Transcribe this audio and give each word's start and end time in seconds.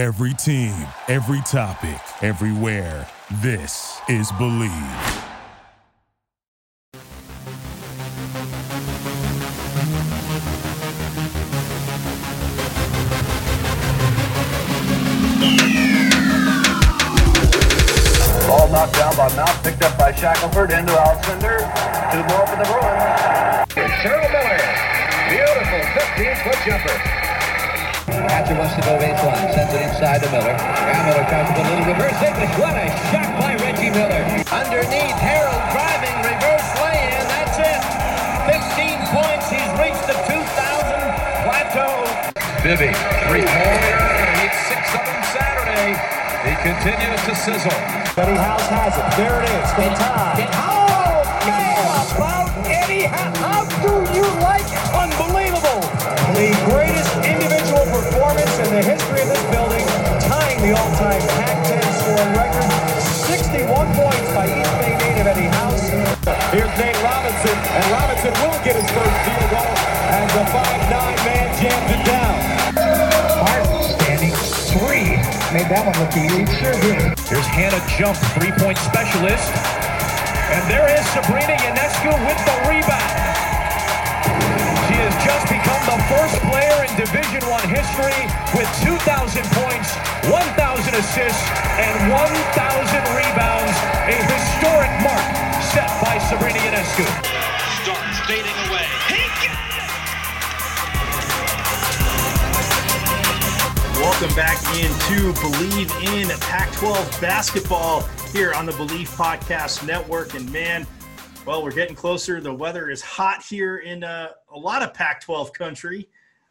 Every 0.00 0.32
team, 0.32 0.72
every 1.08 1.42
topic, 1.42 2.00
everywhere. 2.22 3.06
This 3.42 4.00
is 4.08 4.32
Believe. 4.38 4.70
Ball 18.48 18.72
knocked 18.72 18.94
down 18.94 19.14
by 19.18 19.28
Mount, 19.36 19.62
picked 19.62 19.82
up 19.82 19.98
by 19.98 20.12
Shackelford 20.12 20.70
into 20.70 20.92
Alcindor. 20.92 21.58
Two 22.10 22.24
more 22.24 22.46
for 22.46 22.56
the 22.56 22.64
Bruins. 22.64 23.92
Cheryl 24.00 24.32
Miller. 24.32 24.60
Beautiful 25.28 25.80
15-foot 25.92 26.56
jumper. 26.64 27.29
Hatcher 28.30 28.56
wants 28.58 28.74
to 28.74 28.82
go 28.82 28.98
baseline, 28.98 29.48
sends 29.54 29.72
it 29.74 29.82
inside 29.82 30.22
to 30.22 30.28
Miller. 30.30 30.54
Now 30.54 31.06
Miller 31.06 31.24
tries 31.30 31.46
to 31.46 31.54
put 31.54 31.64
a 31.64 31.70
little 31.70 31.86
reverse 31.86 32.18
English. 32.22 32.52
What 32.58 32.74
a 32.74 32.86
shot 33.10 33.30
by 33.38 33.54
Reggie 33.62 33.90
Miller. 33.94 34.22
Underneath, 34.50 35.18
Harold 35.20 35.62
driving, 35.70 36.16
reverse 36.26 36.68
lay-in. 36.82 37.22
That's 37.30 37.58
it. 37.62 37.80
15 38.50 39.14
points. 39.14 39.46
He's 39.50 39.72
reached 39.78 40.04
the 40.10 40.16
2,000 40.26 40.42
plateau. 41.46 42.02
Bibby, 42.66 42.90
three-pointer. 43.30 43.96
He 44.18 44.34
hit 44.42 44.54
six 44.66 44.82
of 44.92 45.02
them 45.06 45.22
Saturday. 45.30 45.94
He 46.44 46.54
continues 46.64 47.20
to 47.28 47.34
sizzle. 47.36 47.78
Eddie 48.16 48.36
House 48.36 48.66
has 48.68 48.96
it. 48.96 49.06
There 49.16 49.38
it 49.40 49.48
is. 49.48 49.68
The 49.78 49.88
time. 49.96 50.48
Oh, 50.56 51.22
man! 51.46 51.70
About 52.16 52.50
Eddie 52.66 53.06
How 53.06 53.64
do 53.84 53.92
you 54.12 54.26
like? 54.40 54.66
Unbelievable. 54.92 55.80
The 56.34 56.52
61 63.50 63.66
points 63.98 64.30
by 64.30 64.46
East 64.46 64.70
Bay 64.78 64.94
native 64.94 65.26
Eddie 65.26 65.50
House. 65.58 65.90
Here's 66.54 66.70
Nate 66.78 66.94
Robinson, 67.02 67.50
and 67.50 67.84
Robinson 67.90 68.30
will 68.38 68.54
get 68.62 68.78
his 68.78 68.86
first 68.94 69.16
field 69.26 69.50
goal 69.50 69.74
as 70.06 70.30
the 70.38 70.44
5'9 70.54 71.26
man 71.26 71.46
jams 71.58 71.90
it 71.90 72.02
down. 72.06 72.38
Martin 73.42 73.82
standing 73.98 74.30
three. 74.70 75.18
Made 75.50 75.66
that 75.66 75.82
one 75.82 75.98
look 75.98 76.14
easy. 76.14 76.46
Sure 76.62 76.78
did. 76.78 77.18
Here's 77.26 77.50
Hannah 77.50 77.82
Jump, 77.98 78.14
three-point 78.38 78.78
specialist. 78.78 79.50
And 80.54 80.62
there 80.70 80.86
is 80.86 81.02
Sabrina 81.10 81.58
Ionescu 81.58 82.06
with 82.06 82.40
the 82.46 82.56
rebound. 82.70 83.18
She 84.86 84.94
has 84.94 85.14
just 85.26 85.50
become 85.50 85.82
the 85.90 85.98
first 86.06 86.38
player 86.46 86.86
in 86.86 86.90
Division 86.94 87.42
One 87.50 87.66
history 87.66 88.14
with 88.54 88.70
2,000 88.86 89.42
points, 89.58 89.90
1,000 90.30 90.94
assists, 90.94 91.46
and 91.82 92.14
1,000 92.14 92.99
set 95.70 95.88
by 96.02 96.18
Sabrina 96.18 96.58
Ionescu. 96.58 97.06
Starts 97.84 98.18
fading 98.26 98.58
away. 98.66 98.86
He 99.06 99.22
got 99.46 99.70
it! 99.78 99.90
Welcome 104.00 104.34
back 104.34 104.58
into 104.74 105.32
Believe 105.40 105.92
in 106.12 106.28
Pac 106.40 106.72
12 106.72 107.20
basketball 107.20 108.02
here 108.32 108.52
on 108.52 108.66
the 108.66 108.72
Believe 108.72 109.10
Podcast 109.10 109.86
Network. 109.86 110.34
And 110.34 110.50
man, 110.52 110.88
well, 111.46 111.62
we're 111.62 111.70
getting 111.70 111.94
closer. 111.94 112.40
The 112.40 112.52
weather 112.52 112.90
is 112.90 113.00
hot 113.00 113.44
here 113.44 113.76
in 113.78 114.02
uh, 114.02 114.30
a 114.52 114.58
lot 114.58 114.82
of 114.82 114.92
Pac 114.92 115.20
12 115.20 115.52
country. 115.52 116.08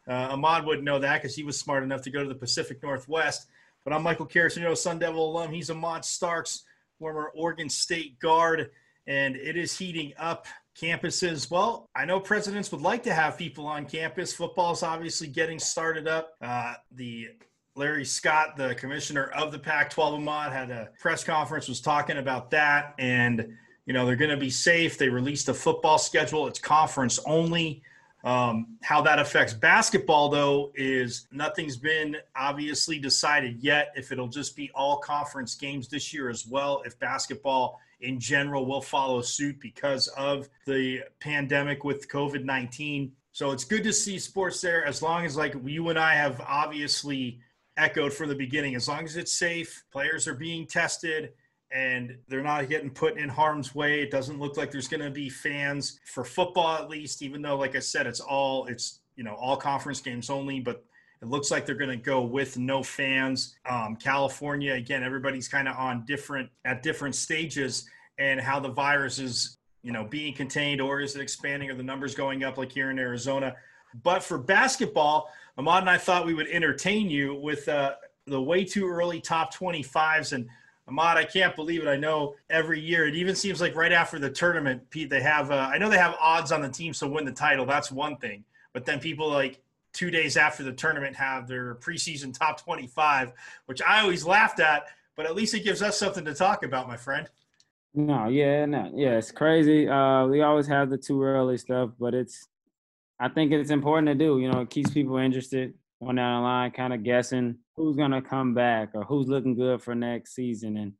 Uh, 0.08 0.28
Ahmad 0.30 0.64
wouldn't 0.64 0.84
know 0.84 0.98
that 0.98 1.20
because 1.20 1.36
he 1.36 1.42
was 1.42 1.58
smart 1.60 1.82
enough 1.82 2.00
to 2.02 2.10
go 2.10 2.22
to 2.22 2.28
the 2.28 2.34
Pacific 2.34 2.82
Northwest. 2.82 3.48
But 3.84 3.92
I'm 3.92 4.02
Michael 4.02 4.26
Carrasino, 4.26 4.74
Sun 4.74 4.98
Devil 4.98 5.30
alum. 5.30 5.52
He's 5.52 5.68
Ahmad 5.68 6.06
Starks, 6.06 6.62
former 6.98 7.30
Oregon 7.34 7.68
State 7.68 8.18
guard, 8.18 8.70
and 9.10 9.34
it 9.34 9.56
is 9.56 9.76
heating 9.76 10.12
up 10.18 10.46
campuses. 10.80 11.50
Well, 11.50 11.90
I 11.96 12.04
know 12.04 12.20
presidents 12.20 12.70
would 12.70 12.80
like 12.80 13.02
to 13.02 13.12
have 13.12 13.36
people 13.36 13.66
on 13.66 13.84
campus. 13.84 14.32
Football 14.32 14.72
is 14.72 14.84
obviously 14.84 15.26
getting 15.26 15.58
started 15.58 16.06
up. 16.06 16.34
Uh, 16.40 16.74
the 16.92 17.30
Larry 17.74 18.04
Scott, 18.04 18.56
the 18.56 18.76
commissioner 18.76 19.24
of 19.30 19.50
the 19.50 19.58
Pac-12 19.58 20.14
Ahmad, 20.14 20.52
had 20.52 20.70
a 20.70 20.90
press 21.00 21.24
conference, 21.24 21.66
was 21.66 21.80
talking 21.80 22.18
about 22.18 22.52
that, 22.52 22.94
and 23.00 23.52
you 23.84 23.92
know 23.92 24.06
they're 24.06 24.14
going 24.14 24.30
to 24.30 24.36
be 24.36 24.50
safe. 24.50 24.96
They 24.96 25.08
released 25.08 25.48
a 25.48 25.54
football 25.54 25.98
schedule; 25.98 26.46
it's 26.46 26.60
conference 26.60 27.18
only. 27.26 27.82
Um, 28.22 28.76
how 28.82 29.00
that 29.02 29.18
affects 29.18 29.54
basketball, 29.54 30.28
though, 30.28 30.70
is 30.76 31.26
nothing's 31.32 31.78
been 31.78 32.16
obviously 32.36 33.00
decided 33.00 33.58
yet. 33.60 33.92
If 33.96 34.12
it'll 34.12 34.28
just 34.28 34.54
be 34.54 34.70
all 34.72 34.98
conference 34.98 35.56
games 35.56 35.88
this 35.88 36.14
year 36.14 36.28
as 36.28 36.46
well, 36.46 36.82
if 36.84 36.96
basketball 37.00 37.80
in 38.00 38.18
general 38.18 38.66
will 38.66 38.80
follow 38.80 39.20
suit 39.22 39.60
because 39.60 40.08
of 40.08 40.48
the 40.66 41.02
pandemic 41.20 41.84
with 41.84 42.08
COVID 42.08 42.44
19. 42.44 43.12
So 43.32 43.52
it's 43.52 43.64
good 43.64 43.84
to 43.84 43.92
see 43.92 44.18
sports 44.18 44.60
there 44.60 44.84
as 44.84 45.02
long 45.02 45.24
as, 45.24 45.36
like, 45.36 45.54
you 45.64 45.88
and 45.88 45.98
I 45.98 46.14
have 46.14 46.40
obviously 46.40 47.40
echoed 47.76 48.12
from 48.12 48.28
the 48.28 48.34
beginning, 48.34 48.74
as 48.74 48.88
long 48.88 49.04
as 49.04 49.16
it's 49.16 49.32
safe, 49.32 49.84
players 49.92 50.26
are 50.26 50.34
being 50.34 50.66
tested, 50.66 51.32
and 51.72 52.18
they're 52.28 52.42
not 52.42 52.68
getting 52.68 52.90
put 52.90 53.16
in 53.16 53.28
harm's 53.28 53.74
way. 53.74 54.02
It 54.02 54.10
doesn't 54.10 54.40
look 54.40 54.56
like 54.56 54.72
there's 54.72 54.88
going 54.88 55.02
to 55.02 55.10
be 55.10 55.28
fans 55.28 56.00
for 56.04 56.24
football, 56.24 56.76
at 56.76 56.90
least, 56.90 57.22
even 57.22 57.40
though, 57.42 57.56
like 57.56 57.76
I 57.76 57.78
said, 57.78 58.06
it's 58.06 58.20
all, 58.20 58.66
it's, 58.66 59.00
you 59.16 59.22
know, 59.22 59.34
all 59.34 59.56
conference 59.56 60.00
games 60.00 60.28
only, 60.28 60.58
but 60.60 60.84
it 61.22 61.28
looks 61.28 61.50
like 61.50 61.66
they're 61.66 61.74
going 61.74 61.90
to 61.90 61.96
go 61.96 62.22
with 62.22 62.56
no 62.56 62.82
fans. 62.82 63.56
Um, 63.68 63.96
California, 63.96 64.74
again, 64.74 65.02
everybody's 65.02 65.48
kind 65.48 65.68
of 65.68 65.76
on 65.76 66.04
different 66.06 66.48
at 66.64 66.82
different 66.82 67.14
stages, 67.14 67.88
and 68.18 68.40
how 68.40 68.58
the 68.58 68.70
virus 68.70 69.18
is, 69.18 69.58
you 69.82 69.92
know, 69.92 70.04
being 70.04 70.34
contained 70.34 70.80
or 70.80 71.00
is 71.00 71.16
it 71.16 71.20
expanding 71.20 71.70
or 71.70 71.74
the 71.74 71.82
numbers 71.82 72.14
going 72.14 72.44
up 72.44 72.58
like 72.58 72.72
here 72.72 72.90
in 72.90 72.98
Arizona. 72.98 73.54
But 74.02 74.22
for 74.22 74.38
basketball, 74.38 75.30
Ahmad 75.58 75.82
and 75.82 75.90
I 75.90 75.98
thought 75.98 76.26
we 76.26 76.34
would 76.34 76.48
entertain 76.48 77.10
you 77.10 77.34
with 77.34 77.68
uh, 77.68 77.94
the 78.26 78.40
way 78.40 78.64
too 78.64 78.88
early 78.88 79.20
top 79.20 79.54
25s. 79.54 80.32
And 80.32 80.48
Ahmad, 80.88 81.16
I 81.16 81.24
can't 81.24 81.54
believe 81.56 81.82
it. 81.82 81.88
I 81.88 81.96
know 81.96 82.34
every 82.48 82.80
year, 82.80 83.06
it 83.06 83.14
even 83.14 83.34
seems 83.34 83.60
like 83.60 83.74
right 83.74 83.92
after 83.92 84.18
the 84.18 84.30
tournament, 84.30 84.88
Pete, 84.90 85.10
they 85.10 85.20
have, 85.20 85.50
uh, 85.50 85.70
I 85.72 85.78
know 85.78 85.88
they 85.88 85.98
have 85.98 86.16
odds 86.20 86.52
on 86.52 86.62
the 86.62 86.68
team 86.68 86.92
to 86.94 87.08
win 87.08 87.24
the 87.24 87.32
title. 87.32 87.66
That's 87.66 87.90
one 87.90 88.16
thing. 88.16 88.44
But 88.72 88.84
then 88.84 89.00
people 89.00 89.28
like 89.28 89.60
two 89.92 90.10
days 90.10 90.36
after 90.36 90.62
the 90.62 90.72
tournament 90.72 91.16
have 91.16 91.46
their 91.46 91.74
preseason 91.76 92.36
top 92.36 92.60
25, 92.60 93.32
which 93.66 93.82
I 93.82 94.00
always 94.00 94.24
laughed 94.24 94.60
at, 94.60 94.84
but 95.16 95.26
at 95.26 95.34
least 95.34 95.54
it 95.54 95.64
gives 95.64 95.82
us 95.82 95.98
something 95.98 96.24
to 96.24 96.34
talk 96.34 96.64
about, 96.64 96.88
my 96.88 96.96
friend. 96.96 97.28
No, 97.92 98.28
yeah, 98.28 98.66
no, 98.66 98.90
yeah, 98.94 99.18
it's 99.18 99.32
crazy. 99.32 99.88
Uh, 99.88 100.26
we 100.26 100.42
always 100.42 100.68
have 100.68 100.90
the 100.90 100.98
too 100.98 101.22
early 101.22 101.58
stuff, 101.58 101.90
but 101.98 102.14
it's, 102.14 102.46
I 103.18 103.28
think 103.28 103.52
it's 103.52 103.70
important 103.70 104.06
to 104.08 104.14
do. 104.14 104.38
You 104.38 104.50
know, 104.50 104.60
it 104.60 104.70
keeps 104.70 104.90
people 104.90 105.16
interested 105.16 105.74
on 106.00 106.14
down 106.14 106.42
the 106.42 106.46
line, 106.46 106.70
kind 106.70 106.94
of 106.94 107.02
guessing 107.02 107.56
who's 107.76 107.96
gonna 107.96 108.22
come 108.22 108.54
back 108.54 108.90
or 108.94 109.04
who's 109.04 109.26
looking 109.26 109.56
good 109.56 109.82
for 109.82 109.94
next 109.94 110.34
season, 110.34 110.76
and 110.76 110.92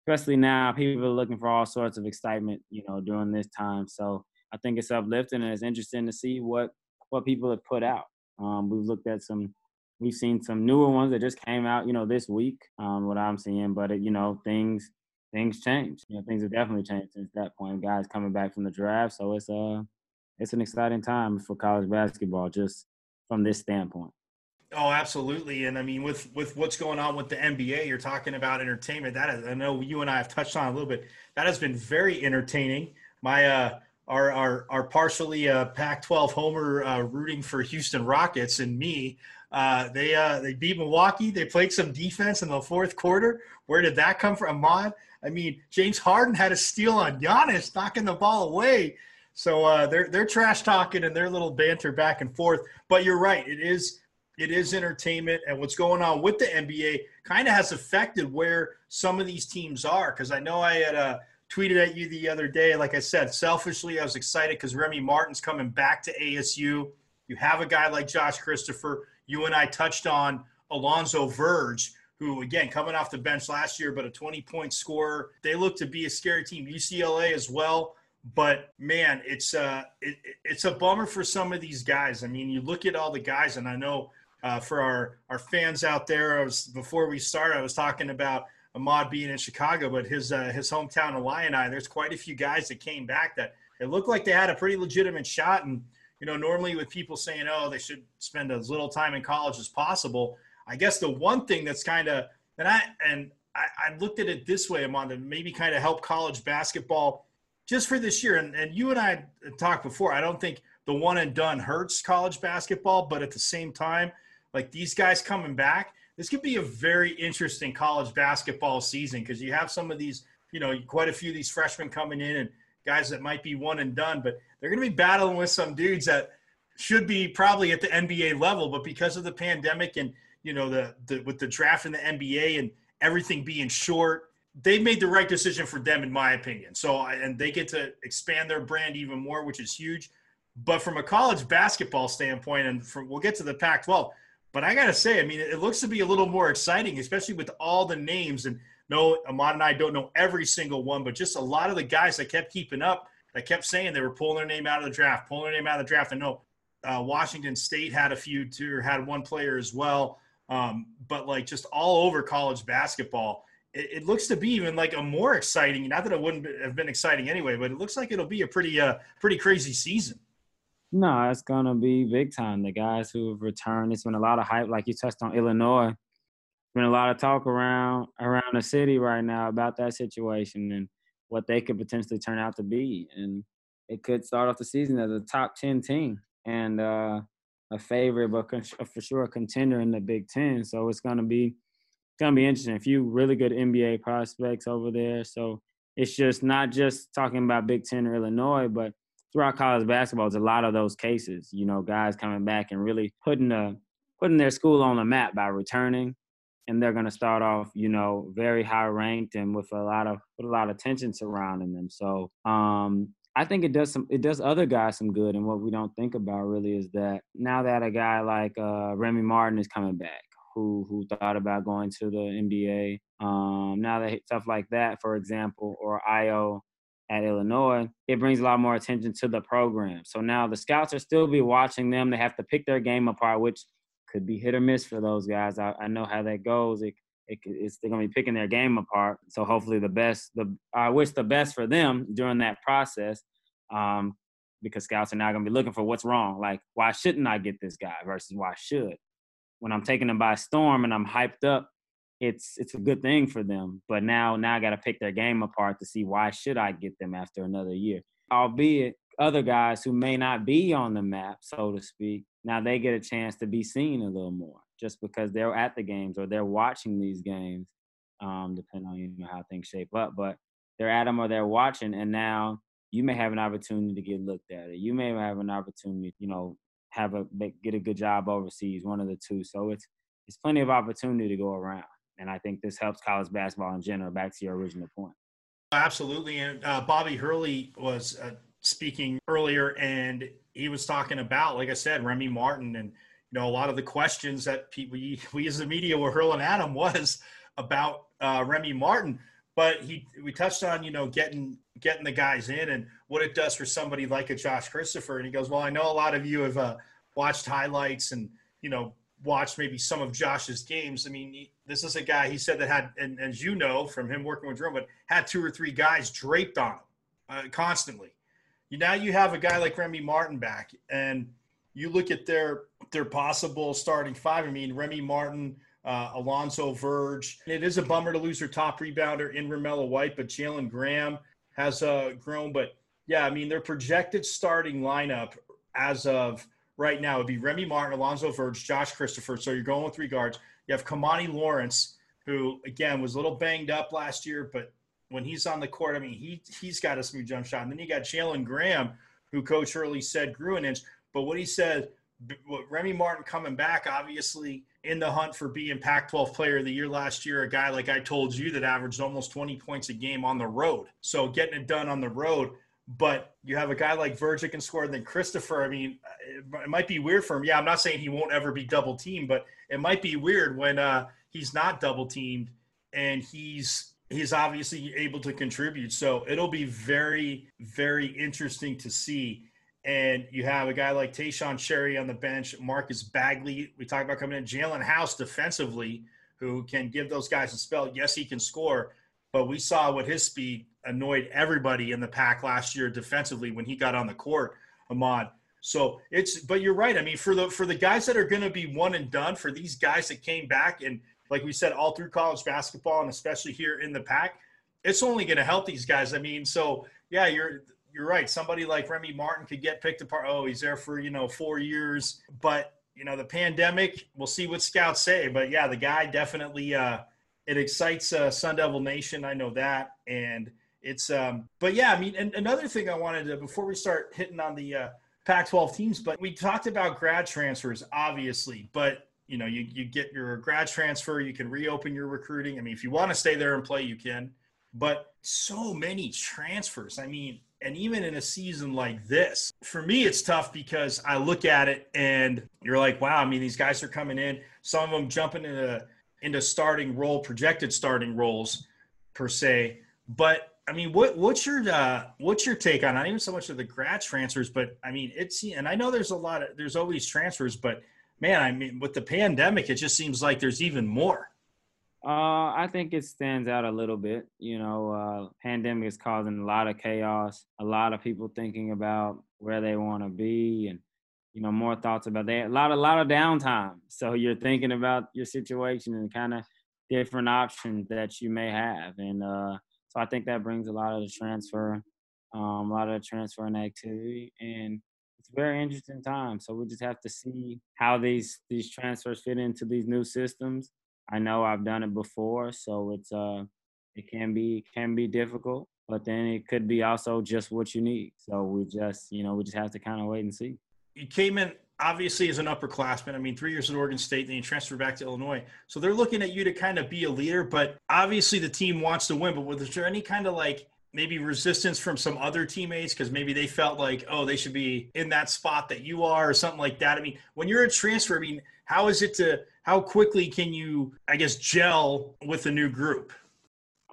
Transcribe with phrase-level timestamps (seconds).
[0.00, 2.60] especially now, people are looking for all sorts of excitement.
[2.70, 6.40] You know, during this time, so I think it's uplifting and it's interesting to see
[6.40, 6.70] what
[7.10, 8.04] what people have put out.
[8.38, 9.54] Um, we've looked at some,
[10.00, 12.60] we've seen some newer ones that just came out, you know, this week.
[12.78, 14.90] Um, what I'm seeing, but it, you know, things
[15.32, 16.04] things change.
[16.08, 17.82] You know, things have definitely changed since that point.
[17.82, 19.82] Guys coming back from the draft, so it's uh
[20.38, 22.86] it's an exciting time for college basketball, just
[23.28, 24.12] from this standpoint.
[24.74, 25.66] Oh, absolutely.
[25.66, 29.14] And I mean, with with what's going on with the NBA, you're talking about entertainment.
[29.14, 31.06] That is, I know you and I have touched on a little bit.
[31.36, 32.94] That has been very entertaining.
[33.22, 33.78] My uh,
[34.08, 39.18] our our, our partially uh, Pac-12 homer uh, rooting for Houston Rockets and me.
[39.52, 41.30] Uh, they uh, they beat Milwaukee.
[41.30, 43.40] They played some defense in the fourth quarter.
[43.66, 44.94] Where did that come from, Ahmad?
[45.24, 48.96] I mean, James Harden had a steal on Giannis, knocking the ball away.
[49.34, 52.60] So uh, they're they're trash talking and their little banter back and forth.
[52.88, 54.00] But you're right, it is
[54.38, 58.76] it is entertainment, and what's going on with the NBA kind of has affected where
[58.88, 60.12] some of these teams are.
[60.12, 61.18] Because I know I had uh,
[61.56, 62.76] tweeted at you the other day.
[62.76, 66.90] Like I said, selfishly, I was excited because Remy Martin's coming back to ASU.
[67.28, 69.08] You have a guy like Josh Christopher.
[69.26, 73.92] You and I touched on Alonzo Verge, who again coming off the bench last year,
[73.92, 75.30] but a 20 point scorer.
[75.42, 76.66] They look to be a scary team.
[76.66, 77.96] UCLA as well.
[78.34, 82.24] But man, it's uh, it, it's a bummer for some of these guys.
[82.24, 84.10] I mean, you look at all the guys, and I know
[84.42, 88.10] uh, for our our fans out there, I was before we started, I was talking
[88.10, 91.70] about Ahmad being in Chicago, but his uh, his hometown Illini.
[91.70, 94.54] There's quite a few guys that came back that it looked like they had a
[94.54, 95.64] pretty legitimate shot.
[95.64, 95.82] And
[96.20, 99.58] you know, normally with people saying, "Oh, they should spend as little time in college
[99.58, 100.36] as possible,"
[100.68, 102.26] I guess the one thing that's kind of
[102.58, 105.80] and I and I, I, looked at it this way, Amon, to maybe kind of
[105.80, 107.26] help college basketball
[107.66, 108.36] just for this year.
[108.36, 109.24] And, and you and I
[109.58, 110.12] talked before.
[110.12, 114.12] I don't think the one and done hurts college basketball, but at the same time,
[114.52, 119.42] like these guys coming back, this could be a very interesting college basketball season because
[119.42, 122.36] you have some of these, you know, quite a few of these freshmen coming in
[122.36, 122.50] and
[122.86, 125.74] guys that might be one and done, but they're going to be battling with some
[125.74, 126.30] dudes that
[126.76, 130.68] should be probably at the NBA level, but because of the pandemic and you know
[130.68, 132.70] the, the with the draft in the NBA and
[133.00, 134.30] everything being short,
[134.62, 136.74] they made the right decision for them, in my opinion.
[136.74, 140.10] So and they get to expand their brand even more, which is huge.
[140.64, 144.10] But from a college basketball standpoint, and from, we'll get to the Pac-12,
[144.56, 147.34] but I gotta say, I mean, it looks to be a little more exciting, especially
[147.34, 148.46] with all the names.
[148.46, 148.58] And
[148.88, 151.82] no, Ahmad and I don't know every single one, but just a lot of the
[151.82, 154.86] guys that kept keeping up, that kept saying they were pulling their name out of
[154.86, 156.12] the draft, pulling their name out of the draft.
[156.12, 156.40] And no,
[156.84, 160.20] uh, Washington State had a few too, had one player as well.
[160.48, 163.44] Um, but like just all over college basketball,
[163.74, 165.86] it, it, looks to be even like a more exciting.
[165.86, 168.48] Not that it wouldn't have been exciting anyway, but it looks like it'll be a
[168.48, 170.18] pretty uh pretty crazy season.
[170.96, 172.62] No, it's gonna be big time.
[172.62, 174.68] The guys who have returned, it's been a lot of hype.
[174.68, 175.92] Like you touched on Illinois,
[176.74, 180.88] been a lot of talk around around the city right now about that situation and
[181.28, 183.08] what they could potentially turn out to be.
[183.14, 183.44] And
[183.90, 186.18] it could start off the season as a top ten team.
[186.46, 187.20] And uh,
[187.70, 190.64] a favorite, but for sure a contender in the Big Ten.
[190.64, 192.76] So it's gonna be it's gonna be interesting.
[192.76, 195.24] A few really good NBA prospects over there.
[195.24, 195.60] So
[195.94, 198.94] it's just not just talking about Big Ten or Illinois, but
[199.32, 201.50] throughout college basketball, it's a lot of those cases.
[201.52, 203.76] You know, guys coming back and really putting the
[204.18, 206.14] putting their school on the map by returning,
[206.68, 210.18] and they're gonna start off, you know, very high ranked and with a lot of
[210.38, 211.88] with a lot of tension surrounding them.
[211.90, 215.34] So um, I think it does some it does other guys some good.
[215.34, 218.96] And what we don't think about really is that now that a guy like uh,
[218.96, 220.24] Remy Martin is coming back,
[220.54, 225.16] who who thought about going to the NBA, um, now that stuff like that, for
[225.16, 226.60] example, or Ayo
[227.10, 230.02] at Illinois, it brings a lot more attention to the program.
[230.04, 232.10] So now the scouts are still be watching them.
[232.10, 233.64] They have to pick their game apart, which
[234.08, 235.58] could be hit or miss for those guys.
[235.58, 236.82] I, I know how that goes.
[236.82, 236.94] It
[237.28, 239.18] it, it's they're gonna be picking their game apart.
[239.28, 240.30] So hopefully the best.
[240.34, 243.22] The I wish the best for them during that process,
[243.72, 244.16] um,
[244.62, 246.40] because scouts are now gonna be looking for what's wrong.
[246.40, 248.96] Like why shouldn't I get this guy versus why should.
[249.58, 251.70] When I'm taking them by storm and I'm hyped up,
[252.20, 253.82] it's it's a good thing for them.
[253.88, 256.72] But now now I got to pick their game apart to see why should I
[256.72, 258.00] get them after another year.
[258.32, 262.78] Albeit other guys who may not be on the map, so to speak, now they
[262.78, 266.18] get a chance to be seen a little more just because they're at the games
[266.18, 267.66] or they're watching these games,
[268.20, 270.14] um, depending on you know how things shape up.
[270.16, 270.36] But
[270.78, 272.60] they're at them or they're watching, and now
[272.90, 274.70] you may have an opportunity to get looked at.
[274.70, 274.76] It.
[274.76, 276.56] You may have an opportunity, you know,
[276.90, 277.24] have a
[277.62, 279.44] get a good job overseas, one of the two.
[279.44, 279.86] So it's
[280.28, 281.84] it's plenty of opportunity to go around,
[282.18, 284.10] and I think this helps college basketball in general.
[284.10, 285.14] Back to your original point.
[285.72, 291.68] Absolutely, and uh, Bobby Hurley was uh, speaking earlier, and he was talking about, like
[291.68, 292.92] I said, Remy Martin and
[293.32, 296.40] you know, a lot of the questions that we, we as the media were hurling
[296.40, 297.18] at him was
[297.58, 299.18] about uh, Remy Martin.
[299.56, 303.34] But he, we touched on, you know, getting getting the guys in and what it
[303.34, 305.16] does for somebody like a Josh Christopher.
[305.16, 306.76] And he goes, well, I know a lot of you have uh,
[307.14, 308.28] watched highlights and
[308.60, 308.92] you know
[309.26, 311.06] watched maybe some of Josh's games.
[311.06, 313.54] I mean, he, this is a guy he said that had, and, and as you
[313.54, 316.78] know from him working with Jerome, but had two or three guys draped on him
[317.28, 318.12] uh, constantly.
[318.70, 321.28] You, now you have a guy like Remy Martin back, and
[321.74, 324.46] you look at their their possible starting five.
[324.46, 327.38] I mean, Remy Martin, uh, Alonzo Verge.
[327.46, 331.18] It is a bummer to lose their top rebounder in Romello White, but Jalen Graham
[331.56, 332.52] has uh, grown.
[332.52, 335.34] But yeah, I mean, their projected starting lineup
[335.74, 339.36] as of right now would be Remy Martin, Alonzo Verge, Josh Christopher.
[339.36, 340.38] So you're going with three guards.
[340.66, 341.94] You have Kimani Lawrence,
[342.26, 344.72] who again was a little banged up last year, but
[345.10, 347.62] when he's on the court, I mean, he he's got a smooth jump shot.
[347.62, 348.90] And then you got Jalen Graham,
[349.32, 350.80] who Coach Hurley said grew an inch.
[351.12, 351.90] But what he said,
[352.46, 356.72] what Remy Martin coming back, obviously in the hunt for being Pac-12 Player of the
[356.72, 359.94] Year last year, a guy like I told you that averaged almost 20 points a
[359.94, 360.86] game on the road.
[361.00, 362.50] So getting it done on the road.
[362.88, 365.64] But you have a guy like Verge can score, and then Christopher.
[365.64, 367.44] I mean, it, might be weird for him.
[367.44, 370.56] Yeah, I'm not saying he won't ever be double teamed, but it might be weird
[370.56, 372.50] when uh, he's not double teamed
[372.92, 375.92] and he's he's obviously able to contribute.
[375.92, 379.44] So it'll be very, very interesting to see.
[379.84, 383.72] And you have a guy like Taeshon Cherry on the bench, Marcus Bagley.
[383.78, 386.04] We talked about coming in, Jalen House defensively,
[386.38, 387.90] who can give those guys a spell.
[387.94, 388.94] Yes, he can score,
[389.32, 393.64] but we saw what his speed annoyed everybody in the Pac last year defensively when
[393.64, 394.54] he got on the court,
[394.90, 395.30] Ahmad.
[395.60, 396.96] So it's, but you're right.
[396.96, 399.34] I mean, for the for the guys that are going to be one and done,
[399.34, 401.00] for these guys that came back and
[401.30, 404.38] like we said, all through college basketball and especially here in the Pac,
[404.84, 406.14] it's only going to help these guys.
[406.14, 407.62] I mean, so yeah, you're
[407.92, 408.28] you're right.
[408.28, 410.26] Somebody like Remy Martin could get picked apart.
[410.28, 414.06] Oh, he's there for you know four years, but you know the pandemic.
[414.14, 415.28] We'll see what scouts say.
[415.28, 417.00] But yeah, the guy definitely uh,
[417.46, 419.24] it excites uh, Sun Devil Nation.
[419.24, 420.50] I know that, and
[420.82, 421.48] it's um.
[421.58, 424.54] But yeah, I mean, and another thing I wanted to before we start hitting on
[424.54, 424.88] the uh,
[425.24, 430.12] Pac-12 teams, but we talked about grad transfers, obviously, but you know, you, you get
[430.12, 432.58] your grad transfer, you can reopen your recruiting.
[432.58, 434.30] I mean, if you want to stay there and play, you can.
[434.72, 436.98] But so many transfers.
[436.98, 441.16] I mean, and even in a season like this, for me, it's tough because I
[441.16, 444.84] look at it and you're like, wow, I mean, these guys are coming in, some
[444.84, 445.84] of them jumping into
[446.22, 448.66] into starting role, projected starting roles
[449.14, 449.80] per se.
[450.08, 453.50] But I mean, what what's your uh, what's your take on not even so much
[453.50, 456.56] of the grad transfers, but I mean, it's and I know there's a lot of
[456.56, 457.82] there's always transfers, but
[458.20, 461.28] man, I mean, with the pandemic, it just seems like there's even more.
[462.04, 464.26] Uh, I think it stands out a little bit.
[464.38, 468.72] You know, uh, pandemic is causing a lot of chaos, a lot of people thinking
[468.72, 470.80] about where they want to be, and
[471.32, 472.46] you know, more thoughts about that.
[472.46, 473.74] A lot, a lot of downtime.
[473.88, 476.44] So you're thinking about your situation and kind of
[476.90, 479.56] different options that you may have, and uh,
[479.96, 481.82] so I think that brings a lot of the transfer,
[482.34, 484.82] um, a lot of the and activity, and
[485.18, 486.38] it's a very interesting time.
[486.38, 490.70] So we just have to see how these these transfers fit into these new systems.
[491.10, 493.44] I know I've done it before, so it's uh
[493.94, 497.80] it can be can be difficult, but then it could be also just what you
[497.80, 498.12] need.
[498.18, 500.58] So we just you know we just have to kind of wait and see.
[500.94, 503.14] You came in obviously as an upperclassman.
[503.14, 505.44] I mean, three years at Oregon State, then you transfer back to Illinois.
[505.66, 508.80] So they're looking at you to kind of be a leader, but obviously the team
[508.80, 509.34] wants to win.
[509.34, 513.34] But was there any kind of like maybe resistance from some other teammates because maybe
[513.34, 516.58] they felt like, oh, they should be in that spot that you are or something
[516.58, 516.96] like that.
[516.96, 520.54] I mean, when you're a transfer, I mean, how is it to how quickly can
[520.54, 523.12] you, I guess, gel with a new group?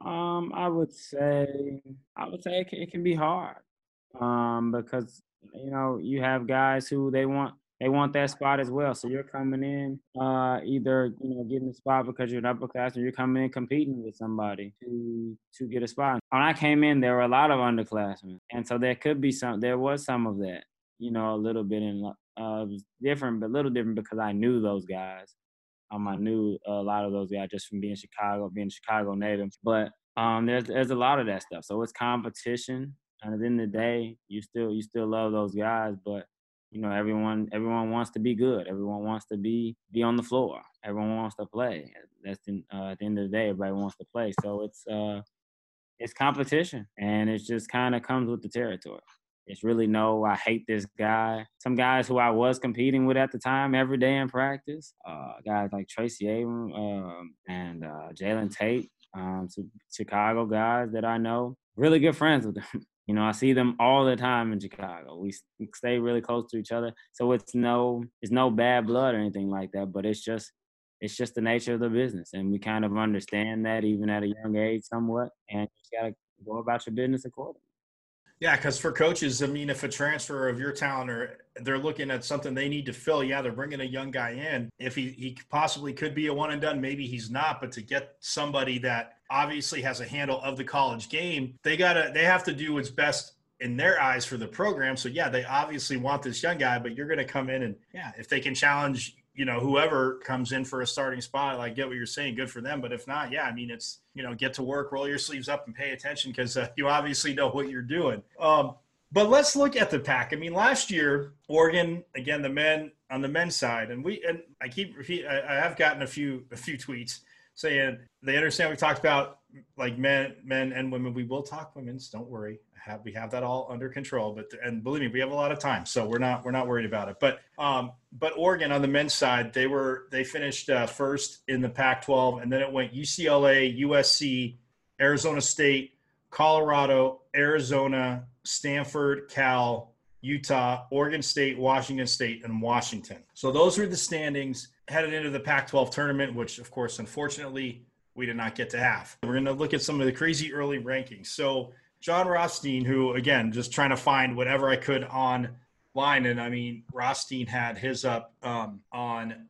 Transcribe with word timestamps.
Um, 0.04 0.54
I 0.56 0.70
would 0.70 0.94
say 0.94 1.82
I 2.16 2.30
would 2.30 2.42
say 2.42 2.62
it 2.62 2.70
can, 2.70 2.82
it 2.82 2.92
can 2.92 3.04
be 3.04 3.16
hard. 3.16 3.58
Um, 4.20 4.72
because 4.72 5.22
you 5.54 5.72
know, 5.72 6.00
you 6.02 6.22
have 6.22 6.48
guys 6.48 6.88
who 6.88 7.12
they 7.12 7.26
want 7.26 7.56
they 7.84 7.90
want 7.90 8.14
that 8.14 8.30
spot 8.30 8.62
as 8.62 8.72
well. 8.72 8.96
So 8.96 9.10
you're 9.10 9.24
coming 9.24 9.62
in, 9.62 10.00
uh, 10.18 10.62
either 10.64 11.14
you 11.22 11.36
know 11.36 11.44
getting 11.44 11.68
the 11.68 11.74
spot 11.74 12.06
because 12.06 12.32
you're 12.32 12.40
an 12.40 12.46
upper 12.46 12.66
class, 12.66 12.96
you're 12.96 13.12
coming 13.12 13.44
in 13.44 13.50
competing 13.50 14.02
with 14.02 14.16
somebody 14.16 14.74
to 14.82 15.38
to 15.58 15.68
get 15.68 15.84
a 15.84 15.88
spot. 15.88 16.22
When 16.30 16.42
I 16.42 16.54
came 16.54 16.86
in, 16.86 17.02
there 17.02 17.16
were 17.16 17.24
a 17.24 17.28
lot 17.28 17.52
of 17.52 17.60
underclassmen, 17.60 18.40
and 18.54 18.66
so 18.66 18.78
there 18.78 18.96
could 18.96 19.20
be 19.20 19.34
some. 19.34 19.60
There 19.60 19.78
was 19.78 20.06
some 20.06 20.28
of 20.28 20.38
that, 20.38 20.64
you 20.98 21.12
know, 21.12 21.36
a 21.36 21.36
little 21.36 21.66
bit 21.66 21.84
in 21.84 22.10
uh, 22.38 22.66
different, 23.02 23.42
but 23.42 23.48
a 23.48 23.54
little 23.54 23.72
different 23.72 23.98
because 23.98 24.20
I 24.20 24.32
knew 24.32 24.62
those 24.62 24.86
guys. 24.86 25.36
Um, 25.92 26.08
I 26.08 26.16
knew 26.16 26.58
a 26.66 26.72
lot 26.72 27.04
of 27.04 27.12
those 27.12 27.32
guys 27.32 27.50
just 27.52 27.68
from 27.68 27.82
being 27.82 27.96
Chicago, 27.96 28.50
being 28.50 28.70
Chicago 28.70 29.14
native. 29.14 29.50
But 29.62 29.92
um, 30.16 30.46
there's 30.46 30.64
there's 30.64 30.92
a 30.92 30.96
lot 30.96 31.20
of 31.20 31.26
that 31.26 31.44
stuff. 31.44 31.66
So 31.66 31.82
it's 31.82 31.92
competition. 31.92 32.96
And 33.24 33.34
at 33.34 33.40
the 33.40 33.46
end 33.46 33.60
of 33.60 33.72
the 33.72 33.78
day, 33.78 34.18
you 34.30 34.42
still 34.42 34.72
you 34.72 34.82
still 34.82 35.08
love 35.08 35.34
those 35.34 35.54
guys, 35.54 35.96
but 36.06 36.28
you 36.74 36.82
know 36.82 36.92
everyone 36.92 37.48
everyone 37.52 37.92
wants 37.92 38.10
to 38.12 38.20
be 38.20 38.34
good. 38.34 38.68
Everyone 38.68 39.04
wants 39.04 39.26
to 39.28 39.38
be 39.38 39.76
be 39.92 40.02
on 40.02 40.16
the 40.16 40.24
floor. 40.24 40.62
Everyone 40.84 41.16
wants 41.18 41.36
to 41.36 41.46
play. 41.46 41.94
That's 42.24 42.40
the, 42.46 42.64
uh, 42.74 42.92
at 42.92 43.00
the 43.00 43.06
end 43.06 43.20
of 43.20 43.30
the 43.30 43.38
day 43.38 43.50
everybody 43.50 43.74
wants 43.74 43.96
to 43.98 44.06
play. 44.12 44.34
So 44.42 44.64
it's 44.64 44.86
uh 44.88 45.22
it's 46.00 46.14
competition 46.14 46.88
and 46.98 47.30
it 47.30 47.40
just 47.40 47.70
kind 47.70 47.94
of 47.96 48.02
comes 48.02 48.30
with 48.30 48.42
the 48.42 48.50
territory. 48.50 49.02
It's 49.46 49.64
really 49.64 49.88
no 49.88 50.24
i 50.26 50.36
hate 50.36 50.66
this 50.68 50.86
guy. 50.98 51.46
Some 51.60 51.76
guys 51.76 52.08
who 52.08 52.18
i 52.18 52.32
was 52.32 52.58
competing 52.58 53.06
with 53.06 53.18
at 53.18 53.32
the 53.32 53.40
time 53.40 53.76
every 53.76 53.98
day 53.98 54.18
in 54.18 54.28
practice 54.30 54.94
uh 55.08 55.34
guys 55.46 55.70
like 55.72 55.88
tracy 55.88 56.28
Abrams, 56.28 56.74
um, 56.76 57.36
and 57.48 57.86
uh 57.86 58.10
jaylon 58.20 58.56
tate 58.56 58.90
um, 59.16 59.48
chicago 59.92 60.46
guys 60.46 60.90
that 60.92 61.06
i 61.06 61.18
know 61.18 61.56
really 61.76 62.00
good 62.00 62.16
friends 62.16 62.46
with 62.46 62.56
them 62.56 62.86
You 63.08 63.14
know, 63.14 63.24
I 63.24 63.32
see 63.32 63.54
them 63.54 63.76
all 63.80 64.06
the 64.06 64.16
time 64.16 64.54
in 64.54 64.60
Chicago. 64.60 65.18
We 65.18 65.34
stay 65.76 66.00
really 66.00 66.22
close 66.22 66.50
to 66.52 66.58
each 66.58 66.72
other, 66.72 66.94
so 67.12 67.34
it's 67.34 67.54
no 67.54 68.04
it's 68.22 68.32
no 68.32 68.50
bad 68.50 68.88
blood 68.88 69.16
or 69.16 69.20
anything 69.20 69.50
like 69.50 69.72
that. 69.74 69.92
But 69.92 70.06
it's 70.06 70.24
just 70.24 70.52
it's 71.02 71.18
just 71.18 71.36
the 71.36 71.42
nature 71.42 71.74
of 71.74 71.82
the 71.82 71.90
business, 71.90 72.30
and 72.34 72.50
we 72.50 72.60
kind 72.60 72.86
of 72.86 72.98
understand 72.98 73.66
that 73.66 73.84
even 73.84 74.10
at 74.10 74.24
a 74.24 74.28
young 74.28 74.56
age, 74.56 74.84
somewhat. 74.86 75.30
And 75.50 75.62
you 75.62 75.68
just 75.80 75.92
gotta 75.92 76.16
go 76.46 76.60
about 76.60 76.86
your 76.86 76.96
business 76.96 77.26
accordingly. 77.26 77.60
Yeah, 78.40 78.58
because 78.58 78.78
for 78.78 78.92
coaches, 78.92 79.42
I 79.42 79.48
mean, 79.48 79.70
if 79.70 79.84
a 79.84 79.88
transfer 79.88 80.50
of 80.50 80.60
your 80.60 80.74
talent 80.74 81.10
or 81.10 81.38
they're 81.62 81.78
looking 81.78 82.12
at 82.12 82.26
something 82.26 82.54
they 82.54 82.68
need 82.68 82.86
to 82.88 82.94
fill, 82.94 83.24
yeah, 83.24 83.42
they're 83.42 83.54
bringing 83.54 83.80
a 83.80 83.86
young 83.86 84.12
guy 84.12 84.32
in. 84.32 84.70
If 84.80 84.96
he, 84.96 85.12
he 85.12 85.38
possibly 85.50 85.94
could 85.94 86.14
be 86.14 86.28
a 86.28 86.34
one 86.34 86.52
and 86.52 86.62
done, 86.62 86.82
maybe 86.82 87.08
he's 87.08 87.30
not. 87.30 87.62
But 87.62 87.72
to 87.74 87.82
get 87.82 88.16
somebody 88.20 88.80
that 88.80 89.20
obviously 89.34 89.82
has 89.82 90.00
a 90.00 90.06
handle 90.06 90.40
of 90.42 90.56
the 90.56 90.64
college 90.64 91.10
game, 91.10 91.56
they 91.64 91.76
gotta 91.76 92.12
they 92.14 92.24
have 92.24 92.44
to 92.46 92.54
do 92.54 92.74
what's 92.74 92.90
best 92.90 93.34
in 93.60 93.76
their 93.76 94.00
eyes 94.02 94.26
for 94.26 94.38
the 94.38 94.48
program. 94.48 94.96
So 94.96 95.10
yeah, 95.10 95.30
they 95.30 95.44
obviously 95.44 95.98
want 95.98 96.22
this 96.22 96.44
young 96.44 96.58
guy, 96.58 96.80
but 96.80 96.96
you're 96.96 97.08
going 97.08 97.20
to 97.20 97.26
come 97.26 97.50
in 97.50 97.64
and 97.64 97.76
yeah, 97.94 98.12
if 98.18 98.28
they 98.28 98.42
can 98.42 98.54
challenge 98.54 99.16
you 99.36 99.46
know, 99.46 99.60
whoever 99.60 100.16
comes 100.20 100.52
in 100.52 100.64
for 100.64 100.82
a 100.82 100.88
starting 100.88 101.22
spot, 101.22 101.58
like 101.58 101.76
get 101.76 101.88
what 101.88 101.96
you're 101.96 102.06
saying, 102.06 102.36
good 102.36 102.50
for 102.50 102.62
them. 102.62 102.82
But 102.82 102.94
if 102.94 103.08
not, 103.08 103.32
yeah, 103.32 103.44
I 103.44 103.54
mean, 103.54 103.72
it's, 103.72 104.00
you 104.14 104.22
know, 104.22 104.36
get 104.36 104.54
to 104.56 104.64
work, 104.64 104.92
roll 104.92 105.08
your 105.08 105.18
sleeves 105.18 105.50
up 105.50 105.66
and 105.66 105.76
pay 105.76 105.92
attention 105.92 106.32
because 106.32 106.56
uh, 106.56 106.70
you 106.76 106.88
obviously 106.88 107.34
know 107.34 107.50
what 107.50 107.70
you're 107.70 107.82
doing. 107.82 108.22
Um, 108.40 108.76
but 109.12 109.30
let's 109.30 109.56
look 109.56 109.76
at 109.76 109.90
the 109.90 110.00
Pac. 110.00 110.34
I 110.34 110.36
mean, 110.36 110.54
last 110.54 110.92
year, 110.92 111.34
Oregon, 111.48 112.04
again, 112.16 112.42
the 112.42 112.50
men 112.50 112.92
on 113.10 113.22
the 113.22 113.28
men's 113.28 113.56
side, 113.56 113.92
and 113.92 114.04
we, 114.04 114.24
and 114.28 114.42
I 114.62 114.68
keep 114.68 114.98
repeat, 114.98 115.26
I, 115.26 115.42
I 115.42 115.56
have 115.56 115.78
gotten 115.78 116.02
a 116.04 116.08
few, 116.08 116.46
a 116.52 116.58
few 116.58 116.78
tweets 116.78 117.20
saying 117.56 118.00
they 118.22 118.38
understand 118.38 118.70
we 118.70 118.76
talked 118.76 119.00
about 119.00 119.40
like 119.78 119.98
men, 119.98 120.36
men 120.44 120.74
and 120.74 120.92
women. 120.92 121.14
We 121.14 121.24
will 121.24 121.44
talk 121.44 121.76
women's. 121.76 122.10
Don't 122.10 122.28
worry 122.28 122.60
have 122.84 123.02
we 123.04 123.14
have 123.14 123.32
that 123.32 123.44
all 123.44 123.68
under 123.70 123.90
control. 123.90 124.34
But 124.34 124.52
and 124.64 124.84
believe 124.84 125.02
me, 125.02 125.08
we 125.08 125.20
have 125.20 125.32
a 125.32 125.36
lot 125.36 125.52
of 125.52 125.60
time, 125.60 125.86
so 125.86 126.06
we're 126.06 126.20
not 126.20 126.44
we're 126.44 126.52
not 126.52 126.68
worried 126.68 126.86
about 126.86 127.10
it. 127.10 127.18
But 127.20 127.40
um, 127.58 127.92
but 128.12 128.34
Oregon 128.38 128.72
on 128.72 128.82
the 128.82 128.88
men's 128.88 129.14
side, 129.14 129.54
they 129.54 129.68
were 129.68 130.08
they 130.12 130.24
finished 130.24 130.70
uh, 130.70 130.86
first 130.86 131.40
in 131.48 131.62
the 131.62 131.70
Pac-12, 131.70 132.42
and 132.42 132.52
then 132.52 132.62
it 132.62 132.72
went 132.72 132.94
UCLA, 132.94 133.80
USC, 133.82 134.58
Arizona 135.00 135.42
State, 135.42 135.94
Colorado, 136.30 137.22
Arizona, 137.36 138.26
Stanford, 138.44 139.30
Cal, 139.30 139.94
Utah, 140.22 140.86
Oregon 140.92 141.22
State, 141.22 141.58
Washington 141.58 142.08
State, 142.08 142.44
and 142.44 142.62
Washington. 142.62 143.24
So 143.34 143.52
those 143.52 143.80
are 143.80 143.88
the 143.88 143.98
standings 143.98 144.70
headed 144.88 145.14
into 145.14 145.30
the 145.30 145.40
Pac 145.40 145.68
12 145.68 145.92
tournament, 145.92 146.36
which, 146.36 146.60
of 146.60 146.72
course, 146.72 147.00
unfortunately, 147.00 147.86
we 148.16 148.26
did 148.26 148.36
not 148.36 148.56
get 148.56 148.70
to 148.72 148.80
have. 148.80 149.18
We're 149.24 149.34
going 149.34 149.46
to 149.46 149.54
look 149.54 149.74
at 149.74 149.82
some 149.82 150.00
of 150.00 150.06
the 150.06 150.12
crazy 150.12 150.54
early 150.54 150.80
rankings. 150.80 151.28
So, 151.28 151.72
Jon 152.00 152.28
Rothstein, 152.28 152.84
who, 152.84 153.14
again, 153.14 153.52
just 153.52 153.72
trying 153.72 153.92
to 153.92 153.98
find 153.98 154.36
whatever 154.36 154.70
I 154.70 154.76
could 154.76 155.06
online. 155.06 156.26
And 156.26 156.40
I 156.42 156.50
mean, 156.50 156.84
Rothstein 156.92 157.48
had 157.48 157.78
his 157.78 158.04
up 158.04 158.34
um, 158.44 158.82
on 158.92 159.48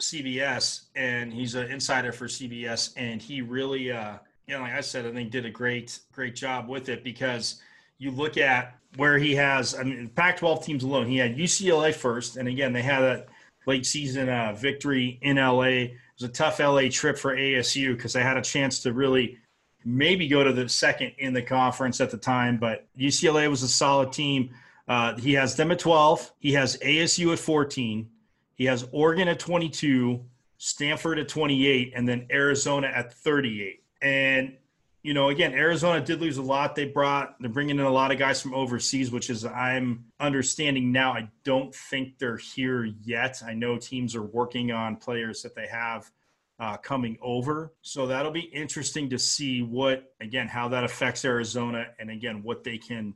CBS, 0.00 0.86
and 0.96 1.30
he's 1.30 1.54
an 1.54 1.70
insider 1.70 2.10
for 2.10 2.26
CBS. 2.26 2.94
And 2.96 3.20
he 3.20 3.42
really, 3.42 3.92
uh, 3.92 4.14
you 4.46 4.56
know, 4.56 4.62
like 4.62 4.72
I 4.72 4.80
said, 4.80 5.04
I 5.04 5.12
think 5.12 5.30
did 5.30 5.44
a 5.44 5.50
great, 5.50 5.98
great 6.12 6.34
job 6.34 6.68
with 6.68 6.88
it 6.88 7.04
because 7.04 7.60
you 7.98 8.10
look 8.10 8.38
at 8.38 8.74
where 8.96 9.18
he 9.18 9.34
has, 9.34 9.74
I 9.74 9.82
mean, 9.82 10.08
Pac 10.08 10.38
12 10.38 10.64
teams 10.64 10.82
alone, 10.84 11.06
he 11.06 11.18
had 11.18 11.36
UCLA 11.36 11.94
first. 11.94 12.38
And 12.38 12.48
again, 12.48 12.72
they 12.72 12.82
had 12.82 13.02
a 13.02 13.26
late 13.66 13.86
season 13.86 14.28
uh, 14.28 14.52
victory 14.52 15.18
in 15.22 15.36
LA. 15.36 15.62
It 15.62 15.92
was 16.18 16.28
a 16.28 16.32
tough 16.32 16.58
LA 16.58 16.88
trip 16.90 17.18
for 17.18 17.36
ASU 17.36 17.96
because 17.96 18.12
they 18.12 18.22
had 18.22 18.36
a 18.36 18.42
chance 18.42 18.82
to 18.82 18.92
really 18.92 19.38
maybe 19.84 20.28
go 20.28 20.44
to 20.44 20.52
the 20.52 20.68
second 20.68 21.12
in 21.18 21.32
the 21.32 21.42
conference 21.42 22.00
at 22.00 22.10
the 22.10 22.16
time. 22.16 22.58
But 22.58 22.86
UCLA 22.98 23.48
was 23.48 23.62
a 23.62 23.68
solid 23.68 24.12
team. 24.12 24.50
Uh, 24.88 25.16
he 25.16 25.34
has 25.34 25.54
them 25.56 25.70
at 25.70 25.78
12. 25.78 26.32
He 26.38 26.52
has 26.52 26.76
ASU 26.78 27.32
at 27.32 27.38
14. 27.38 28.08
He 28.54 28.64
has 28.66 28.86
Oregon 28.92 29.28
at 29.28 29.38
22, 29.38 30.22
Stanford 30.58 31.18
at 31.18 31.28
28, 31.28 31.92
and 31.94 32.08
then 32.08 32.26
Arizona 32.30 32.88
at 32.88 33.12
38. 33.12 33.82
And 34.02 34.56
you 35.02 35.14
know, 35.14 35.30
again, 35.30 35.54
Arizona 35.54 36.04
did 36.04 36.20
lose 36.20 36.36
a 36.36 36.42
lot. 36.42 36.74
They 36.74 36.84
brought 36.84 37.36
they're 37.40 37.48
bringing 37.48 37.78
in 37.78 37.86
a 37.86 37.90
lot 37.90 38.12
of 38.12 38.18
guys 38.18 38.40
from 38.40 38.52
overseas, 38.52 39.10
which 39.10 39.30
is 39.30 39.46
I'm 39.46 40.04
understanding 40.18 40.92
now. 40.92 41.12
I 41.12 41.30
don't 41.42 41.74
think 41.74 42.18
they're 42.18 42.36
here 42.36 42.84
yet. 43.02 43.42
I 43.44 43.54
know 43.54 43.78
teams 43.78 44.14
are 44.14 44.22
working 44.22 44.72
on 44.72 44.96
players 44.96 45.42
that 45.42 45.54
they 45.54 45.66
have 45.68 46.10
uh, 46.58 46.76
coming 46.76 47.16
over, 47.22 47.72
so 47.80 48.06
that'll 48.06 48.30
be 48.30 48.40
interesting 48.40 49.08
to 49.08 49.18
see 49.18 49.62
what 49.62 50.12
again 50.20 50.48
how 50.48 50.68
that 50.68 50.84
affects 50.84 51.24
Arizona 51.24 51.86
and 51.98 52.10
again 52.10 52.42
what 52.42 52.62
they 52.62 52.76
can 52.76 53.14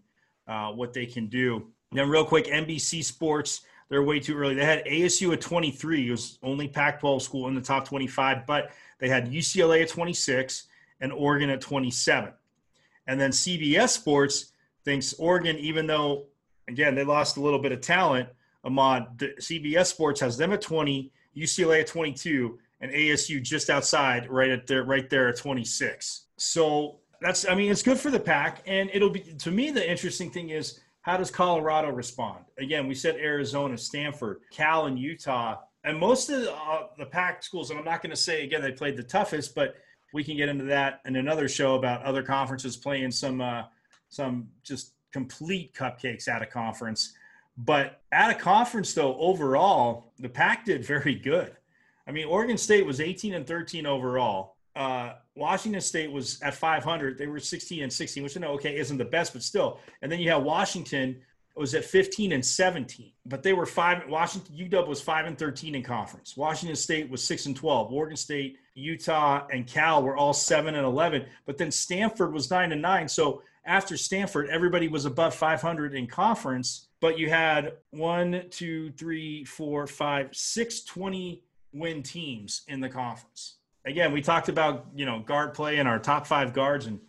uh, 0.48 0.70
what 0.70 0.94
they 0.94 1.04
can 1.04 1.26
do. 1.26 1.70
Then 1.92 2.08
real 2.08 2.24
quick, 2.24 2.46
NBC 2.46 3.04
Sports. 3.04 3.62
They're 3.90 4.02
way 4.02 4.18
too 4.18 4.36
early. 4.36 4.54
They 4.54 4.64
had 4.64 4.82
ASU 4.86 5.34
at 5.34 5.42
23. 5.42 6.08
It 6.08 6.10
was 6.10 6.38
only 6.42 6.66
Pac-12 6.66 7.20
school 7.20 7.48
in 7.48 7.54
the 7.54 7.60
top 7.60 7.86
25, 7.86 8.46
but 8.46 8.70
they 8.98 9.10
had 9.10 9.30
UCLA 9.30 9.82
at 9.82 9.90
26 9.90 10.68
and 11.00 11.12
Oregon 11.12 11.50
at 11.50 11.60
27. 11.60 12.32
And 13.06 13.20
then 13.20 13.30
CBS 13.30 13.90
Sports 13.90 14.52
thinks 14.84 15.14
Oregon, 15.14 15.56
even 15.58 15.86
though, 15.86 16.26
again, 16.68 16.94
they 16.94 17.04
lost 17.04 17.36
a 17.36 17.40
little 17.40 17.58
bit 17.58 17.72
of 17.72 17.80
talent, 17.80 18.28
Ahmad, 18.64 19.18
CBS 19.18 19.86
Sports 19.86 20.20
has 20.20 20.36
them 20.36 20.52
at 20.52 20.62
20, 20.62 21.12
UCLA 21.36 21.80
at 21.80 21.86
22, 21.86 22.58
and 22.80 22.90
ASU 22.90 23.42
just 23.42 23.70
outside, 23.70 24.28
right 24.30 24.50
at 24.50 24.66
there, 24.66 24.84
right 24.84 25.08
there 25.10 25.28
at 25.28 25.36
26. 25.36 26.24
So 26.36 26.96
that's, 27.20 27.46
I 27.46 27.54
mean, 27.54 27.70
it's 27.70 27.82
good 27.82 27.98
for 27.98 28.10
the 28.10 28.20
Pac, 28.20 28.62
and 28.66 28.90
it'll 28.92 29.10
be 29.10 29.20
to 29.20 29.50
me 29.50 29.70
the 29.70 29.88
interesting 29.88 30.30
thing 30.30 30.50
is 30.50 30.80
how 31.02 31.16
does 31.18 31.30
Colorado 31.30 31.90
respond? 31.90 32.44
Again, 32.58 32.86
we 32.86 32.94
said 32.94 33.16
Arizona, 33.16 33.76
Stanford, 33.76 34.40
Cal, 34.50 34.86
and 34.86 34.98
Utah, 34.98 35.58
and 35.84 35.98
most 35.98 36.30
of 36.30 36.40
the, 36.40 36.52
uh, 36.52 36.86
the 36.98 37.04
Pac 37.04 37.42
schools. 37.42 37.68
And 37.70 37.78
I'm 37.78 37.84
not 37.84 38.02
going 38.02 38.10
to 38.10 38.16
say 38.16 38.42
again 38.42 38.62
they 38.62 38.72
played 38.72 38.96
the 38.96 39.02
toughest, 39.02 39.54
but 39.54 39.74
we 40.14 40.22
can 40.22 40.36
get 40.36 40.48
into 40.48 40.64
that 40.64 41.00
in 41.04 41.16
another 41.16 41.48
show 41.48 41.74
about 41.74 42.02
other 42.04 42.22
conferences 42.22 42.76
playing 42.76 43.10
some 43.10 43.40
uh, 43.40 43.64
some 44.08 44.48
just 44.62 44.92
complete 45.12 45.74
cupcakes 45.74 46.28
at 46.28 46.40
a 46.40 46.46
conference. 46.46 47.14
But 47.58 48.00
at 48.12 48.30
a 48.30 48.34
conference, 48.34 48.94
though, 48.94 49.16
overall, 49.18 50.12
the 50.18 50.28
Pac 50.28 50.64
did 50.64 50.84
very 50.84 51.16
good. 51.16 51.56
I 52.06 52.12
mean, 52.12 52.26
Oregon 52.26 52.56
State 52.56 52.86
was 52.86 53.00
18 53.00 53.34
and 53.34 53.46
13 53.46 53.86
overall. 53.86 54.56
Uh, 54.76 55.14
Washington 55.34 55.80
State 55.80 56.10
was 56.10 56.40
at 56.42 56.54
500. 56.54 57.18
They 57.18 57.26
were 57.26 57.40
16 57.40 57.82
and 57.82 57.92
16, 57.92 58.22
which 58.22 58.36
I 58.36 58.40
know, 58.40 58.52
okay, 58.52 58.76
isn't 58.76 58.96
the 58.96 59.04
best, 59.04 59.32
but 59.32 59.42
still. 59.42 59.80
And 60.02 60.10
then 60.10 60.20
you 60.20 60.30
have 60.30 60.42
Washington 60.42 61.22
was 61.60 61.74
at 61.74 61.84
15 61.84 62.32
and 62.32 62.44
17, 62.44 63.12
but 63.26 63.42
they 63.42 63.52
were 63.52 63.66
five. 63.66 64.02
Washington 64.08 64.56
UW 64.56 64.88
was 64.88 65.00
five 65.00 65.26
and 65.26 65.38
13 65.38 65.74
in 65.74 65.82
conference. 65.82 66.36
Washington 66.36 66.76
State 66.76 67.08
was 67.08 67.22
six 67.22 67.46
and 67.46 67.56
12. 67.56 67.92
Oregon 67.92 68.16
State, 68.16 68.58
Utah, 68.74 69.46
and 69.52 69.66
Cal 69.66 70.02
were 70.02 70.16
all 70.16 70.32
seven 70.32 70.74
and 70.74 70.84
11. 70.84 71.26
But 71.46 71.56
then 71.56 71.70
Stanford 71.70 72.32
was 72.32 72.50
nine 72.50 72.72
and 72.72 72.82
nine. 72.82 73.08
So 73.08 73.42
after 73.64 73.96
Stanford, 73.96 74.48
everybody 74.50 74.88
was 74.88 75.04
above 75.04 75.34
500 75.34 75.94
in 75.94 76.06
conference. 76.06 76.88
But 77.00 77.18
you 77.18 77.30
had 77.30 77.74
one, 77.90 78.44
two, 78.50 78.90
three, 78.92 79.44
four, 79.44 79.86
five, 79.86 80.30
six 80.32 80.80
20 80.82 81.42
win 81.72 82.02
teams 82.02 82.62
in 82.66 82.80
the 82.80 82.88
conference. 82.88 83.56
Again, 83.84 84.12
we 84.12 84.22
talked 84.22 84.48
about 84.48 84.86
you 84.94 85.04
know 85.04 85.20
guard 85.20 85.54
play 85.54 85.76
and 85.76 85.88
our 85.88 85.98
top 85.98 86.26
five 86.26 86.52
guards 86.52 86.86
and 86.86 87.00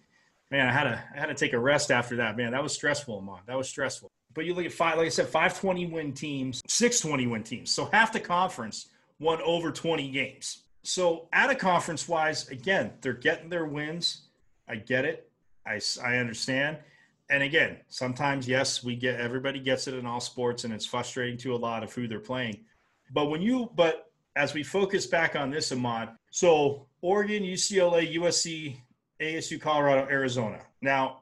man, 0.51 0.67
I 0.67 0.71
had 0.71 0.83
to 0.83 1.03
I 1.15 1.19
had 1.19 1.27
to 1.27 1.33
take 1.33 1.53
a 1.53 1.59
rest 1.59 1.91
after 1.91 2.17
that. 2.17 2.35
Man, 2.35 2.51
that 2.51 2.61
was 2.61 2.73
stressful, 2.73 3.21
Mon. 3.21 3.39
That 3.47 3.57
was 3.57 3.69
stressful. 3.69 4.11
But 4.35 4.45
you 4.45 4.53
look 4.53 4.65
at 4.65 4.73
five, 4.73 4.97
like 4.97 5.07
I 5.07 5.09
said, 5.09 5.27
five 5.27 5.59
twenty 5.59 5.87
win 5.87 6.13
teams, 6.13 6.61
six 6.67 6.99
twenty 6.99 7.25
win 7.25 7.41
teams. 7.41 7.71
So 7.71 7.85
half 7.85 8.13
the 8.13 8.19
conference 8.19 8.89
won 9.19 9.41
over 9.41 9.71
20 9.71 10.09
games. 10.11 10.63
So 10.83 11.27
at 11.33 11.49
a 11.49 11.55
conference 11.55 12.07
wise, 12.07 12.47
again, 12.49 12.93
they're 13.01 13.13
getting 13.13 13.49
their 13.49 13.65
wins. 13.65 14.23
I 14.67 14.75
get 14.75 15.05
it. 15.05 15.29
I, 15.65 15.79
I 16.03 16.17
understand. 16.17 16.77
And 17.29 17.41
again, 17.41 17.77
sometimes, 17.87 18.47
yes, 18.47 18.83
we 18.83 18.95
get 18.95 19.19
everybody 19.19 19.59
gets 19.59 19.87
it 19.87 19.95
in 19.95 20.05
all 20.05 20.19
sports 20.19 20.63
and 20.63 20.73
it's 20.73 20.85
frustrating 20.85 21.37
to 21.39 21.55
a 21.55 21.57
lot 21.57 21.83
of 21.83 21.91
who 21.91 22.07
they're 22.07 22.19
playing. 22.19 22.59
But 23.11 23.29
when 23.29 23.41
you, 23.41 23.71
but 23.75 24.11
as 24.35 24.53
we 24.53 24.61
focus 24.61 25.07
back 25.07 25.35
on 25.35 25.49
this, 25.49 25.71
Ahmad, 25.71 26.09
so 26.29 26.85
Oregon, 27.01 27.41
UCLA, 27.41 28.15
USC, 28.15 28.77
ASU, 29.19 29.59
Colorado, 29.59 30.07
Arizona. 30.09 30.59
Now, 30.81 31.21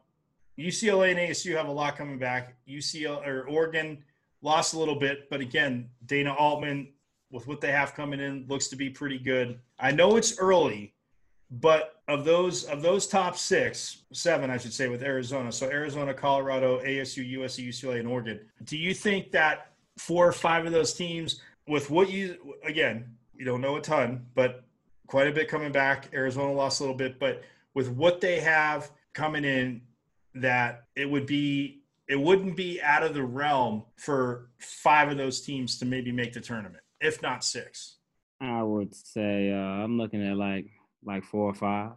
UCLA 0.58 1.12
and 1.12 1.20
ASU 1.20 1.56
have 1.56 1.68
a 1.68 1.72
lot 1.72 1.98
coming 1.98 2.20
back. 2.20 2.56
UCLA 2.68 3.26
or 3.28 3.48
Oregon 3.48 4.04
lost 4.42 4.74
a 4.74 4.80
little 4.80 4.96
bit, 5.00 5.30
but 5.30 5.42
again, 5.42 5.90
Dana 6.06 6.34
Altman 6.34 6.90
with 7.32 7.48
what 7.48 7.62
they 7.62 7.72
have 7.72 7.96
coming 7.96 8.20
in 8.20 8.46
looks 8.48 8.68
to 8.68 8.76
be 8.76 8.90
pretty 8.90 9.18
good. 9.18 9.60
I 9.80 9.92
know 9.92 10.18
it's 10.18 10.38
early, 10.38 10.94
but 11.50 12.02
of 12.08 12.26
those 12.26 12.66
of 12.66 12.82
those 12.82 13.08
top 13.08 13.38
six, 13.38 14.04
seven, 14.14 14.52
I 14.52 14.58
should 14.58 14.74
say, 14.74 14.88
with 14.88 15.02
Arizona. 15.02 15.52
So 15.52 15.68
Arizona, 15.68 16.14
Colorado, 16.14 16.80
ASU, 16.82 17.28
USC, 17.40 17.68
UCLA, 17.68 18.00
and 18.00 18.08
Oregon. 18.08 18.40
Do 18.66 18.78
you 18.78 18.94
think 18.94 19.32
that 19.32 19.72
four 19.98 20.28
or 20.28 20.32
five 20.32 20.66
of 20.66 20.72
those 20.72 20.94
teams, 20.94 21.42
with 21.68 21.90
what 21.90 22.10
you 22.12 22.56
again, 22.64 23.16
you 23.36 23.46
don't 23.46 23.62
know 23.62 23.78
a 23.78 23.82
ton, 23.82 24.26
but 24.36 24.64
quite 25.08 25.28
a 25.28 25.32
bit 25.32 25.48
coming 25.48 25.72
back. 25.72 26.10
Arizona 26.14 26.52
lost 26.52 26.80
a 26.80 26.84
little 26.84 26.96
bit, 26.96 27.20
but 27.20 27.44
with 27.74 27.90
what 27.90 28.22
they 28.22 28.40
have 28.40 28.92
coming 29.14 29.44
in 29.44 29.82
that 30.36 30.84
it 30.96 31.10
would 31.10 31.26
be 31.26 31.82
it 32.08 32.20
wouldn't 32.20 32.58
be 32.58 32.82
out 32.82 33.04
of 33.04 33.14
the 33.14 33.24
realm 33.24 33.84
for 33.96 34.50
five 34.60 35.10
of 35.10 35.18
those 35.18 35.42
teams 35.42 35.80
to 35.80 35.86
maybe 35.86 36.12
make 36.12 36.34
the 36.34 36.42
tournament, 36.42 36.84
if 37.00 37.22
not 37.22 37.44
six. 37.44 37.96
I 38.42 38.62
would 38.62 38.94
say 38.94 39.52
uh, 39.52 39.56
I'm 39.56 39.98
looking 39.98 40.26
at 40.26 40.38
like 40.38 40.68
like 41.04 41.24
four 41.24 41.50
or 41.50 41.54
five. 41.54 41.92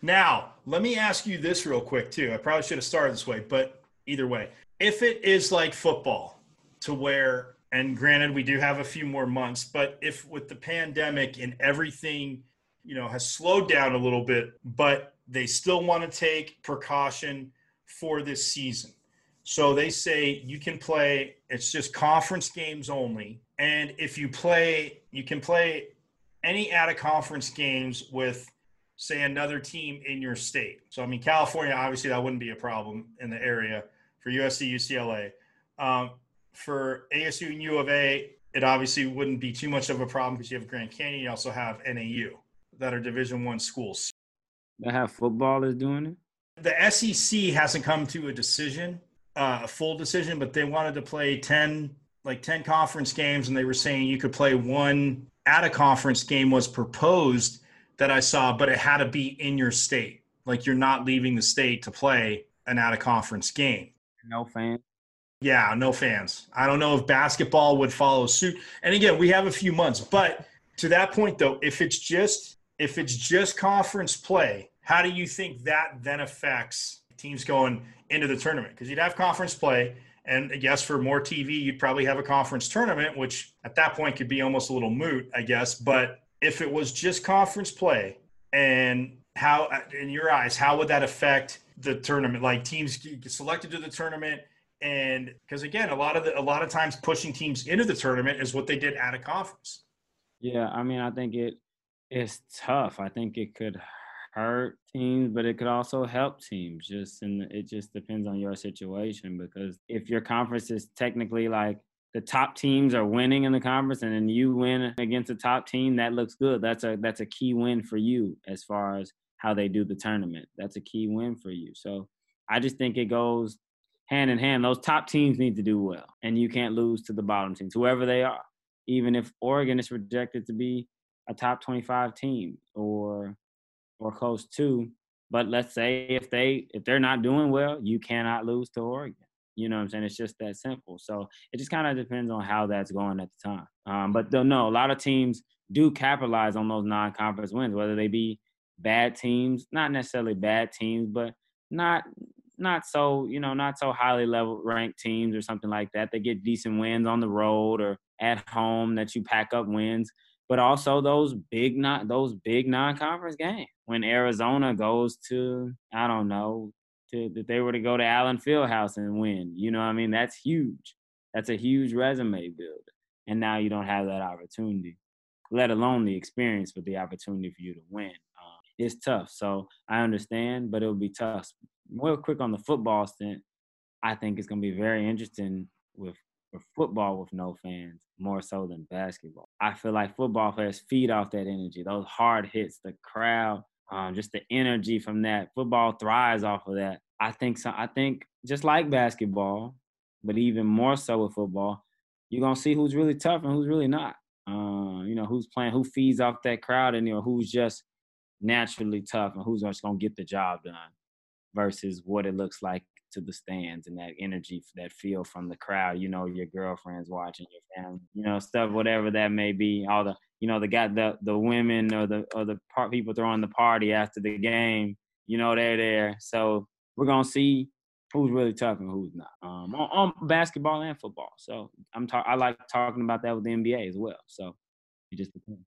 Now, 0.00 0.54
let 0.64 0.82
me 0.82 0.96
ask 0.96 1.26
you 1.26 1.38
this 1.38 1.66
real 1.66 1.80
quick 1.80 2.10
too. 2.10 2.32
I 2.32 2.36
probably 2.36 2.62
should 2.62 2.78
have 2.78 2.84
started 2.84 3.12
this 3.12 3.26
way, 3.26 3.40
but 3.40 3.82
either 4.06 4.26
way, 4.26 4.50
if 4.78 5.02
it 5.02 5.24
is 5.24 5.50
like 5.50 5.74
football, 5.74 6.38
to 6.80 6.94
where 6.94 7.56
and 7.72 7.96
granted 7.96 8.34
we 8.34 8.42
do 8.42 8.58
have 8.58 8.78
a 8.78 8.84
few 8.84 9.04
more 9.04 9.26
months, 9.26 9.64
but 9.64 9.98
if 10.00 10.26
with 10.26 10.48
the 10.48 10.54
pandemic 10.54 11.38
and 11.38 11.54
everything, 11.60 12.42
you 12.84 12.94
know, 12.94 13.08
has 13.08 13.28
slowed 13.28 13.68
down 13.68 13.94
a 13.94 13.98
little 13.98 14.24
bit, 14.24 14.54
but 14.64 15.14
they 15.28 15.46
still 15.46 15.84
want 15.84 16.10
to 16.10 16.18
take 16.18 16.62
precaution 16.62 17.52
for 17.86 18.22
this 18.22 18.46
season. 18.46 18.92
So 19.44 19.74
they 19.74 19.90
say 19.90 20.42
you 20.44 20.58
can 20.58 20.78
play, 20.78 21.36
it's 21.48 21.72
just 21.72 21.94
conference 21.94 22.50
games 22.50 22.90
only. 22.90 23.40
And 23.58 23.94
if 23.98 24.18
you 24.18 24.28
play, 24.28 25.00
you 25.10 25.24
can 25.24 25.40
play 25.40 25.88
any 26.44 26.72
out 26.72 26.88
of 26.88 26.96
conference 26.96 27.50
games 27.50 28.04
with, 28.12 28.46
say, 28.96 29.22
another 29.22 29.58
team 29.58 30.02
in 30.06 30.20
your 30.20 30.36
state. 30.36 30.80
So, 30.90 31.02
I 31.02 31.06
mean, 31.06 31.22
California, 31.22 31.74
obviously, 31.74 32.10
that 32.10 32.22
wouldn't 32.22 32.40
be 32.40 32.50
a 32.50 32.56
problem 32.56 33.06
in 33.20 33.30
the 33.30 33.42
area 33.42 33.84
for 34.20 34.30
USC, 34.30 34.72
UCLA. 34.72 35.32
Um, 35.78 36.10
for 36.52 37.06
ASU 37.14 37.46
and 37.48 37.62
U 37.62 37.78
of 37.78 37.88
A, 37.88 38.32
it 38.54 38.64
obviously 38.64 39.06
wouldn't 39.06 39.40
be 39.40 39.52
too 39.52 39.68
much 39.68 39.90
of 39.90 40.00
a 40.00 40.06
problem 40.06 40.36
because 40.36 40.50
you 40.50 40.58
have 40.58 40.68
Grand 40.68 40.90
Canyon. 40.90 41.22
You 41.22 41.30
also 41.30 41.50
have 41.50 41.80
NAU 41.86 42.38
that 42.78 42.94
are 42.94 43.00
Division 43.00 43.44
One 43.44 43.58
schools. 43.58 44.12
They 44.78 44.92
have 44.92 45.10
footballers 45.10 45.74
doing 45.74 46.06
it. 46.06 46.16
The 46.62 46.90
SEC 46.90 47.40
hasn't 47.54 47.84
come 47.84 48.06
to 48.08 48.28
a 48.28 48.32
decision, 48.32 49.00
uh, 49.36 49.60
a 49.64 49.68
full 49.68 49.96
decision, 49.96 50.38
but 50.38 50.52
they 50.52 50.64
wanted 50.64 50.94
to 50.94 51.02
play 51.02 51.38
ten, 51.38 51.94
like 52.24 52.42
ten 52.42 52.64
conference 52.64 53.12
games, 53.12 53.48
and 53.48 53.56
they 53.56 53.64
were 53.64 53.74
saying 53.74 54.06
you 54.06 54.18
could 54.18 54.32
play 54.32 54.54
one 54.54 55.26
at 55.46 55.64
a 55.64 55.70
conference 55.70 56.24
game 56.24 56.50
was 56.50 56.68
proposed 56.68 57.62
that 57.96 58.10
I 58.10 58.20
saw, 58.20 58.56
but 58.56 58.68
it 58.68 58.78
had 58.78 58.98
to 58.98 59.06
be 59.06 59.28
in 59.40 59.56
your 59.56 59.70
state. 59.70 60.22
Like 60.44 60.66
you're 60.66 60.74
not 60.74 61.04
leaving 61.04 61.34
the 61.34 61.42
state 61.42 61.82
to 61.84 61.90
play 61.90 62.44
an 62.66 62.78
out 62.78 62.92
of 62.92 62.98
conference 62.98 63.50
game. 63.50 63.90
No 64.26 64.44
fans. 64.44 64.80
Yeah, 65.40 65.72
no 65.76 65.92
fans. 65.92 66.48
I 66.54 66.66
don't 66.66 66.78
know 66.78 66.96
if 66.96 67.06
basketball 67.06 67.78
would 67.78 67.92
follow 67.92 68.26
suit. 68.26 68.56
And 68.82 68.94
again, 68.94 69.18
we 69.18 69.28
have 69.30 69.46
a 69.46 69.50
few 69.50 69.72
months, 69.72 70.00
but 70.00 70.46
to 70.78 70.88
that 70.88 71.12
point 71.12 71.38
though, 71.38 71.58
if 71.62 71.80
it's 71.80 71.98
just 71.98 72.57
if 72.78 72.98
it's 72.98 73.16
just 73.16 73.56
conference 73.56 74.16
play, 74.16 74.70
how 74.82 75.02
do 75.02 75.08
you 75.08 75.26
think 75.26 75.64
that 75.64 75.98
then 76.02 76.20
affects 76.20 77.00
teams 77.16 77.44
going 77.44 77.82
into 78.10 78.26
the 78.26 78.36
tournament? 78.36 78.74
Because 78.74 78.88
you'd 78.88 78.98
have 78.98 79.16
conference 79.16 79.54
play, 79.54 79.96
and 80.24 80.52
I 80.52 80.56
guess 80.56 80.82
for 80.82 80.98
more 80.98 81.20
TV, 81.20 81.60
you'd 81.60 81.78
probably 81.78 82.04
have 82.04 82.18
a 82.18 82.22
conference 82.22 82.68
tournament, 82.68 83.16
which 83.16 83.52
at 83.64 83.74
that 83.74 83.94
point 83.94 84.16
could 84.16 84.28
be 84.28 84.40
almost 84.40 84.70
a 84.70 84.72
little 84.72 84.90
moot, 84.90 85.28
I 85.34 85.42
guess. 85.42 85.74
But 85.74 86.20
if 86.40 86.60
it 86.60 86.70
was 86.70 86.92
just 86.92 87.24
conference 87.24 87.70
play, 87.70 88.18
and 88.52 89.18
how, 89.36 89.68
in 89.98 90.10
your 90.10 90.30
eyes, 90.30 90.56
how 90.56 90.78
would 90.78 90.88
that 90.88 91.02
affect 91.02 91.60
the 91.78 91.96
tournament? 91.96 92.42
Like 92.42 92.64
teams 92.64 92.96
get 92.96 93.30
selected 93.30 93.70
to 93.72 93.78
the 93.78 93.90
tournament, 93.90 94.42
and 94.80 95.34
because 95.46 95.64
again, 95.64 95.90
a 95.90 95.96
lot 95.96 96.16
of 96.16 96.24
the, 96.24 96.38
a 96.38 96.40
lot 96.40 96.62
of 96.62 96.68
times 96.68 96.96
pushing 96.96 97.32
teams 97.32 97.66
into 97.66 97.84
the 97.84 97.94
tournament 97.94 98.40
is 98.40 98.54
what 98.54 98.66
they 98.66 98.78
did 98.78 98.94
at 98.94 99.14
a 99.14 99.18
conference. 99.18 99.82
Yeah, 100.40 100.68
I 100.68 100.82
mean, 100.82 101.00
I 101.00 101.10
think 101.10 101.34
it 101.34 101.54
it's 102.10 102.40
tough. 102.56 103.00
I 103.00 103.08
think 103.08 103.36
it 103.36 103.54
could 103.54 103.80
hurt 104.32 104.78
teams, 104.92 105.30
but 105.30 105.44
it 105.44 105.58
could 105.58 105.66
also 105.66 106.04
help 106.04 106.40
teams. 106.40 106.86
Just 106.86 107.22
and 107.22 107.42
it 107.50 107.68
just 107.68 107.92
depends 107.92 108.26
on 108.26 108.38
your 108.38 108.54
situation 108.54 109.38
because 109.38 109.78
if 109.88 110.08
your 110.08 110.20
conference 110.20 110.70
is 110.70 110.88
technically 110.96 111.48
like 111.48 111.78
the 112.14 112.20
top 112.20 112.54
teams 112.54 112.94
are 112.94 113.04
winning 113.04 113.44
in 113.44 113.52
the 113.52 113.60
conference 113.60 114.02
and 114.02 114.12
then 114.12 114.28
you 114.28 114.54
win 114.54 114.94
against 114.98 115.28
the 115.28 115.34
top 115.34 115.66
team, 115.66 115.96
that 115.96 116.12
looks 116.12 116.34
good. 116.34 116.62
That's 116.62 116.84
a 116.84 116.96
that's 117.00 117.20
a 117.20 117.26
key 117.26 117.54
win 117.54 117.82
for 117.82 117.96
you 117.96 118.36
as 118.46 118.64
far 118.64 118.98
as 118.98 119.12
how 119.36 119.54
they 119.54 119.68
do 119.68 119.84
the 119.84 119.94
tournament. 119.94 120.48
That's 120.56 120.76
a 120.76 120.80
key 120.80 121.08
win 121.08 121.36
for 121.36 121.50
you. 121.50 121.72
So 121.74 122.08
I 122.48 122.60
just 122.60 122.78
think 122.78 122.96
it 122.96 123.06
goes 123.06 123.58
hand 124.06 124.30
in 124.30 124.38
hand. 124.38 124.64
Those 124.64 124.80
top 124.80 125.06
teams 125.06 125.38
need 125.38 125.56
to 125.56 125.62
do 125.62 125.80
well, 125.80 126.06
and 126.22 126.38
you 126.38 126.48
can't 126.48 126.74
lose 126.74 127.02
to 127.02 127.12
the 127.12 127.22
bottom 127.22 127.54
teams, 127.54 127.74
whoever 127.74 128.06
they 128.06 128.22
are. 128.22 128.42
Even 128.86 129.14
if 129.14 129.30
Oregon 129.42 129.78
is 129.78 129.88
projected 129.88 130.46
to 130.46 130.54
be 130.54 130.88
a 131.28 131.34
top 131.34 131.60
25 131.60 132.14
team 132.14 132.58
or 132.74 133.36
or 134.00 134.12
close 134.12 134.46
to. 134.46 134.88
But 135.30 135.48
let's 135.48 135.74
say 135.74 136.06
if 136.08 136.30
they 136.30 136.66
if 136.72 136.84
they're 136.84 137.00
not 137.00 137.22
doing 137.22 137.50
well, 137.50 137.78
you 137.82 137.98
cannot 137.98 138.46
lose 138.46 138.70
to 138.70 138.80
Oregon. 138.80 139.16
You 139.56 139.68
know 139.68 139.76
what 139.76 139.82
I'm 139.82 139.88
saying? 139.90 140.04
It's 140.04 140.16
just 140.16 140.36
that 140.38 140.56
simple. 140.56 140.98
So 140.98 141.28
it 141.52 141.58
just 141.58 141.70
kind 141.70 141.86
of 141.86 141.96
depends 141.96 142.30
on 142.30 142.42
how 142.42 142.66
that's 142.66 142.92
going 142.92 143.20
at 143.20 143.28
the 143.28 143.48
time. 143.48 143.66
Um, 143.86 144.12
but 144.12 144.32
no, 144.32 144.68
a 144.68 144.70
lot 144.70 144.90
of 144.90 144.98
teams 144.98 145.42
do 145.70 145.90
capitalize 145.90 146.54
on 146.54 146.68
those 146.68 146.84
non-conference 146.84 147.52
wins, 147.52 147.74
whether 147.74 147.96
they 147.96 148.06
be 148.06 148.38
bad 148.78 149.16
teams, 149.16 149.66
not 149.72 149.90
necessarily 149.90 150.34
bad 150.34 150.72
teams, 150.72 151.08
but 151.08 151.34
not 151.70 152.04
not 152.56 152.86
so 152.86 153.26
you 153.26 153.40
know 153.40 153.54
not 153.54 153.78
so 153.78 153.92
highly 153.92 154.26
level 154.26 154.60
ranked 154.64 154.98
teams 154.98 155.34
or 155.34 155.42
something 155.42 155.70
like 155.70 155.90
that. 155.92 156.10
They 156.10 156.20
get 156.20 156.42
decent 156.42 156.78
wins 156.78 157.06
on 157.06 157.20
the 157.20 157.28
road 157.28 157.80
or 157.80 157.98
at 158.20 158.48
home 158.48 158.94
that 158.94 159.14
you 159.14 159.22
pack 159.22 159.52
up 159.52 159.66
wins 159.66 160.10
but 160.48 160.58
also 160.58 161.00
those 161.00 161.34
big 161.34 161.76
not 161.76 162.08
those 162.08 162.34
big 162.34 162.66
non-conference 162.66 163.36
games 163.36 163.68
when 163.84 164.04
Arizona 164.04 164.74
goes 164.74 165.16
to 165.28 165.72
I 165.92 166.06
don't 166.06 166.28
know 166.28 166.72
to 167.12 167.30
that 167.34 167.46
they 167.48 167.60
were 167.60 167.72
to 167.72 167.80
go 167.80 167.96
to 167.96 168.04
Allen 168.04 168.38
Fieldhouse 168.38 168.96
and 168.96 169.18
win. 169.18 169.52
You 169.56 169.70
know 169.70 169.78
what 169.78 169.84
I 169.86 169.92
mean? 169.92 170.10
That's 170.10 170.36
huge. 170.36 170.94
That's 171.34 171.48
a 171.48 171.56
huge 171.56 171.92
resume 171.92 172.48
builder. 172.48 172.92
And 173.26 173.40
now 173.40 173.58
you 173.58 173.68
don't 173.68 173.86
have 173.86 174.06
that 174.06 174.22
opportunity, 174.22 174.98
let 175.50 175.70
alone 175.70 176.04
the 176.04 176.16
experience 176.16 176.72
with 176.74 176.84
the 176.84 176.96
opportunity 176.96 177.50
for 177.50 177.62
you 177.62 177.74
to 177.74 177.80
win. 177.90 178.06
Um, 178.06 178.58
it's 178.78 178.96
tough. 178.96 179.30
So 179.30 179.68
I 179.88 180.00
understand, 180.00 180.70
but 180.70 180.82
it 180.82 180.86
will 180.86 180.94
be 180.94 181.10
tough. 181.10 181.50
Real 181.90 182.16
quick 182.16 182.40
on 182.40 182.52
the 182.52 182.58
football 182.58 183.06
stint, 183.06 183.42
I 184.02 184.14
think 184.14 184.38
it's 184.38 184.48
going 184.48 184.62
to 184.62 184.68
be 184.70 184.76
very 184.76 185.08
interesting 185.08 185.68
with 185.96 186.16
for 186.50 186.60
football 186.74 187.18
with 187.18 187.32
no 187.32 187.56
fans 187.62 188.00
more 188.18 188.42
so 188.42 188.66
than 188.66 188.86
basketball. 188.90 189.48
I 189.60 189.74
feel 189.74 189.92
like 189.92 190.16
football 190.16 190.52
players 190.52 190.82
feed 190.88 191.10
off 191.10 191.30
that 191.30 191.46
energy, 191.46 191.82
those 191.82 192.06
hard 192.06 192.46
hits, 192.46 192.80
the 192.84 192.94
crowd, 193.02 193.62
um, 193.90 194.14
just 194.14 194.32
the 194.32 194.42
energy 194.50 194.98
from 194.98 195.22
that. 195.22 195.48
Football 195.54 195.92
thrives 195.92 196.44
off 196.44 196.66
of 196.66 196.76
that. 196.76 197.00
I 197.20 197.32
think 197.32 197.58
so. 197.58 197.72
I 197.76 197.86
think 197.86 198.24
just 198.46 198.64
like 198.64 198.90
basketball, 198.90 199.76
but 200.22 200.38
even 200.38 200.66
more 200.66 200.96
so 200.96 201.24
with 201.24 201.34
football, 201.34 201.84
you're 202.30 202.42
gonna 202.42 202.56
see 202.56 202.74
who's 202.74 202.94
really 202.94 203.14
tough 203.14 203.42
and 203.44 203.52
who's 203.52 203.68
really 203.68 203.88
not. 203.88 204.16
Uh, 204.48 205.02
you 205.02 205.14
know, 205.14 205.26
who's 205.26 205.46
playing, 205.46 205.72
who 205.72 205.84
feeds 205.84 206.20
off 206.20 206.36
that 206.44 206.62
crowd, 206.62 206.94
and 206.94 207.06
you 207.06 207.14
know, 207.14 207.22
who's 207.22 207.50
just 207.50 207.84
naturally 208.40 209.02
tough 209.02 209.34
and 209.34 209.44
who's 209.44 209.62
just 209.62 209.82
gonna 209.82 209.98
get 209.98 210.14
the 210.16 210.24
job 210.24 210.60
done 210.64 210.74
versus 211.54 212.02
what 212.04 212.26
it 212.26 212.36
looks 212.36 212.62
like 212.62 212.84
to 213.12 213.20
the 213.20 213.32
stands 213.32 213.86
and 213.86 213.98
that 213.98 214.12
energy, 214.18 214.62
that 214.76 214.92
feel 214.92 215.24
from 215.24 215.48
the 215.48 215.56
crowd. 215.56 215.98
You 215.98 216.08
know, 216.08 216.26
your 216.26 216.46
girlfriend's 216.46 217.10
watching, 217.10 217.46
your 217.50 217.84
family, 217.84 218.00
you 218.14 218.22
know, 218.22 218.38
stuff, 218.38 218.70
whatever 218.70 219.10
that 219.10 219.28
may 219.28 219.52
be. 219.52 219.86
All 219.88 220.04
the, 220.04 220.14
you 220.40 220.48
know, 220.48 220.60
the 220.60 220.68
guy, 220.68 220.88
the 220.88 221.18
the 221.22 221.36
women 221.36 221.92
or 221.94 222.06
the 222.06 222.26
or 222.34 222.44
the 222.44 222.58
part 222.74 222.90
people 222.90 223.14
throwing 223.14 223.40
the 223.40 223.48
party 223.48 223.92
after 223.92 224.20
the 224.20 224.38
game. 224.38 224.96
You 225.26 225.38
know, 225.38 225.54
they're 225.54 225.76
there. 225.76 226.16
So 226.20 226.66
we're 226.96 227.06
gonna 227.06 227.24
see 227.24 227.68
who's 228.12 228.30
really 228.30 228.52
tough 228.52 228.80
and 228.80 228.90
who's 228.90 229.12
not 229.14 229.30
um, 229.42 229.74
on, 229.74 230.12
on, 230.18 230.26
basketball 230.26 230.82
and 230.82 230.98
football. 230.98 231.32
So 231.36 231.70
I'm 231.94 232.06
ta- 232.06 232.24
I 232.26 232.36
like 232.36 232.56
talking 232.72 233.02
about 233.02 233.22
that 233.22 233.34
with 233.34 233.44
the 233.44 233.50
NBA 233.50 233.88
as 233.88 233.96
well. 233.96 234.18
So 234.26 234.54
it 235.12 235.16
just 235.16 235.32
depends. 235.32 235.60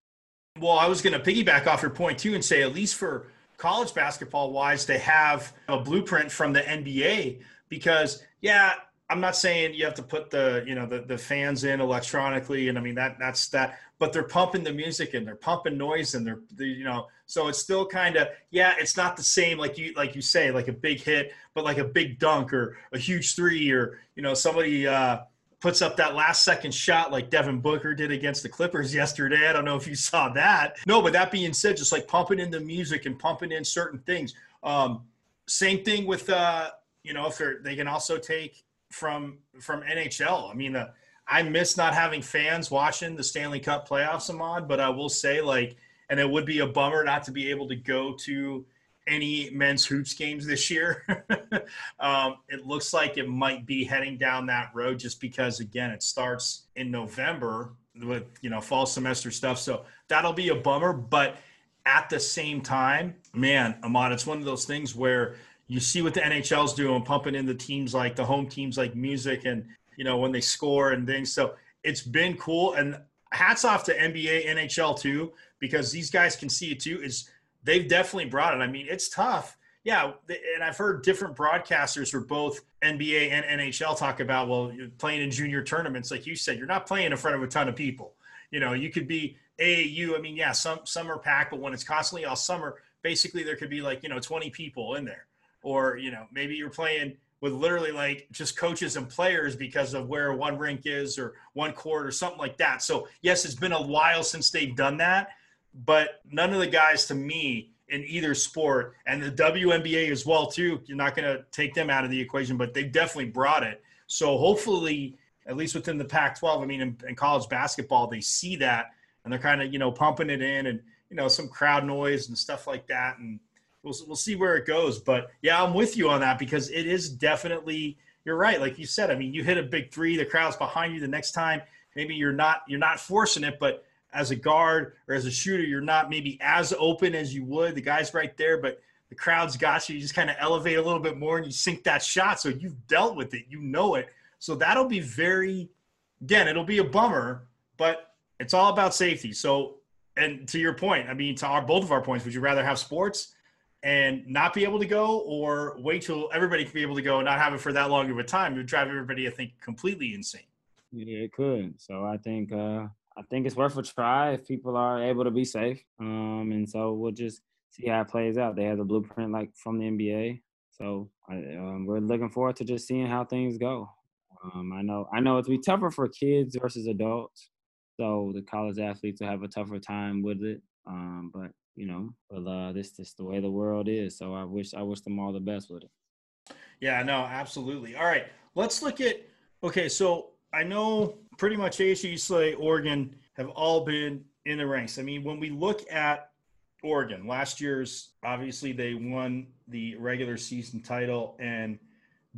Well, 0.60 0.78
I 0.78 0.88
was 0.88 1.02
going 1.02 1.14
to 1.14 1.20
piggyback 1.20 1.68
off 1.68 1.82
your 1.82 1.92
point 1.92 2.20
too 2.20 2.34
and 2.34 2.44
say 2.44 2.62
at 2.62 2.74
least 2.74 2.96
for 2.96 3.28
college 3.62 3.94
basketball 3.94 4.52
wise 4.52 4.86
to 4.86 4.98
have 4.98 5.54
a 5.68 5.80
blueprint 5.80 6.32
from 6.32 6.52
the 6.52 6.62
NBA 6.62 7.42
because 7.70 8.24
yeah, 8.42 8.74
I'm 9.08 9.22
not 9.22 9.36
saying 9.36 9.76
you 9.76 9.86
have 9.86 9.94
to 9.96 10.04
put 10.04 10.32
the 10.32 10.64
you 10.66 10.74
know 10.74 10.88
the, 10.88 11.02
the 11.02 11.18
fans 11.18 11.64
in 11.64 11.80
electronically 11.80 12.70
and 12.70 12.78
I 12.78 12.82
mean 12.82 12.96
that 12.96 13.18
that's 13.20 13.50
that 13.50 13.78
but 14.00 14.14
they're 14.14 14.24
pumping 14.24 14.64
the 14.64 14.74
music 14.74 15.14
and 15.14 15.28
they're 15.28 15.36
pumping 15.36 15.78
noise 15.78 16.16
and 16.16 16.26
they're, 16.26 16.40
they, 16.56 16.66
you 16.66 16.84
know 16.84 17.06
so 17.28 17.50
it's 17.50 17.60
still 17.60 17.86
kind 17.86 18.16
of 18.16 18.30
yeah 18.50 18.74
it's 18.80 18.98
not 18.98 19.16
the 19.16 19.22
same 19.22 19.60
like 19.60 19.78
you 19.78 19.94
like 19.96 20.16
you 20.16 20.24
say 20.24 20.50
like 20.50 20.68
a 20.68 20.74
big 20.74 21.00
hit 21.00 21.32
but 21.54 21.64
like 21.64 21.78
a 21.78 21.84
big 21.84 22.18
dunk 22.18 22.52
or 22.54 22.78
a 22.94 22.98
huge 22.98 23.36
three 23.36 23.70
or 23.70 24.00
you 24.16 24.24
know 24.24 24.34
somebody 24.34 24.88
uh 24.88 25.20
puts 25.62 25.82
up 25.82 25.96
that 25.96 26.16
last 26.16 26.44
second 26.44 26.74
shot 26.74 27.12
like 27.12 27.30
Devin 27.30 27.62
Booker 27.62 27.94
did 27.94 28.12
against 28.12 28.44
the 28.44 28.50
Clippers 28.50 28.94
yesterday. 28.94 29.48
I 29.48 29.54
don't 29.54 29.64
know 29.64 29.78
if 29.78 29.88
you 29.88 29.96
saw 29.96 30.28
that. 30.30 30.78
No, 30.86 31.02
but 31.02 31.14
that 31.14 31.32
being 31.32 31.54
said, 31.54 31.78
just 31.78 31.92
like 31.92 32.08
pumping 32.08 32.40
in 32.40 32.52
the 32.52 32.60
music 32.60 33.06
and 33.06 33.18
pumping 33.18 33.52
in 33.52 33.64
certain 33.64 34.00
things. 34.00 34.34
Um, 34.64 35.04
same 35.48 35.84
thing 35.84 36.06
with 36.06 36.30
uh, 36.30 36.72
you 37.04 37.14
know 37.14 37.28
if 37.28 37.40
they 37.64 37.76
can 37.76 37.88
also 37.88 38.18
take 38.18 38.64
from 38.90 39.38
from 39.60 39.82
NHL. 39.82 40.52
I 40.52 40.54
mean, 40.56 40.76
uh, 40.76 40.92
I 41.28 41.44
miss 41.44 41.78
not 41.78 41.94
having 41.94 42.22
fans 42.22 42.72
watching 42.72 43.16
the 43.16 43.24
Stanley 43.24 43.60
Cup 43.60 43.88
playoffs, 43.88 44.30
Ahmad. 44.30 44.68
But 44.68 44.80
I 44.80 44.90
will 44.90 45.10
say 45.10 45.42
like, 45.42 45.78
and 46.10 46.20
it 46.20 46.30
would 46.30 46.46
be 46.46 46.60
a 46.60 46.68
bummer 46.68 47.04
not 47.04 47.24
to 47.24 47.32
be 47.32 47.50
able 47.52 47.68
to 47.70 47.76
go 47.76 48.14
to 48.22 48.66
any 49.12 49.50
men's 49.52 49.86
hoops 49.86 50.14
games 50.14 50.46
this 50.46 50.72
year. 50.72 51.06
um, 52.00 52.38
it 52.48 52.66
looks 52.66 52.94
like 52.94 53.18
it 53.18 53.28
might 53.28 53.66
be 53.66 53.84
heading 53.84 54.18
down 54.18 54.46
that 54.48 54.72
road 54.74 54.98
just 54.98 55.20
because, 55.20 55.60
again, 55.60 55.92
it 55.92 56.02
starts 56.02 56.64
in 56.78 56.90
November 56.90 57.74
with 58.04 58.24
you 58.42 58.50
know 58.50 58.62
fall 58.62 58.86
semester 58.86 59.30
stuff. 59.30 59.60
So 59.60 59.84
that'll 60.08 60.34
be 60.34 60.50
a 60.50 60.56
bummer. 60.56 60.94
But 60.94 61.36
at 61.86 62.10
the 62.10 62.20
same 62.20 62.62
time, 62.62 63.16
man, 63.34 63.76
Ahmad, 63.84 64.14
it's 64.14 64.26
one 64.26 64.38
of 64.38 64.46
those 64.46 64.66
things 64.66 64.96
where 64.96 65.36
you 65.68 65.80
see 65.80 66.02
what 66.02 66.14
the 66.14 66.22
NHL's 66.22 66.74
doing, 66.74 67.02
pumping 67.04 67.36
in 67.36 67.46
the 67.46 67.54
teams 67.54 67.94
like 67.94 68.16
the 68.16 68.26
home 68.26 68.48
teams 68.48 68.78
like 68.78 68.96
music 68.96 69.46
and 69.46 69.66
you 69.98 70.04
know 70.04 70.18
when 70.18 70.32
they 70.32 70.42
score 70.42 70.92
and 70.92 71.06
things. 71.06 71.34
So 71.34 71.56
it's 71.84 72.02
been 72.02 72.38
cool 72.38 72.74
and 72.74 72.98
hats 73.32 73.66
off 73.66 73.84
to 73.86 73.98
NBA, 73.98 74.48
NHL 74.48 75.00
too, 75.00 75.34
because 75.60 75.92
these 75.92 76.10
guys 76.10 76.36
can 76.36 76.50
see 76.50 76.72
it 76.72 76.80
too. 76.80 77.02
Is 77.02 77.30
they've 77.64 77.88
definitely 77.88 78.30
brought 78.30 78.54
it. 78.54 78.62
I 78.62 78.68
mean, 78.68 78.88
it's 78.90 79.10
tough. 79.10 79.58
Yeah, 79.84 80.12
and 80.30 80.64
I've 80.64 80.78
heard 80.78 81.02
different 81.02 81.36
broadcasters 81.36 82.12
for 82.12 82.20
both 82.20 82.62
NBA 82.84 83.32
and 83.32 83.60
NHL 83.60 83.98
talk 83.98 84.20
about 84.20 84.48
well, 84.48 84.72
playing 85.00 85.22
in 85.22 85.32
junior 85.32 85.64
tournaments, 85.64 86.12
like 86.12 86.28
you 86.28 86.36
said, 86.36 86.58
you're 86.58 86.68
not 86.68 86.86
playing 86.86 87.12
in 87.12 87.18
front 87.18 87.36
of 87.36 87.42
a 87.42 87.48
ton 87.48 87.68
of 87.68 87.76
people. 87.76 88.14
You 88.52 88.60
know, 88.60 88.74
you 88.74 88.92
could 88.92 89.08
be 89.08 89.38
AAU. 89.60 90.16
I 90.16 90.22
mean, 90.22 90.36
yeah, 90.36 90.52
some 90.52 90.82
some 90.84 91.10
are 91.10 91.18
packed, 91.18 91.50
but 91.50 91.60
when 91.60 91.74
it's 91.74 91.84
constantly 91.84 92.26
all 92.26 92.36
summer, 92.36 92.78
basically 93.02 93.44
there 93.44 93.56
could 93.56 93.72
be 93.72 93.82
like 93.82 94.04
you 94.04 94.10
know 94.10 94.20
20 94.20 94.52
people 94.52 94.96
in 94.96 95.06
there, 95.06 95.26
or 95.64 95.98
you 95.98 96.12
know 96.12 96.26
maybe 96.32 96.56
you're 96.56 96.70
playing 96.70 97.18
with 97.40 97.54
literally 97.54 97.92
like 97.92 98.28
just 98.32 98.56
coaches 98.56 98.98
and 98.98 99.10
players 99.10 99.56
because 99.56 99.96
of 99.96 100.08
where 100.08 100.34
one 100.34 100.60
rink 100.60 100.82
is 100.86 101.18
or 101.18 101.34
one 101.54 101.74
court 101.74 102.06
or 102.06 102.12
something 102.12 102.38
like 102.38 102.58
that. 102.58 102.84
So 102.84 103.08
yes, 103.24 103.46
it's 103.46 103.56
been 103.56 103.72
a 103.72 103.82
while 103.82 104.22
since 104.22 104.52
they've 104.52 104.76
done 104.76 104.98
that 104.98 105.30
but 105.74 106.22
none 106.30 106.54
of 106.54 106.60
the 106.60 106.68
guys 106.68 107.06
to 107.08 107.16
me 107.16 107.72
in 107.90 108.04
either 108.08 108.34
sport 108.34 108.96
and 109.06 109.22
the 109.22 109.32
WNBA 109.32 110.12
as 110.12 110.26
well 110.26 110.48
too. 110.48 110.82
You're 110.86 110.98
not 110.98 111.16
going 111.16 111.26
to 111.26 111.44
take 111.52 111.74
them 111.74 111.90
out 111.90 112.06
of 112.06 112.10
the 112.10 112.20
equation, 112.20 112.58
but 112.58 112.74
they 112.74 112.84
definitely 112.84 113.32
brought 113.32 113.64
it. 113.64 113.84
So 114.08 114.38
hopefully, 114.38 115.18
at 115.46 115.58
least 115.58 115.76
within 115.76 115.98
the 115.98 116.06
Pac-12, 116.06 116.62
I 116.62 116.66
mean, 116.66 116.82
in, 116.82 116.98
in 117.08 117.16
college 117.16 117.50
basketball, 117.50 118.08
they 118.08 118.22
see 118.22 118.56
that 118.58 118.92
and 119.24 119.32
they're 119.32 119.40
kind 119.40 119.62
of 119.62 119.72
you 119.72 119.80
know 119.80 119.92
pumping 119.92 120.30
it 120.30 120.42
in 120.42 120.68
and 120.68 120.80
you 121.10 121.16
know 121.16 121.28
some 121.28 121.48
crowd 121.48 121.86
noise 121.86 122.28
and 122.28 122.38
stuff 122.38 122.68
like 122.68 122.88
that, 122.88 123.18
and 123.20 123.40
we'll 123.84 123.96
we'll 124.08 124.16
see 124.16 124.36
where 124.36 124.56
it 124.56 124.66
goes. 124.66 125.00
But 125.00 125.32
yeah, 125.42 125.62
I'm 125.62 125.74
with 125.74 125.98
you 125.98 126.10
on 126.10 126.22
that 126.22 126.40
because 126.40 126.70
it 126.70 126.88
is 126.88 127.10
definitely 127.10 127.98
you're 128.26 128.38
right. 128.38 128.60
Like 128.60 128.78
you 128.78 128.86
said, 128.86 129.12
I 129.12 129.16
mean, 129.16 129.34
you 129.34 129.44
hit 129.44 129.58
a 129.58 129.64
big 129.64 129.92
three, 129.92 130.18
the 130.18 130.26
crowd's 130.26 130.56
behind 130.56 130.94
you. 130.94 131.00
The 131.00 131.08
next 131.08 131.32
time, 131.32 131.62
maybe 131.96 132.16
you're 132.16 132.34
not 132.34 132.64
you're 132.68 132.80
not 132.80 133.00
forcing 133.00 133.44
it, 133.44 133.58
but 133.60 133.86
as 134.14 134.32
a 134.32 134.36
guard 134.36 134.94
or 135.08 135.16
as 135.16 135.26
a 135.26 135.32
shooter, 135.32 135.64
you're 135.64 135.82
not 135.82 136.10
maybe 136.10 136.38
as 136.42 136.74
open 136.78 137.16
as 137.16 137.34
you 137.34 137.44
would. 137.46 137.76
The 137.76 137.82
guy's 137.82 138.14
right 138.14 138.36
there, 138.38 138.58
but 138.58 138.82
the 139.10 139.16
crowd's 139.16 139.58
got 139.58 139.88
you. 139.88 139.96
You 139.96 140.02
just 140.02 140.16
kind 140.16 140.30
of 140.30 140.36
elevate 140.40 140.78
a 140.78 140.82
little 140.82 141.00
bit 141.00 141.18
more 141.18 141.38
and 141.38 141.46
you 141.46 141.52
sink 141.52 141.84
that 141.84 142.04
shot. 142.04 142.40
So 142.40 142.50
you've 142.50 142.88
dealt 142.88 143.16
with 143.16 143.34
it, 143.34 143.46
you 143.50 143.62
know 143.62 143.96
it. 143.96 144.10
So 144.40 144.56
that'll 144.56 144.88
be 144.88 145.00
very, 145.00 145.70
again, 146.22 146.48
it'll 146.48 146.64
be 146.64 146.80
a 146.80 146.84
bummer, 146.84 147.48
but 147.78 148.14
it's 148.40 148.54
all 148.54 148.72
about 148.72 148.94
safety. 148.94 149.34
So, 149.34 149.76
and 150.18 150.48
to 150.50 150.60
your 150.60 150.74
point, 150.74 151.10
I 151.10 151.14
mean, 151.14 151.36
to 151.36 151.48
our 151.48 151.62
both 151.62 151.84
of 151.84 151.92
our 151.92 152.02
points, 152.02 152.26
would 152.26 152.34
you 152.34 152.42
rather 152.42 152.64
have 152.64 152.80
sports 152.80 153.34
and 153.84 154.28
not 154.28 154.54
be 154.54 154.64
able 154.64 154.80
to 154.80 154.86
go, 154.86 155.20
or 155.20 155.76
wait 155.80 156.04
till 156.04 156.30
everybody 156.34 156.64
can 156.64 156.74
be 156.74 156.82
able 156.82 156.96
to 156.96 157.02
go 157.02 157.18
and 157.18 157.26
not 157.26 157.40
have 157.40 157.54
it 157.54 157.60
for 157.60 157.74
that 157.74 157.90
long 157.90 158.12
of 158.12 158.18
a 158.20 158.24
time? 158.24 158.54
It 158.54 158.58
would 158.58 158.66
drive 158.66 158.88
everybody, 158.88 159.28
I 159.28 159.32
think, 159.32 159.54
completely 159.62 160.14
insane. 160.14 160.42
Yeah, 160.92 161.20
it 161.20 161.34
could. 161.34 161.80
So 161.82 162.06
I 162.06 162.18
think 162.18 162.52
uh, 162.52 162.88
I 163.18 163.24
think 163.24 163.46
it's 163.46 163.56
worth 163.56 163.78
a 163.78 163.84
try 163.84 164.32
if 164.32 164.48
people 164.48 164.78
are 164.78 165.04
able 165.04 165.24
to 165.24 165.32
be 165.32 165.46
safe. 165.46 165.84
Um, 166.00 166.52
and 166.52 166.70
so 166.70 166.94
we'll 166.94 167.12
just 167.12 167.42
see 167.72 167.88
how 167.88 168.02
it 168.02 168.08
plays 168.08 168.38
out. 168.38 168.56
They 168.56 168.66
have 168.66 168.78
the 168.78 168.84
blueprint 168.84 169.32
like 169.32 169.52
from 169.56 169.80
the 169.80 169.86
NBA, 169.86 170.42
so 170.72 171.10
I, 171.30 171.36
um, 171.36 171.86
we're 171.86 172.00
looking 172.00 172.30
forward 172.30 172.56
to 172.58 172.66
just 172.66 172.88
seeing 172.88 173.08
how 173.08 173.26
things 173.26 173.58
go. 173.58 173.90
Um, 174.44 174.74
I 174.74 174.82
know 174.82 175.08
I 175.14 175.20
know 175.20 175.38
it'll 175.38 175.50
be 175.50 175.60
tougher 175.60 175.92
for 175.92 176.08
kids 176.08 176.58
versus 176.60 176.88
adults, 176.88 177.50
so 178.00 178.32
the 178.34 178.42
college 178.42 178.80
athletes 178.80 179.22
will 179.22 179.28
have 179.28 179.44
a 179.44 179.48
tougher 179.48 179.80
time 179.80 180.24
with 180.24 180.42
it. 180.42 180.62
Um, 180.88 181.32
but 181.34 181.52
you 181.76 181.88
know, 181.88 182.10
well, 182.30 182.48
uh, 182.48 182.72
this 182.72 182.98
is 183.00 183.14
the 183.18 183.24
way 183.24 183.40
the 183.40 183.52
world 183.52 183.88
is. 183.88 184.18
So 184.18 184.34
I 184.34 184.44
wish 184.44 184.74
I 184.74 184.82
wish 184.82 185.02
them 185.02 185.20
all 185.20 185.32
the 185.32 185.40
best 185.40 185.70
with 185.70 185.84
it. 185.84 185.92
Yeah, 186.80 187.04
no, 187.04 187.20
absolutely. 187.20 187.96
All 187.96 188.06
right, 188.06 188.26
let's 188.56 188.82
look 188.82 189.00
at. 189.02 189.22
Okay, 189.64 189.88
so 189.88 190.31
I 190.54 190.64
know 190.64 191.18
pretty 191.38 191.56
much 191.56 191.78
ASU, 191.78 192.14
UCLA, 192.14 192.56
Oregon 192.60 193.16
have 193.34 193.50
all 193.50 193.86
been 193.86 194.26
in 194.46 194.58
the 194.58 194.68
ranks. 194.68 195.00
I 195.00 195.04
mean, 195.04 195.24
when 195.24 195.40
we 195.40 195.50
look 195.50 195.90
at 195.92 196.32
Oregon, 196.84 197.28
last 197.28 197.62
year's 197.62 198.10
obviously 198.24 198.72
they 198.72 198.94
won 198.94 199.48
the 199.68 199.96
regular 199.96 200.38
season 200.38 200.82
title 200.82 201.38
and 201.40 201.80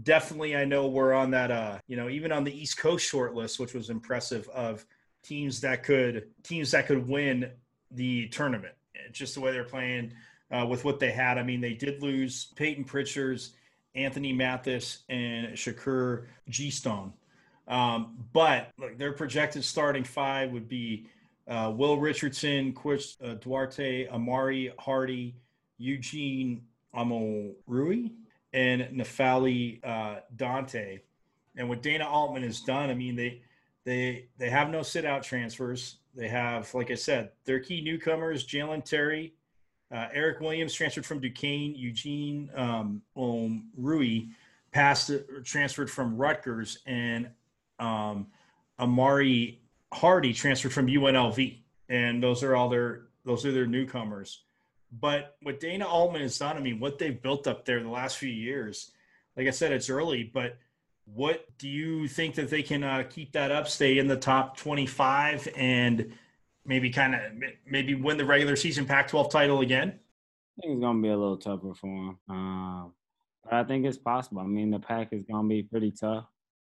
definitely 0.02 0.56
I 0.56 0.66
know 0.66 0.88
we're 0.88 1.14
on 1.14 1.32
that 1.32 1.52
uh, 1.52 1.80
you 1.88 1.96
know, 1.96 2.10
even 2.10 2.32
on 2.32 2.44
the 2.44 2.56
East 2.56 2.78
Coast 2.78 3.06
short 3.06 3.36
list, 3.36 3.60
which 3.60 3.74
was 3.74 3.90
impressive 3.90 4.48
of 4.50 4.86
teams 5.24 5.62
that 5.62 5.84
could 5.84 6.28
teams 6.44 6.72
that 6.72 6.88
could 6.88 7.08
win 7.08 7.52
the 7.92 8.28
tournament. 8.30 8.74
Just 9.12 9.36
the 9.36 9.42
way 9.42 9.52
they're 9.52 9.64
playing 9.64 10.14
uh, 10.52 10.66
with 10.66 10.86
what 10.86 11.00
they 11.00 11.12
had. 11.12 11.38
I 11.38 11.44
mean, 11.44 11.62
they 11.62 11.74
did 11.74 12.02
lose 12.02 12.54
Payton 12.56 12.86
Pritchard's, 12.86 13.54
Anthony 13.96 14.34
Mathis, 14.34 15.00
and 15.10 15.54
Shakur 15.54 16.26
Juiston. 16.50 17.12
Um, 17.68 18.18
but 18.34 18.72
look, 18.78 18.98
their 18.98 19.14
projected 19.14 19.64
starting 19.64 20.04
five 20.04 20.52
would 20.52 20.68
be 20.68 21.08
uh, 21.48 21.72
Will 21.76 21.98
Richardson, 21.98 22.74
Chris 22.74 23.18
uh, 23.24 23.36
Duarte, 23.36 24.08
Amari 24.10 24.74
Hardy, 24.80 25.36
Eugene 25.78 26.62
Omoruyi, 26.96 28.12
and 28.54 28.82
N'Faly 28.94 29.80
uh, 29.86 30.22
Dante. 30.36 31.00
And 31.56 31.70
what 31.70 31.82
Dana 31.82 32.08
Altman 32.08 32.44
has 32.44 32.62
done, 32.62 32.90
I 32.90 32.94
mean, 32.94 33.16
they 33.16 33.42
they 33.86 34.28
they 34.38 34.50
have 34.50 34.70
no 34.70 34.82
sit 34.82 35.06
out 35.06 35.24
transfers. 35.24 35.98
They 36.16 36.28
have, 36.28 36.74
like 36.74 36.92
I 36.92 36.96
said, 36.96 37.32
their 37.46 37.60
key 37.60 37.82
newcomers: 37.82 38.46
Jalen 38.46 38.84
Terry, 38.84 39.34
uh, 39.92 40.08
Eric 40.14 40.40
Williams 40.40 40.74
transferred 40.74 41.06
from 41.06 41.20
Duquesne, 41.20 41.76
Eugene 41.76 42.50
um, 42.56 43.02
Rui 43.78 44.28
passed 44.72 45.12
transferred 45.44 45.90
from 45.90 46.18
Rutgers, 46.18 46.80
and 46.86 47.30
um, 47.80 48.28
Amari 48.80 49.62
Hardy 49.94 50.34
transferred 50.34 50.74
from 50.74 50.88
UNLV, 50.88 51.60
and 51.90 52.22
those 52.22 52.44
are 52.44 52.56
all 52.56 52.70
their 52.70 53.08
those 53.26 53.46
are 53.46 53.52
their 53.52 53.68
newcomers. 53.68 54.44
But 54.92 55.38
what 55.42 55.60
Dana 55.60 55.88
Altman 55.88 56.22
has 56.22 56.38
done, 56.38 56.58
I 56.58 56.60
mean, 56.60 56.80
what 56.80 57.00
they've 57.00 57.20
built 57.20 57.48
up 57.48 57.66
there 57.66 57.82
the 57.82 57.90
last 57.90 58.18
few 58.18 58.30
years, 58.30 58.92
like 59.36 59.48
I 59.48 59.52
said, 59.52 59.72
it's 59.72 59.90
early, 59.90 60.24
but 60.24 60.58
what 61.06 61.46
do 61.58 61.68
you 61.68 62.08
think 62.08 62.36
that 62.36 62.50
they 62.50 62.62
can 62.62 62.84
uh, 62.84 63.04
keep 63.10 63.34
that 63.34 63.52
up, 63.52 63.68
stay 63.68 63.98
in 63.98 64.08
the 64.08 64.16
top 64.16 64.58
25, 64.58 65.50
and 65.56 66.14
maybe 66.66 66.90
kind 66.90 67.16
of 67.16 67.22
maybe 67.66 67.96
win 67.96 68.18
the 68.18 68.26
regular 68.26 68.56
season 68.56 68.86
Pac-12 68.86 69.30
title 69.32 69.62
again? 69.62 70.00
I 70.58 70.62
think 70.62 70.74
it's 70.74 70.82
gonna 70.82 71.02
be 71.02 71.10
a 71.10 71.18
little 71.18 71.38
tougher 71.38 71.74
for 71.74 71.88
them, 71.88 72.20
um, 72.30 72.94
but 73.44 73.54
I 73.54 73.64
think 73.64 73.86
it's 73.86 73.98
possible. 73.98 74.42
I 74.42 74.46
mean, 74.46 74.70
the 74.70 74.80
Pac 74.80 75.12
is 75.12 75.24
gonna 75.24 75.48
be 75.48 75.64
pretty 75.64 75.92
tough. 75.92 76.26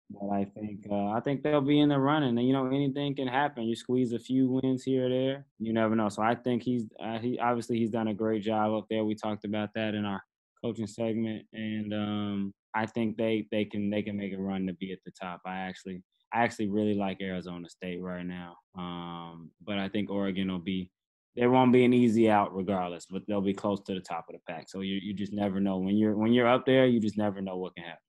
But 0.10 0.30
I 0.30 0.46
think 0.46 0.86
uh, 0.90 1.10
I 1.10 1.20
think 1.20 1.44
they'll 1.44 1.60
be 1.60 1.80
in 1.80 1.90
the 1.90 2.00
running, 2.00 2.38
and 2.38 2.48
you 2.48 2.54
know 2.54 2.68
anything 2.68 3.16
can 3.16 3.28
happen. 3.28 3.64
You 3.64 3.76
squeeze 3.76 4.14
a 4.14 4.20
few 4.20 4.48
wins 4.50 4.84
here 4.84 5.08
or 5.08 5.10
there, 5.10 5.46
you 5.60 5.74
never 5.74 5.96
know. 5.96 6.08
So 6.08 6.22
I 6.22 6.36
think 6.36 6.64
he's 6.64 6.86
uh, 7.04 7.20
he 7.20 7.38
obviously 7.40 7.78
he's 7.78 7.90
done 7.90 8.08
a 8.08 8.14
great 8.14 8.42
job 8.42 8.74
up 8.74 8.86
there. 8.90 9.04
We 9.04 9.16
talked 9.16 9.44
about 9.44 9.70
that 9.76 9.96
in 9.96 10.06
our 10.06 10.24
coaching 10.64 10.88
segment, 10.88 11.46
and 11.52 11.94
um, 11.94 12.54
I 12.74 12.86
think 12.86 13.18
they 13.18 13.48
they 13.52 13.66
can 13.66 13.90
they 13.90 14.02
can 14.02 14.16
make 14.16 14.34
a 14.34 14.38
run 14.38 14.66
to 14.68 14.74
be 14.74 14.94
at 14.94 15.00
the 15.04 15.12
top. 15.12 15.42
I 15.46 15.58
actually 15.58 16.02
I 16.34 16.44
actually 16.44 16.70
really 16.70 16.94
like 16.94 17.22
Arizona 17.22 17.70
State 17.70 18.02
right 18.02 18.26
now, 18.26 18.56
um, 18.78 19.52
but 19.66 19.78
I 19.78 19.90
think 19.90 20.10
Oregon 20.10 20.50
will 20.50 20.60
be 20.60 20.90
there 21.36 21.52
won't 21.52 21.74
be 21.74 21.86
an 21.86 21.94
easy 21.94 22.30
out 22.30 22.56
regardless, 22.56 23.06
but 23.06 23.24
they'll 23.28 23.42
be 23.42 23.54
close 23.54 23.82
to 23.82 23.94
the 23.94 24.00
top 24.00 24.26
of 24.30 24.36
the 24.36 24.42
pack. 24.52 24.70
So 24.70 24.82
you 24.82 25.00
you 25.04 25.14
just 25.14 25.34
never 25.34 25.60
know 25.60 25.78
when 25.78 25.98
you're 25.98 26.16
when 26.16 26.32
you're 26.34 26.48
up 26.48 26.66
there, 26.66 26.86
you 26.86 27.02
just 27.02 27.18
never 27.18 27.42
know 27.42 27.58
what 27.58 27.76
can 27.76 27.84
happen. 27.84 28.07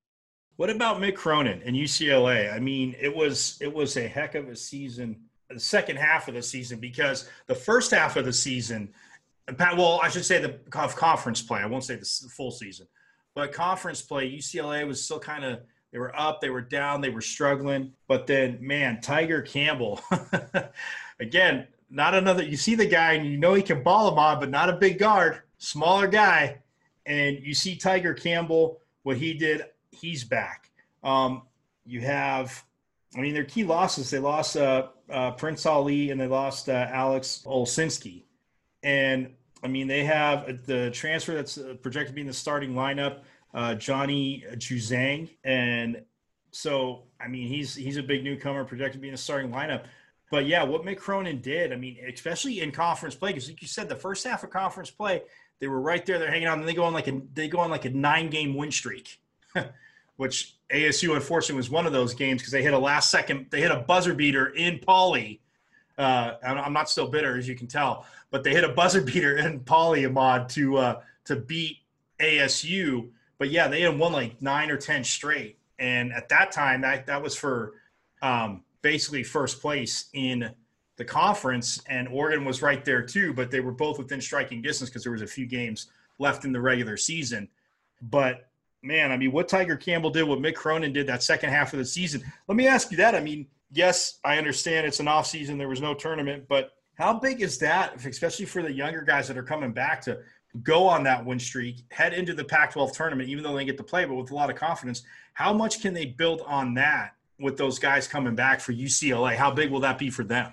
What 0.59 0.71
about 0.71 1.01
Mick 1.01 1.14
Cronin 1.14 1.62
and 1.64 1.77
UCLA? 1.77 2.53
I 2.53 2.59
mean, 2.59 2.97
it 3.01 3.14
was 3.14 3.59
it 3.61 3.73
was 3.73 3.97
a 3.97 4.09
heck 4.09 4.35
of 4.35 4.49
a 4.49 4.57
season, 4.57 5.16
the 5.49 5.61
second 5.61 5.99
half 5.99 6.27
of 6.27 6.35
the 6.35 6.42
season, 6.42 6.81
because 6.81 7.29
the 7.47 7.55
first 7.55 7.92
half 7.92 8.16
of 8.16 8.25
the 8.25 8.33
season, 8.33 8.88
well, 9.61 10.01
I 10.03 10.09
should 10.09 10.25
say 10.25 10.40
the 10.40 10.59
conference 10.68 11.40
play. 11.42 11.61
I 11.61 11.66
won't 11.66 11.85
say 11.85 11.94
the 11.94 12.05
full 12.05 12.51
season, 12.51 12.88
but 13.37 13.53
conference 13.53 14.03
play, 14.03 14.29
UCLA 14.29 14.85
was 14.85 15.01
still 15.01 15.21
kind 15.21 15.44
of 15.44 15.61
they 15.92 16.01
were 16.01 16.18
up, 16.18 16.40
they 16.40 16.51
were 16.51 16.61
down, 16.61 17.03
they 17.03 17.11
were 17.11 17.21
struggling. 17.21 17.92
But 18.09 18.27
then, 18.27 18.59
man, 18.61 19.01
Tiger 19.01 19.42
Campbell, 19.42 20.01
again, 21.21 21.68
not 21.88 22.14
another. 22.14 22.42
You 22.42 22.57
see 22.57 22.75
the 22.75 22.85
guy 22.85 23.12
and 23.12 23.27
you 23.31 23.38
know 23.38 23.55
he 23.55 23.62
can 23.62 23.85
ball 23.85 24.11
him 24.11 24.18
on, 24.18 24.40
but 24.40 24.51
not 24.51 24.68
a 24.68 24.77
big 24.77 24.99
guard, 24.99 25.40
smaller 25.59 26.09
guy, 26.09 26.59
and 27.07 27.38
you 27.44 27.55
see 27.55 27.77
Tiger 27.77 28.12
Campbell 28.12 28.81
what 29.05 29.18
he 29.18 29.35
did 29.35 29.62
he's 30.00 30.24
back. 30.24 30.70
Um, 31.02 31.42
you 31.84 32.00
have, 32.00 32.64
I 33.16 33.20
mean, 33.20 33.34
their 33.34 33.44
key 33.44 33.64
losses. 33.64 34.11
They 34.11 34.18
lost 34.18 34.56
uh, 34.56 34.88
uh, 35.11 35.32
Prince 35.32 35.66
Ali 35.66 36.11
and 36.11 36.20
they 36.20 36.26
lost 36.26 36.68
uh, 36.68 36.87
Alex 36.90 37.42
Olesinski. 37.46 38.24
And 38.82 39.34
I 39.62 39.68
mean, 39.68 39.88
they 39.88 40.04
have 40.04 40.66
the 40.66 40.90
transfer 40.90 41.34
that's 41.34 41.58
uh, 41.58 41.74
projected 41.82 42.08
to 42.08 42.14
be 42.14 42.20
in 42.20 42.26
the 42.26 42.32
starting 42.32 42.74
lineup, 42.74 43.20
uh, 43.54 43.74
Johnny 43.74 44.44
Juzang. 44.54 45.30
And 45.44 46.02
so, 46.50 47.04
I 47.20 47.28
mean, 47.28 47.48
he's 47.48 47.74
he's 47.74 47.96
a 47.96 48.02
big 48.02 48.22
newcomer, 48.24 48.64
projected 48.64 48.94
to 48.94 48.98
be 49.00 49.08
in 49.08 49.14
the 49.14 49.18
starting 49.18 49.50
lineup. 49.50 49.84
But 50.30 50.46
yeah, 50.46 50.62
what 50.62 50.82
Mick 50.82 50.98
Cronin 50.98 51.40
did, 51.40 51.72
I 51.72 51.76
mean, 51.76 51.96
especially 52.12 52.61
in 52.61 52.70
conference 52.70 53.14
play, 53.14 53.30
because 53.30 53.48
like 53.48 53.62
you 53.62 53.68
said, 53.68 53.88
the 53.88 53.96
first 53.96 54.26
half 54.26 54.44
of 54.44 54.50
conference 54.50 54.90
play, 54.90 55.22
they 55.58 55.68
were 55.68 55.80
right 55.80 56.04
there. 56.04 56.18
They're 56.18 56.30
hanging 56.30 56.48
on, 56.48 56.61
and 56.61 56.68
they 56.68 56.74
go 56.74 56.84
on 56.84 56.92
like 56.92 57.08
a 57.08 57.20
they 57.32 57.48
go 57.48 57.58
on 57.61 57.70
like 57.70 57.84
a 57.87 57.90
nine 57.90 58.28
game 58.28 58.54
win 58.54 58.70
streak. 58.70 59.20
which 60.18 60.57
ASU 60.70 61.14
unfortunately 61.14 61.57
was 61.57 61.70
one 61.70 61.87
of 61.87 61.92
those 61.92 62.12
games 62.12 62.42
because 62.42 62.52
they 62.52 62.62
hit 62.62 62.74
a 62.74 62.78
last 62.78 63.11
second, 63.11 63.46
they 63.50 63.61
hit 63.61 63.70
a 63.70 63.78
buzzer 63.78 64.14
beater 64.14 64.48
in 64.48 64.81
Pauley. 64.81 65.38
Uh, 65.96 66.35
I'm 66.42 66.72
not 66.72 66.90
still 66.90 67.09
bitter 67.09 67.38
as 67.38 67.48
you 67.48 67.54
can 67.54 67.68
tell, 67.68 68.04
but 68.31 68.42
they 68.42 68.52
hit 68.52 68.64
a 68.64 68.68
buzzer 68.68 69.00
beater 69.04 69.38
in 69.38 69.61
Pauley 69.61 70.07
Ahmad 70.07 70.48
to 70.50 70.76
uh, 70.76 71.00
to 71.24 71.37
beat 71.37 71.78
ASU. 72.20 73.09
But 73.38 73.50
yeah, 73.50 73.68
they 73.68 73.81
had 73.81 73.96
won 73.96 74.12
like 74.12 74.42
nine 74.42 74.70
or 74.70 74.76
ten 74.76 75.04
straight, 75.04 75.57
and 75.78 76.12
at 76.12 76.28
that 76.31 76.50
time, 76.50 76.81
that 76.81 77.07
that 77.07 77.22
was 77.22 77.37
for 77.37 77.74
um, 78.20 78.64
basically 78.83 79.22
first 79.22 79.61
place 79.61 80.07
in 80.14 80.50
the 80.96 81.04
conference, 81.04 81.81
and 81.88 82.09
Oregon 82.09 82.44
was 82.44 82.61
right 82.61 82.85
there 82.85 83.02
too. 83.02 83.33
But 83.33 83.52
they 83.52 83.61
were 83.61 83.72
both 83.72 83.98
within 83.98 84.20
striking 84.20 84.62
distance 84.62 84.90
because 84.90 85.04
there 85.04 85.12
was 85.12 85.22
a 85.22 85.28
few 85.28 85.46
games 85.46 85.87
left 86.18 86.44
in 86.44 86.52
the 86.52 86.61
regular 86.61 86.96
season. 86.96 87.48
But 88.02 88.47
man, 88.83 89.12
I 89.12 89.17
mean, 89.17 89.33
what 89.33 89.49
Tiger 89.49 89.77
Campbell 89.77 90.11
did, 90.11 90.25
what 90.25 90.38
Mick 90.38 90.55
Cronin 90.55 90.93
did 90.93 91.07
that 91.07 91.23
second 91.23 91.51
half 91.51 91.73
of 91.73 91.79
the 91.79 91.85
season. 91.85 92.23
Let 92.47 92.57
me 92.57 92.67
ask 92.67 92.91
you 92.91 92.97
that. 92.99 93.14
I 93.14 93.21
mean, 93.21 93.47
yes, 93.73 94.19
I 94.25 94.38
understand 94.38 94.87
it's 94.87 95.01
an 95.01 95.09
off 95.09 95.27
season, 95.27 95.59
there 95.59 95.69
was 95.69 95.81
no 95.81 95.95
tournament, 95.95 96.45
but 96.49 96.73
how 96.95 97.19
big 97.19 97.43
is 97.43 97.59
that, 97.59 98.05
especially 98.05 98.45
for 98.45 98.62
the 98.62 98.73
younger 98.73 99.03
guys 99.03 99.29
that 99.29 99.38
are 99.38 99.43
coming 99.43 99.73
back 99.73 100.03
to 100.03 100.19
go 100.62 100.87
on 100.87 101.05
that 101.05 101.25
win 101.25 101.38
streak, 101.38 101.85
head 101.91 102.12
into 102.12 102.35
the 102.35 102.45
Pac 102.45 102.73
12 102.73 102.93
tournament, 102.93 103.29
even 103.29 103.45
though 103.45 103.55
they 103.55 103.64
get 103.64 103.77
to 103.77 103.85
play, 103.85 104.05
but 104.05 104.14
with 104.14 104.31
a 104.31 104.35
lot 104.35 104.51
of 104.51 104.57
confidence? 104.57 105.03
How 105.35 105.53
much 105.53 105.81
can 105.81 105.95
they 105.95 106.07
build 106.07 106.43
on 106.47 106.75
that 106.75 107.14
with 107.38 107.57
those 107.57 107.79
guys 107.79 108.09
coming 108.09 108.35
back 108.35 108.61
for 108.61 108.73
UCLA? 108.73 109.37
How 109.37 109.51
big 109.51 109.71
will 109.71 109.81
that 109.81 109.99
be 109.99 110.11
for 110.11 110.25
them? 110.25 110.53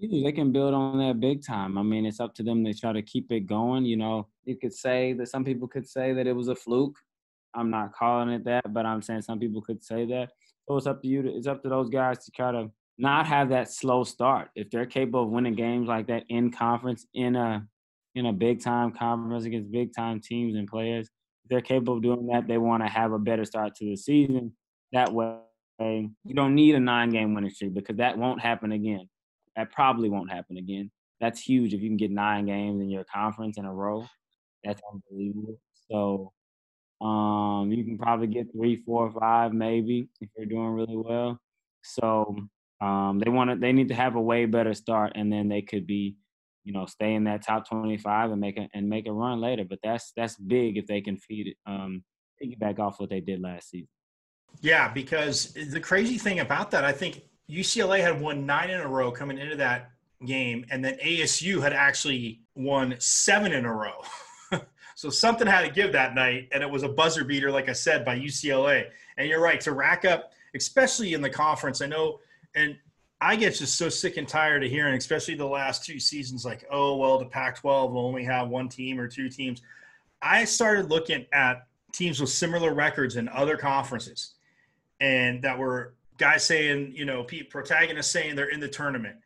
They 0.00 0.32
can 0.32 0.50
build 0.50 0.72
on 0.72 0.98
that 0.98 1.20
big 1.20 1.44
time. 1.44 1.76
I 1.76 1.82
mean, 1.82 2.06
it's 2.06 2.20
up 2.20 2.34
to 2.36 2.42
them 2.42 2.64
to 2.64 2.72
try 2.72 2.92
to 2.92 3.02
keep 3.02 3.30
it 3.30 3.40
going. 3.40 3.84
You 3.84 3.98
know, 3.98 4.28
you 4.44 4.56
could 4.56 4.72
say 4.72 5.12
that 5.12 5.28
some 5.28 5.44
people 5.44 5.68
could 5.68 5.86
say 5.86 6.14
that 6.14 6.26
it 6.26 6.32
was 6.32 6.48
a 6.48 6.56
fluke 6.56 6.98
I'm 7.54 7.70
not 7.70 7.92
calling 7.92 8.30
it 8.30 8.44
that, 8.44 8.72
but 8.72 8.86
I'm 8.86 9.02
saying 9.02 9.22
some 9.22 9.38
people 9.38 9.62
could 9.62 9.82
say 9.82 10.06
that. 10.06 10.30
So 10.68 10.76
it's 10.76 10.86
up 10.86 11.02
to 11.02 11.08
you. 11.08 11.22
To, 11.22 11.28
it's 11.28 11.46
up 11.46 11.62
to 11.62 11.68
those 11.68 11.88
guys 11.88 12.24
to 12.24 12.30
try 12.30 12.52
to 12.52 12.70
not 12.98 13.26
have 13.26 13.48
that 13.48 13.72
slow 13.72 14.04
start. 14.04 14.50
If 14.54 14.70
they're 14.70 14.86
capable 14.86 15.24
of 15.24 15.30
winning 15.30 15.54
games 15.54 15.88
like 15.88 16.06
that 16.08 16.24
in 16.28 16.50
conference, 16.52 17.06
in 17.14 17.36
a 17.36 17.66
in 18.14 18.26
a 18.26 18.32
big 18.32 18.62
time 18.62 18.92
conference 18.92 19.44
against 19.44 19.70
big 19.70 19.94
time 19.94 20.20
teams 20.20 20.56
and 20.56 20.68
players, 20.68 21.08
if 21.44 21.48
they're 21.48 21.60
capable 21.60 21.96
of 21.96 22.02
doing 22.02 22.26
that, 22.28 22.46
they 22.46 22.58
want 22.58 22.82
to 22.82 22.88
have 22.88 23.12
a 23.12 23.18
better 23.18 23.44
start 23.44 23.74
to 23.76 23.84
the 23.86 23.96
season. 23.96 24.52
That 24.92 25.12
way, 25.12 25.38
you 25.80 26.34
don't 26.34 26.54
need 26.54 26.74
a 26.74 26.80
nine 26.80 27.10
game 27.10 27.34
winning 27.34 27.50
streak 27.50 27.74
because 27.74 27.96
that 27.96 28.18
won't 28.18 28.40
happen 28.40 28.72
again. 28.72 29.08
That 29.56 29.72
probably 29.72 30.08
won't 30.08 30.30
happen 30.30 30.56
again. 30.56 30.90
That's 31.20 31.40
huge 31.40 31.74
if 31.74 31.80
you 31.80 31.88
can 31.88 31.96
get 31.96 32.10
nine 32.10 32.46
games 32.46 32.80
in 32.80 32.90
your 32.90 33.04
conference 33.04 33.58
in 33.58 33.64
a 33.64 33.72
row. 33.72 34.06
That's 34.64 34.80
unbelievable. 34.92 35.58
So 35.90 36.32
um, 37.00 37.72
you 37.72 37.84
can 37.84 37.98
probably 37.98 38.26
get 38.26 38.52
three, 38.52 38.76
four, 38.76 39.10
five, 39.10 39.52
maybe 39.52 40.08
if 40.20 40.28
you're 40.36 40.46
doing 40.46 40.70
really 40.70 40.96
well. 40.96 41.38
So 41.82 42.36
um, 42.80 43.20
they 43.24 43.30
want 43.30 43.50
to, 43.50 43.56
they 43.56 43.72
need 43.72 43.88
to 43.88 43.94
have 43.94 44.16
a 44.16 44.20
way 44.20 44.44
better 44.44 44.74
start, 44.74 45.12
and 45.14 45.32
then 45.32 45.48
they 45.48 45.62
could 45.62 45.86
be, 45.86 46.16
you 46.64 46.72
know, 46.72 46.86
stay 46.86 47.14
in 47.14 47.24
that 47.24 47.44
top 47.44 47.68
25 47.68 48.32
and 48.32 48.40
make 48.40 48.58
a 48.58 48.68
and 48.74 48.88
make 48.88 49.06
a 49.06 49.12
run 49.12 49.40
later. 49.40 49.64
But 49.64 49.78
that's 49.82 50.12
that's 50.16 50.36
big 50.36 50.76
if 50.76 50.86
they 50.86 51.00
can 51.00 51.16
feed 51.16 51.48
it, 51.48 51.56
um, 51.66 52.04
piggyback 52.42 52.78
off 52.78 53.00
what 53.00 53.10
they 53.10 53.20
did 53.20 53.40
last 53.40 53.70
season. 53.70 53.88
Yeah, 54.60 54.92
because 54.92 55.54
the 55.54 55.80
crazy 55.80 56.18
thing 56.18 56.40
about 56.40 56.70
that, 56.72 56.84
I 56.84 56.92
think 56.92 57.22
UCLA 57.50 58.00
had 58.00 58.20
won 58.20 58.44
nine 58.44 58.70
in 58.70 58.80
a 58.80 58.88
row 58.88 59.10
coming 59.10 59.38
into 59.38 59.56
that 59.56 59.92
game, 60.26 60.66
and 60.70 60.84
then 60.84 60.98
ASU 60.98 61.62
had 61.62 61.72
actually 61.72 62.40
won 62.54 62.96
seven 62.98 63.52
in 63.52 63.64
a 63.64 63.72
row. 63.72 64.02
So 65.00 65.08
something 65.08 65.46
had 65.46 65.62
to 65.62 65.70
give 65.70 65.92
that 65.92 66.14
night, 66.14 66.50
and 66.52 66.62
it 66.62 66.70
was 66.70 66.82
a 66.82 66.88
buzzer 66.88 67.24
beater, 67.24 67.50
like 67.50 67.70
I 67.70 67.72
said, 67.72 68.04
by 68.04 68.18
UCLA. 68.18 68.84
And 69.16 69.26
you're 69.26 69.40
right 69.40 69.58
to 69.62 69.72
rack 69.72 70.04
up, 70.04 70.32
especially 70.54 71.14
in 71.14 71.22
the 71.22 71.30
conference. 71.30 71.80
I 71.80 71.86
know, 71.86 72.20
and 72.54 72.76
I 73.18 73.36
get 73.36 73.54
just 73.54 73.78
so 73.78 73.88
sick 73.88 74.18
and 74.18 74.28
tired 74.28 74.62
of 74.62 74.70
hearing, 74.70 74.94
especially 74.94 75.36
the 75.36 75.46
last 75.46 75.86
two 75.86 75.98
seasons, 75.98 76.44
like, 76.44 76.66
oh 76.70 76.98
well, 76.98 77.18
the 77.18 77.24
Pac-12 77.24 77.92
will 77.92 78.04
only 78.04 78.24
have 78.24 78.50
one 78.50 78.68
team 78.68 79.00
or 79.00 79.08
two 79.08 79.30
teams. 79.30 79.62
I 80.20 80.44
started 80.44 80.90
looking 80.90 81.24
at 81.32 81.66
teams 81.94 82.20
with 82.20 82.28
similar 82.28 82.74
records 82.74 83.16
in 83.16 83.26
other 83.30 83.56
conferences, 83.56 84.34
and 85.00 85.40
that 85.44 85.58
were 85.58 85.94
guys 86.18 86.44
saying, 86.44 86.92
you 86.94 87.06
know, 87.06 87.24
protagonists 87.48 88.12
saying 88.12 88.36
they're 88.36 88.50
in 88.50 88.60
the 88.60 88.68
tournament 88.68 89.16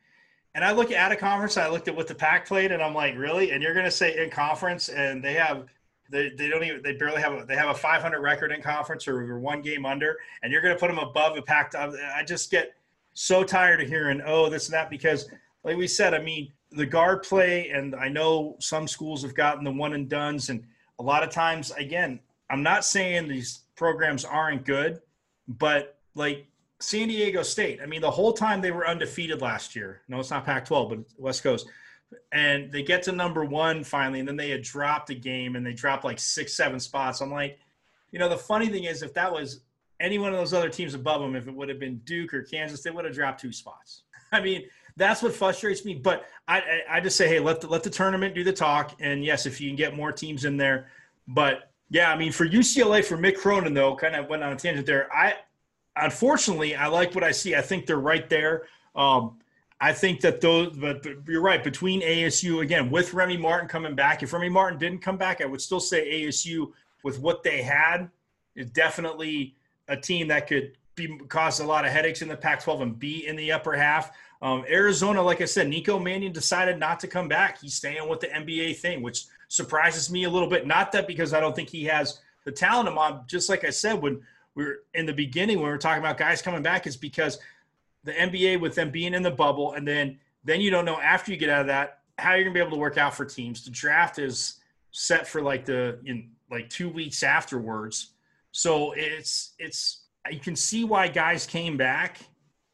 and 0.54 0.64
I 0.64 0.72
look 0.72 0.92
at 0.92 1.10
a 1.10 1.16
conference, 1.16 1.56
I 1.56 1.68
looked 1.68 1.88
at 1.88 1.96
what 1.96 2.06
the 2.06 2.14
Pac 2.14 2.46
played, 2.46 2.70
and 2.70 2.82
I'm 2.82 2.94
like, 2.94 3.16
really? 3.16 3.50
And 3.50 3.62
you're 3.62 3.74
going 3.74 3.86
to 3.86 3.90
say 3.90 4.22
in 4.22 4.30
conference, 4.30 4.88
and 4.88 5.22
they 5.22 5.34
have 5.34 5.66
they, 6.10 6.30
they 6.30 6.48
don't 6.48 6.62
even 6.62 6.82
they 6.82 6.92
barely 6.92 7.20
have 7.20 7.32
a 7.32 7.44
they 7.44 7.56
have 7.56 7.70
a 7.70 7.74
500 7.74 8.20
record 8.20 8.52
in 8.52 8.62
conference 8.62 9.08
or 9.08 9.38
one 9.38 9.62
game 9.62 9.84
under, 9.84 10.16
and 10.42 10.52
you're 10.52 10.62
going 10.62 10.74
to 10.74 10.78
put 10.78 10.88
them 10.88 10.98
above 10.98 11.36
a 11.36 11.42
Pac. 11.42 11.74
I 11.74 12.22
just 12.24 12.50
get 12.50 12.74
so 13.14 13.42
tired 13.42 13.80
of 13.80 13.88
hearing 13.88 14.22
oh 14.24 14.48
this 14.48 14.66
and 14.66 14.74
that 14.74 14.90
because 14.90 15.28
like 15.64 15.76
we 15.76 15.88
said, 15.88 16.14
I 16.14 16.20
mean 16.20 16.52
the 16.70 16.86
guard 16.86 17.22
play, 17.22 17.70
and 17.70 17.94
I 17.96 18.08
know 18.08 18.56
some 18.60 18.86
schools 18.86 19.22
have 19.22 19.34
gotten 19.34 19.64
the 19.64 19.72
one 19.72 19.94
and 19.94 20.08
duns, 20.08 20.50
and 20.50 20.62
a 21.00 21.02
lot 21.02 21.22
of 21.22 21.30
times 21.30 21.72
again, 21.72 22.20
I'm 22.50 22.62
not 22.62 22.84
saying 22.84 23.26
these 23.26 23.62
programs 23.74 24.24
aren't 24.24 24.64
good, 24.64 25.00
but 25.48 25.98
like 26.14 26.46
San 26.84 27.08
Diego 27.08 27.42
State. 27.42 27.80
I 27.82 27.86
mean, 27.86 28.00
the 28.00 28.10
whole 28.10 28.32
time 28.32 28.60
they 28.60 28.70
were 28.70 28.86
undefeated 28.86 29.40
last 29.40 29.74
year. 29.74 30.02
No, 30.08 30.20
it's 30.20 30.30
not 30.30 30.44
Pac-12, 30.44 30.88
but 30.90 30.98
West 31.18 31.42
Coast. 31.42 31.66
And 32.30 32.70
they 32.70 32.82
get 32.82 33.02
to 33.04 33.12
number 33.12 33.44
one 33.44 33.82
finally, 33.82 34.20
and 34.20 34.28
then 34.28 34.36
they 34.36 34.50
had 34.50 34.62
dropped 34.62 35.10
a 35.10 35.14
game 35.14 35.56
and 35.56 35.64
they 35.64 35.72
dropped 35.72 36.04
like 36.04 36.18
six, 36.18 36.52
seven 36.54 36.78
spots. 36.78 37.20
I'm 37.20 37.32
like, 37.32 37.58
you 38.12 38.18
know, 38.18 38.28
the 38.28 38.36
funny 38.36 38.68
thing 38.68 38.84
is, 38.84 39.02
if 39.02 39.14
that 39.14 39.32
was 39.32 39.60
any 39.98 40.18
one 40.18 40.32
of 40.32 40.38
those 40.38 40.52
other 40.52 40.68
teams 40.68 40.94
above 40.94 41.20
them, 41.20 41.34
if 41.34 41.48
it 41.48 41.54
would 41.54 41.68
have 41.68 41.80
been 41.80 41.96
Duke 42.04 42.34
or 42.34 42.42
Kansas, 42.42 42.82
they 42.82 42.90
would 42.90 43.04
have 43.04 43.14
dropped 43.14 43.40
two 43.40 43.52
spots. 43.52 44.02
I 44.32 44.40
mean, 44.40 44.64
that's 44.96 45.22
what 45.22 45.34
frustrates 45.34 45.84
me. 45.84 45.94
But 45.94 46.26
I, 46.46 46.58
I, 46.58 46.80
I 46.90 47.00
just 47.00 47.16
say, 47.16 47.26
hey, 47.26 47.40
let 47.40 47.60
the, 47.60 47.66
let 47.66 47.82
the 47.82 47.90
tournament 47.90 48.34
do 48.34 48.44
the 48.44 48.52
talk. 48.52 48.94
And 49.00 49.24
yes, 49.24 49.46
if 49.46 49.60
you 49.60 49.70
can 49.70 49.76
get 49.76 49.96
more 49.96 50.12
teams 50.12 50.44
in 50.44 50.56
there, 50.56 50.88
but 51.26 51.70
yeah, 51.88 52.12
I 52.12 52.16
mean, 52.16 52.30
for 52.32 52.46
UCLA, 52.46 53.04
for 53.04 53.16
Mick 53.16 53.38
Cronin 53.38 53.72
though, 53.72 53.96
kind 53.96 54.14
of 54.14 54.28
went 54.28 54.42
on 54.42 54.52
a 54.52 54.56
tangent 54.56 54.86
there. 54.86 55.12
I 55.12 55.34
unfortunately, 55.96 56.74
I 56.74 56.86
like 56.88 57.14
what 57.14 57.24
I 57.24 57.30
see. 57.30 57.54
I 57.54 57.60
think 57.60 57.86
they're 57.86 57.96
right 57.96 58.28
there. 58.28 58.64
Um, 58.94 59.38
I 59.80 59.92
think 59.92 60.20
that 60.20 60.40
those, 60.40 60.76
but, 60.76 61.02
but, 61.02 61.12
you're 61.26 61.42
right. 61.42 61.62
Between 61.62 62.00
ASU 62.00 62.62
again, 62.62 62.90
with 62.90 63.12
Remy 63.12 63.36
Martin 63.36 63.68
coming 63.68 63.94
back, 63.94 64.22
if 64.22 64.32
Remy 64.32 64.48
Martin 64.48 64.78
didn't 64.78 65.00
come 65.00 65.16
back, 65.16 65.40
I 65.40 65.46
would 65.46 65.60
still 65.60 65.80
say 65.80 66.22
ASU 66.22 66.72
with 67.02 67.18
what 67.18 67.42
they 67.42 67.62
had 67.62 68.08
is 68.54 68.70
definitely 68.70 69.54
a 69.88 69.96
team 69.96 70.28
that 70.28 70.46
could 70.46 70.72
be 70.94 71.18
cause 71.28 71.60
a 71.60 71.66
lot 71.66 71.84
of 71.84 71.90
headaches 71.90 72.22
in 72.22 72.28
the 72.28 72.36
Pac-12 72.36 72.82
and 72.82 72.98
be 72.98 73.26
in 73.26 73.36
the 73.36 73.52
upper 73.52 73.72
half. 73.72 74.12
Um, 74.42 74.64
Arizona, 74.68 75.20
like 75.20 75.40
I 75.40 75.44
said, 75.44 75.68
Nico 75.68 75.98
Mannion 75.98 76.32
decided 76.32 76.78
not 76.78 77.00
to 77.00 77.08
come 77.08 77.28
back. 77.28 77.60
He's 77.60 77.74
staying 77.74 78.08
with 78.08 78.20
the 78.20 78.28
NBA 78.28 78.76
thing, 78.76 79.02
which 79.02 79.24
surprises 79.48 80.10
me 80.10 80.24
a 80.24 80.30
little 80.30 80.48
bit. 80.48 80.66
Not 80.66 80.92
that 80.92 81.06
because 81.06 81.34
I 81.34 81.40
don't 81.40 81.56
think 81.56 81.68
he 81.68 81.84
has 81.84 82.20
the 82.44 82.52
talent 82.52 82.94
mom. 82.94 83.22
Just 83.26 83.48
like 83.48 83.64
I 83.64 83.70
said, 83.70 84.00
when 84.00 84.22
we 84.54 84.64
are 84.64 84.76
in 84.94 85.06
the 85.06 85.12
beginning 85.12 85.58
when 85.58 85.66
we 85.66 85.72
are 85.72 85.78
talking 85.78 86.02
about 86.02 86.16
guys 86.18 86.42
coming 86.42 86.62
back 86.62 86.86
is 86.86 86.96
because 86.96 87.38
the 88.04 88.12
NBA 88.12 88.60
with 88.60 88.74
them 88.74 88.90
being 88.90 89.14
in 89.14 89.22
the 89.22 89.30
bubble 89.30 89.72
and 89.72 89.86
then 89.86 90.18
then 90.44 90.60
you 90.60 90.70
don't 90.70 90.84
know 90.84 91.00
after 91.00 91.32
you 91.32 91.38
get 91.38 91.48
out 91.48 91.62
of 91.62 91.66
that 91.68 92.00
how 92.18 92.34
you're 92.34 92.44
gonna 92.44 92.54
be 92.54 92.60
able 92.60 92.70
to 92.70 92.76
work 92.76 92.98
out 92.98 93.14
for 93.14 93.24
teams. 93.24 93.64
The 93.64 93.70
draft 93.70 94.18
is 94.18 94.60
set 94.92 95.26
for 95.26 95.42
like 95.42 95.64
the 95.64 95.98
in 96.04 96.30
like 96.50 96.68
two 96.70 96.88
weeks 96.88 97.22
afterwards. 97.22 98.10
So 98.52 98.92
it's 98.92 99.54
it's 99.58 100.02
you 100.30 100.40
can 100.40 100.56
see 100.56 100.84
why 100.84 101.08
guys 101.08 101.46
came 101.46 101.76
back 101.76 102.18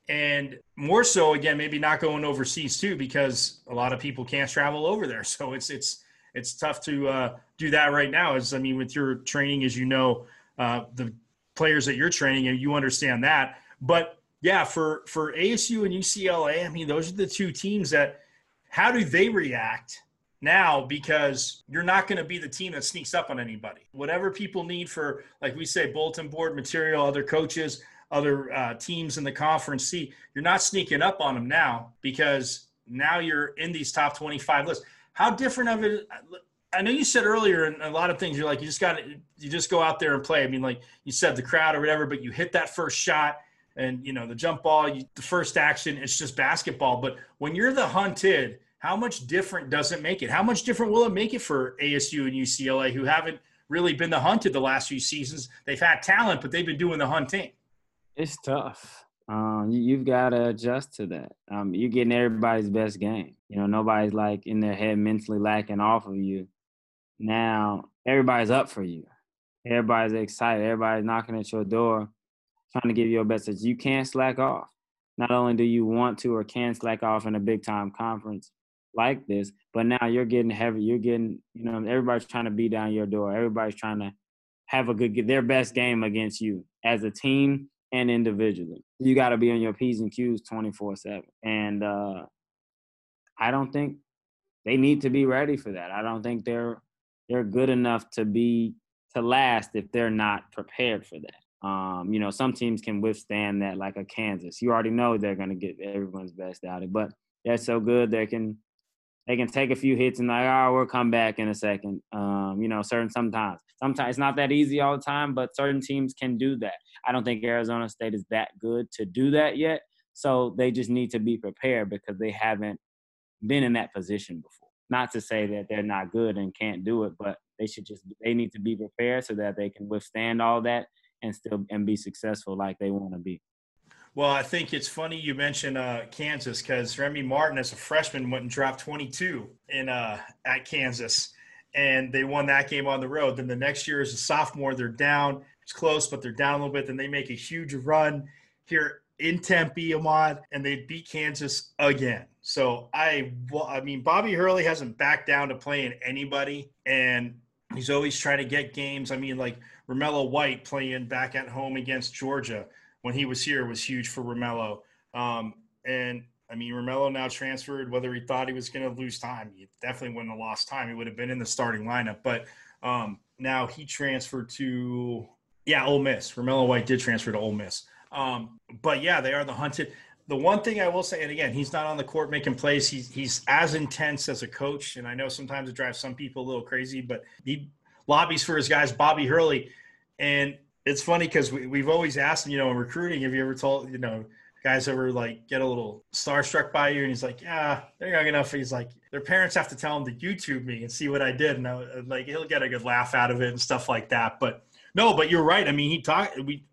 and 0.08 0.58
more 0.76 1.04
so 1.04 1.34
again 1.34 1.56
maybe 1.56 1.78
not 1.78 2.00
going 2.00 2.24
overseas 2.24 2.78
too 2.78 2.96
because 2.96 3.60
a 3.68 3.74
lot 3.74 3.92
of 3.92 4.00
people 4.00 4.24
can't 4.24 4.50
travel 4.50 4.84
over 4.84 5.06
there 5.06 5.24
so 5.24 5.54
it's 5.54 5.70
it's 5.70 6.04
it's 6.34 6.54
tough 6.54 6.80
to 6.80 7.08
uh, 7.08 7.36
do 7.56 7.70
that 7.70 7.92
right 7.92 8.10
now 8.10 8.34
as 8.34 8.52
i 8.52 8.58
mean 8.58 8.76
with 8.76 8.94
your 8.94 9.16
training 9.16 9.64
as 9.64 9.76
you 9.76 9.86
know 9.86 10.26
uh, 10.58 10.84
the 10.96 11.12
players 11.60 11.84
that 11.84 11.94
you're 11.94 12.08
training 12.08 12.48
and 12.48 12.58
you 12.58 12.72
understand 12.72 13.22
that. 13.22 13.58
But 13.82 14.18
yeah, 14.40 14.64
for 14.64 15.02
for 15.06 15.34
ASU 15.34 15.84
and 15.84 15.92
UCLA, 15.92 16.64
I 16.64 16.70
mean, 16.70 16.88
those 16.88 17.12
are 17.12 17.16
the 17.16 17.26
two 17.26 17.52
teams 17.52 17.90
that 17.90 18.20
how 18.70 18.90
do 18.90 19.04
they 19.04 19.28
react 19.28 20.00
now 20.40 20.80
because 20.80 21.62
you're 21.68 21.82
not 21.82 22.06
going 22.06 22.16
to 22.16 22.24
be 22.24 22.38
the 22.38 22.48
team 22.48 22.72
that 22.72 22.82
sneaks 22.82 23.12
up 23.12 23.28
on 23.28 23.38
anybody. 23.38 23.82
Whatever 23.92 24.30
people 24.30 24.64
need 24.64 24.88
for, 24.88 25.22
like 25.42 25.54
we 25.54 25.66
say, 25.66 25.92
bulletin 25.92 26.28
board 26.28 26.56
material, 26.56 27.04
other 27.04 27.22
coaches, 27.22 27.82
other 28.10 28.50
uh, 28.54 28.72
teams 28.72 29.18
in 29.18 29.24
the 29.24 29.30
conference 29.30 29.84
see, 29.84 30.14
you're 30.34 30.42
not 30.42 30.62
sneaking 30.62 31.02
up 31.02 31.20
on 31.20 31.34
them 31.34 31.46
now 31.46 31.92
because 32.00 32.68
now 32.88 33.18
you're 33.18 33.48
in 33.58 33.70
these 33.70 33.92
top 33.92 34.16
25 34.16 34.66
lists. 34.66 34.84
How 35.12 35.28
different 35.28 35.68
of 35.68 35.84
it? 35.84 36.08
I 36.72 36.82
know 36.82 36.90
you 36.90 37.04
said 37.04 37.24
earlier 37.24 37.66
in 37.66 37.80
a 37.82 37.90
lot 37.90 38.10
of 38.10 38.18
things, 38.18 38.36
you're 38.36 38.46
like, 38.46 38.60
you 38.60 38.66
just 38.66 38.80
got 38.80 38.98
to, 38.98 39.02
you 39.38 39.50
just 39.50 39.70
go 39.70 39.82
out 39.82 39.98
there 39.98 40.14
and 40.14 40.22
play. 40.22 40.44
I 40.44 40.46
mean, 40.46 40.62
like 40.62 40.82
you 41.04 41.12
said, 41.12 41.34
the 41.34 41.42
crowd 41.42 41.74
or 41.74 41.80
whatever, 41.80 42.06
but 42.06 42.22
you 42.22 42.30
hit 42.30 42.52
that 42.52 42.74
first 42.74 42.96
shot 42.96 43.38
and, 43.76 44.06
you 44.06 44.12
know, 44.12 44.26
the 44.26 44.34
jump 44.34 44.62
ball, 44.62 44.88
you, 44.88 45.02
the 45.14 45.22
first 45.22 45.56
action, 45.56 45.96
it's 45.96 46.16
just 46.16 46.36
basketball. 46.36 47.00
But 47.00 47.16
when 47.38 47.54
you're 47.56 47.72
the 47.72 47.86
hunted, 47.86 48.60
how 48.78 48.96
much 48.96 49.26
different 49.26 49.68
does 49.68 49.90
it 49.90 50.00
make 50.00 50.22
it? 50.22 50.30
How 50.30 50.42
much 50.42 50.62
different 50.62 50.92
will 50.92 51.04
it 51.04 51.12
make 51.12 51.34
it 51.34 51.40
for 51.40 51.76
ASU 51.82 52.22
and 52.22 52.32
UCLA 52.32 52.92
who 52.92 53.04
haven't 53.04 53.40
really 53.68 53.92
been 53.92 54.10
the 54.10 54.20
hunted 54.20 54.52
the 54.52 54.60
last 54.60 54.88
few 54.88 55.00
seasons? 55.00 55.48
They've 55.66 55.80
had 55.80 56.02
talent, 56.02 56.40
but 56.40 56.52
they've 56.52 56.66
been 56.66 56.78
doing 56.78 56.98
the 56.98 57.06
hunting. 57.06 57.50
It's 58.16 58.36
tough. 58.36 59.04
Um, 59.28 59.68
you, 59.70 59.96
have 59.96 60.06
got 60.06 60.30
to 60.30 60.48
adjust 60.48 60.94
to 60.96 61.06
that. 61.06 61.32
Um, 61.50 61.74
you're 61.74 61.88
getting 61.88 62.12
everybody's 62.12 62.68
best 62.68 62.98
game. 62.98 63.34
You 63.48 63.58
know, 63.58 63.66
nobody's 63.66 64.12
like 64.12 64.46
in 64.46 64.60
their 64.60 64.74
head 64.74 64.98
mentally 64.98 65.38
lacking 65.38 65.80
off 65.80 66.06
of 66.06 66.16
you 66.16 66.48
now 67.20 67.84
everybody's 68.06 68.50
up 68.50 68.70
for 68.70 68.82
you. 68.82 69.06
Everybody's 69.66 70.14
excited. 70.14 70.64
Everybody's 70.64 71.04
knocking 71.04 71.38
at 71.38 71.52
your 71.52 71.64
door, 71.64 72.08
trying 72.72 72.88
to 72.88 72.94
give 72.94 73.08
you 73.08 73.20
a 73.20 73.24
message. 73.24 73.60
You 73.60 73.76
can't 73.76 74.08
slack 74.08 74.38
off. 74.38 74.68
Not 75.18 75.30
only 75.30 75.54
do 75.54 75.64
you 75.64 75.84
want 75.84 76.18
to 76.20 76.34
or 76.34 76.44
can 76.44 76.74
slack 76.74 77.02
off 77.02 77.26
in 77.26 77.34
a 77.34 77.40
big 77.40 77.62
time 77.62 77.90
conference 77.90 78.50
like 78.94 79.26
this, 79.26 79.52
but 79.74 79.84
now 79.84 80.06
you're 80.06 80.24
getting 80.24 80.50
heavy. 80.50 80.82
You're 80.82 80.98
getting, 80.98 81.40
you 81.54 81.64
know, 81.64 81.76
everybody's 81.76 82.26
trying 82.26 82.46
to 82.46 82.50
be 82.50 82.70
down 82.70 82.92
your 82.92 83.06
door. 83.06 83.36
Everybody's 83.36 83.74
trying 83.74 83.98
to 83.98 84.12
have 84.66 84.88
a 84.88 84.94
good, 84.94 85.26
their 85.26 85.42
best 85.42 85.74
game 85.74 86.02
against 86.04 86.40
you 86.40 86.64
as 86.84 87.04
a 87.04 87.10
team 87.10 87.68
and 87.92 88.10
individually. 88.10 88.82
You 88.98 89.14
got 89.14 89.30
to 89.30 89.36
be 89.36 89.50
on 89.50 89.60
your 89.60 89.74
P's 89.74 90.00
and 90.00 90.10
Q's 90.10 90.40
24 90.40 90.96
7. 90.96 91.22
And 91.44 91.84
uh, 91.84 92.22
I 93.38 93.50
don't 93.50 93.72
think 93.72 93.96
they 94.64 94.78
need 94.78 95.02
to 95.02 95.10
be 95.10 95.26
ready 95.26 95.58
for 95.58 95.72
that. 95.72 95.90
I 95.90 96.00
don't 96.00 96.22
think 96.22 96.44
they're 96.44 96.80
they're 97.30 97.44
good 97.44 97.70
enough 97.70 98.10
to 98.10 98.24
be 98.24 98.74
to 99.14 99.22
last 99.22 99.70
if 99.74 99.90
they're 99.92 100.10
not 100.10 100.52
prepared 100.52 101.06
for 101.06 101.18
that. 101.20 101.66
Um, 101.66 102.12
you 102.12 102.18
know, 102.18 102.30
some 102.30 102.52
teams 102.52 102.80
can 102.80 103.00
withstand 103.00 103.62
that, 103.62 103.76
like 103.76 103.96
a 103.96 104.04
Kansas. 104.04 104.60
You 104.60 104.72
already 104.72 104.90
know 104.90 105.16
they're 105.16 105.36
going 105.36 105.50
to 105.50 105.54
get 105.54 105.76
everyone's 105.80 106.32
best 106.32 106.64
out 106.64 106.78
of 106.78 106.84
it, 106.84 106.92
but 106.92 107.12
they're 107.44 107.56
so 107.56 107.80
good 107.80 108.10
they 108.10 108.26
can 108.26 108.58
they 109.26 109.36
can 109.36 109.46
take 109.46 109.70
a 109.70 109.76
few 109.76 109.96
hits 109.96 110.18
and 110.18 110.28
like, 110.28 110.46
oh, 110.46 110.74
we'll 110.74 110.86
come 110.86 111.10
back 111.10 111.38
in 111.38 111.48
a 111.48 111.54
second. 111.54 112.02
Um, 112.12 112.58
you 112.60 112.68
know, 112.68 112.82
certain 112.82 113.10
sometimes. 113.10 113.60
Sometimes 113.80 114.10
it's 114.10 114.18
not 114.18 114.34
that 114.36 114.50
easy 114.50 114.80
all 114.80 114.96
the 114.96 115.02
time, 115.02 115.34
but 115.34 115.54
certain 115.54 115.80
teams 115.80 116.14
can 116.14 116.36
do 116.36 116.56
that. 116.58 116.74
I 117.06 117.12
don't 117.12 117.22
think 117.22 117.44
Arizona 117.44 117.88
State 117.88 118.14
is 118.14 118.24
that 118.30 118.48
good 118.58 118.90
to 118.92 119.04
do 119.04 119.30
that 119.30 119.56
yet. 119.56 119.82
So 120.14 120.54
they 120.58 120.72
just 120.72 120.90
need 120.90 121.10
to 121.12 121.20
be 121.20 121.36
prepared 121.36 121.90
because 121.90 122.18
they 122.18 122.30
haven't 122.32 122.80
been 123.46 123.62
in 123.62 123.74
that 123.74 123.94
position 123.94 124.36
before. 124.36 124.59
Not 124.90 125.12
to 125.12 125.20
say 125.20 125.46
that 125.46 125.66
they're 125.68 125.82
not 125.82 126.12
good 126.12 126.36
and 126.36 126.54
can't 126.54 126.84
do 126.84 127.04
it, 127.04 127.12
but 127.18 127.38
they 127.58 127.66
should 127.66 127.86
just 127.86 128.02
they 128.22 128.34
need 128.34 128.52
to 128.52 128.60
be 128.60 128.76
prepared 128.76 129.24
so 129.24 129.34
that 129.34 129.56
they 129.56 129.70
can 129.70 129.88
withstand 129.88 130.42
all 130.42 130.60
that 130.62 130.86
and 131.22 131.34
still 131.34 131.64
and 131.70 131.86
be 131.86 131.96
successful 131.96 132.56
like 132.56 132.78
they 132.78 132.90
want 132.90 133.12
to 133.12 133.18
be. 133.18 133.40
Well, 134.16 134.30
I 134.30 134.42
think 134.42 134.74
it's 134.74 134.88
funny 134.88 135.20
you 135.20 135.34
mentioned 135.34 135.78
uh, 135.78 136.06
Kansas 136.10 136.60
because 136.60 136.98
Remy 136.98 137.22
Martin, 137.22 137.58
as 137.58 137.72
a 137.72 137.76
freshman, 137.76 138.28
went 138.28 138.42
and 138.42 138.50
dropped 138.50 138.80
22 138.80 139.48
in 139.68 139.88
uh, 139.88 140.18
at 140.44 140.64
Kansas, 140.64 141.32
and 141.74 142.12
they 142.12 142.24
won 142.24 142.46
that 142.46 142.68
game 142.68 142.88
on 142.88 142.98
the 142.98 143.08
road. 143.08 143.36
Then 143.36 143.46
the 143.46 143.54
next 143.54 143.86
year, 143.86 144.00
as 144.00 144.12
a 144.12 144.16
sophomore, 144.16 144.74
they're 144.74 144.88
down. 144.88 145.42
It's 145.62 145.72
close, 145.72 146.08
but 146.08 146.22
they're 146.22 146.32
down 146.32 146.54
a 146.54 146.64
little 146.64 146.72
bit. 146.72 146.88
Then 146.88 146.96
they 146.96 147.06
make 147.06 147.30
a 147.30 147.34
huge 147.34 147.74
run 147.74 148.28
here 148.66 148.99
in 149.20 149.38
Tempe, 149.38 149.94
Ahmad, 149.94 150.40
and 150.50 150.64
they 150.64 150.76
beat 150.76 151.08
Kansas 151.08 151.72
again. 151.78 152.24
So 152.40 152.88
I, 152.94 153.32
well, 153.52 153.66
I 153.68 153.80
mean, 153.80 154.02
Bobby 154.02 154.32
Hurley 154.32 154.64
hasn't 154.64 154.96
backed 154.96 155.26
down 155.26 155.50
to 155.50 155.54
playing 155.54 155.94
anybody, 156.02 156.70
and 156.86 157.38
he's 157.74 157.90
always 157.90 158.18
trying 158.18 158.38
to 158.38 158.44
get 158.44 158.72
games. 158.72 159.12
I 159.12 159.16
mean, 159.18 159.36
like 159.36 159.58
Romello 159.88 160.30
White 160.30 160.64
playing 160.64 161.06
back 161.06 161.34
at 161.34 161.48
home 161.48 161.76
against 161.76 162.14
Georgia 162.14 162.66
when 163.02 163.14
he 163.14 163.26
was 163.26 163.42
here 163.42 163.66
was 163.66 163.84
huge 163.84 164.08
for 164.08 164.22
Romello. 164.24 164.80
Um, 165.12 165.54
and 165.84 166.24
I 166.50 166.54
mean, 166.54 166.72
Romello 166.72 167.12
now 167.12 167.28
transferred. 167.28 167.90
Whether 167.90 168.12
he 168.14 168.20
thought 168.20 168.48
he 168.48 168.54
was 168.54 168.70
going 168.70 168.88
to 168.88 169.00
lose 169.00 169.18
time, 169.18 169.52
he 169.54 169.68
definitely 169.82 170.16
wouldn't 170.16 170.32
have 170.32 170.40
lost 170.40 170.66
time. 170.66 170.88
He 170.88 170.94
would 170.94 171.06
have 171.06 171.16
been 171.16 171.30
in 171.30 171.38
the 171.38 171.46
starting 171.46 171.84
lineup. 171.84 172.18
But 172.22 172.46
um, 172.82 173.20
now 173.38 173.66
he 173.66 173.84
transferred 173.84 174.48
to 174.50 175.28
yeah, 175.66 175.84
Ole 175.84 176.00
Miss. 176.00 176.32
Romello 176.32 176.66
White 176.66 176.86
did 176.86 177.00
transfer 177.00 177.32
to 177.32 177.38
Ole 177.38 177.52
Miss. 177.52 177.84
Um, 178.12 178.58
but 178.82 179.02
yeah, 179.02 179.20
they 179.20 179.34
are 179.34 179.44
the 179.44 179.52
hunted. 179.52 179.92
The 180.28 180.36
one 180.36 180.62
thing 180.62 180.80
I 180.80 180.88
will 180.88 181.02
say, 181.02 181.22
and 181.22 181.30
again, 181.30 181.52
he's 181.52 181.72
not 181.72 181.86
on 181.86 181.96
the 181.96 182.04
court 182.04 182.30
making 182.30 182.54
plays. 182.54 182.88
He's 182.88 183.10
he's 183.10 183.42
as 183.48 183.74
intense 183.74 184.28
as 184.28 184.42
a 184.42 184.48
coach, 184.48 184.96
and 184.96 185.06
I 185.06 185.14
know 185.14 185.28
sometimes 185.28 185.68
it 185.68 185.74
drives 185.74 185.98
some 185.98 186.14
people 186.14 186.44
a 186.44 186.46
little 186.46 186.62
crazy, 186.62 187.00
but 187.00 187.24
he 187.44 187.70
lobbies 188.06 188.44
for 188.44 188.56
his 188.56 188.68
guys, 188.68 188.92
Bobby 188.92 189.26
Hurley, 189.26 189.70
and 190.18 190.56
it's 190.86 191.02
funny 191.02 191.26
because 191.26 191.52
we, 191.52 191.66
we've 191.66 191.88
always 191.88 192.16
asked 192.16 192.46
him, 192.46 192.52
you 192.52 192.58
know, 192.58 192.70
in 192.70 192.76
recruiting, 192.76 193.22
have 193.22 193.34
you 193.34 193.42
ever 193.42 193.54
told, 193.54 193.90
you 193.90 193.98
know, 193.98 194.24
guys 194.62 194.88
ever 194.88 195.12
like 195.12 195.46
get 195.48 195.60
a 195.60 195.66
little 195.66 196.04
starstruck 196.12 196.72
by 196.72 196.90
you? 196.90 197.00
And 197.00 197.08
he's 197.08 197.22
like, 197.22 197.42
yeah, 197.42 197.82
they're 197.98 198.10
young 198.10 198.26
enough. 198.26 198.52
He's 198.52 198.72
like, 198.72 198.90
their 199.10 199.20
parents 199.20 199.54
have 199.54 199.68
to 199.68 199.76
tell 199.76 200.02
them 200.02 200.12
to 200.12 200.26
YouTube 200.26 200.64
me 200.64 200.82
and 200.82 200.90
see 200.90 201.08
what 201.08 201.22
I 201.22 201.32
did. 201.32 201.56
And 201.56 201.68
I, 201.68 201.84
like, 202.06 202.26
he'll 202.26 202.46
get 202.46 202.62
a 202.62 202.68
good 202.68 202.84
laugh 202.84 203.14
out 203.14 203.30
of 203.30 203.42
it 203.42 203.48
and 203.48 203.60
stuff 203.60 203.88
like 203.88 204.08
that. 204.10 204.40
But 204.40 204.64
no, 204.94 205.14
but 205.14 205.30
you're 205.30 205.42
right. 205.42 205.68
I 205.68 205.72
mean, 205.72 205.90
he 205.90 206.00
talked, 206.00 206.38
we, 206.40 206.64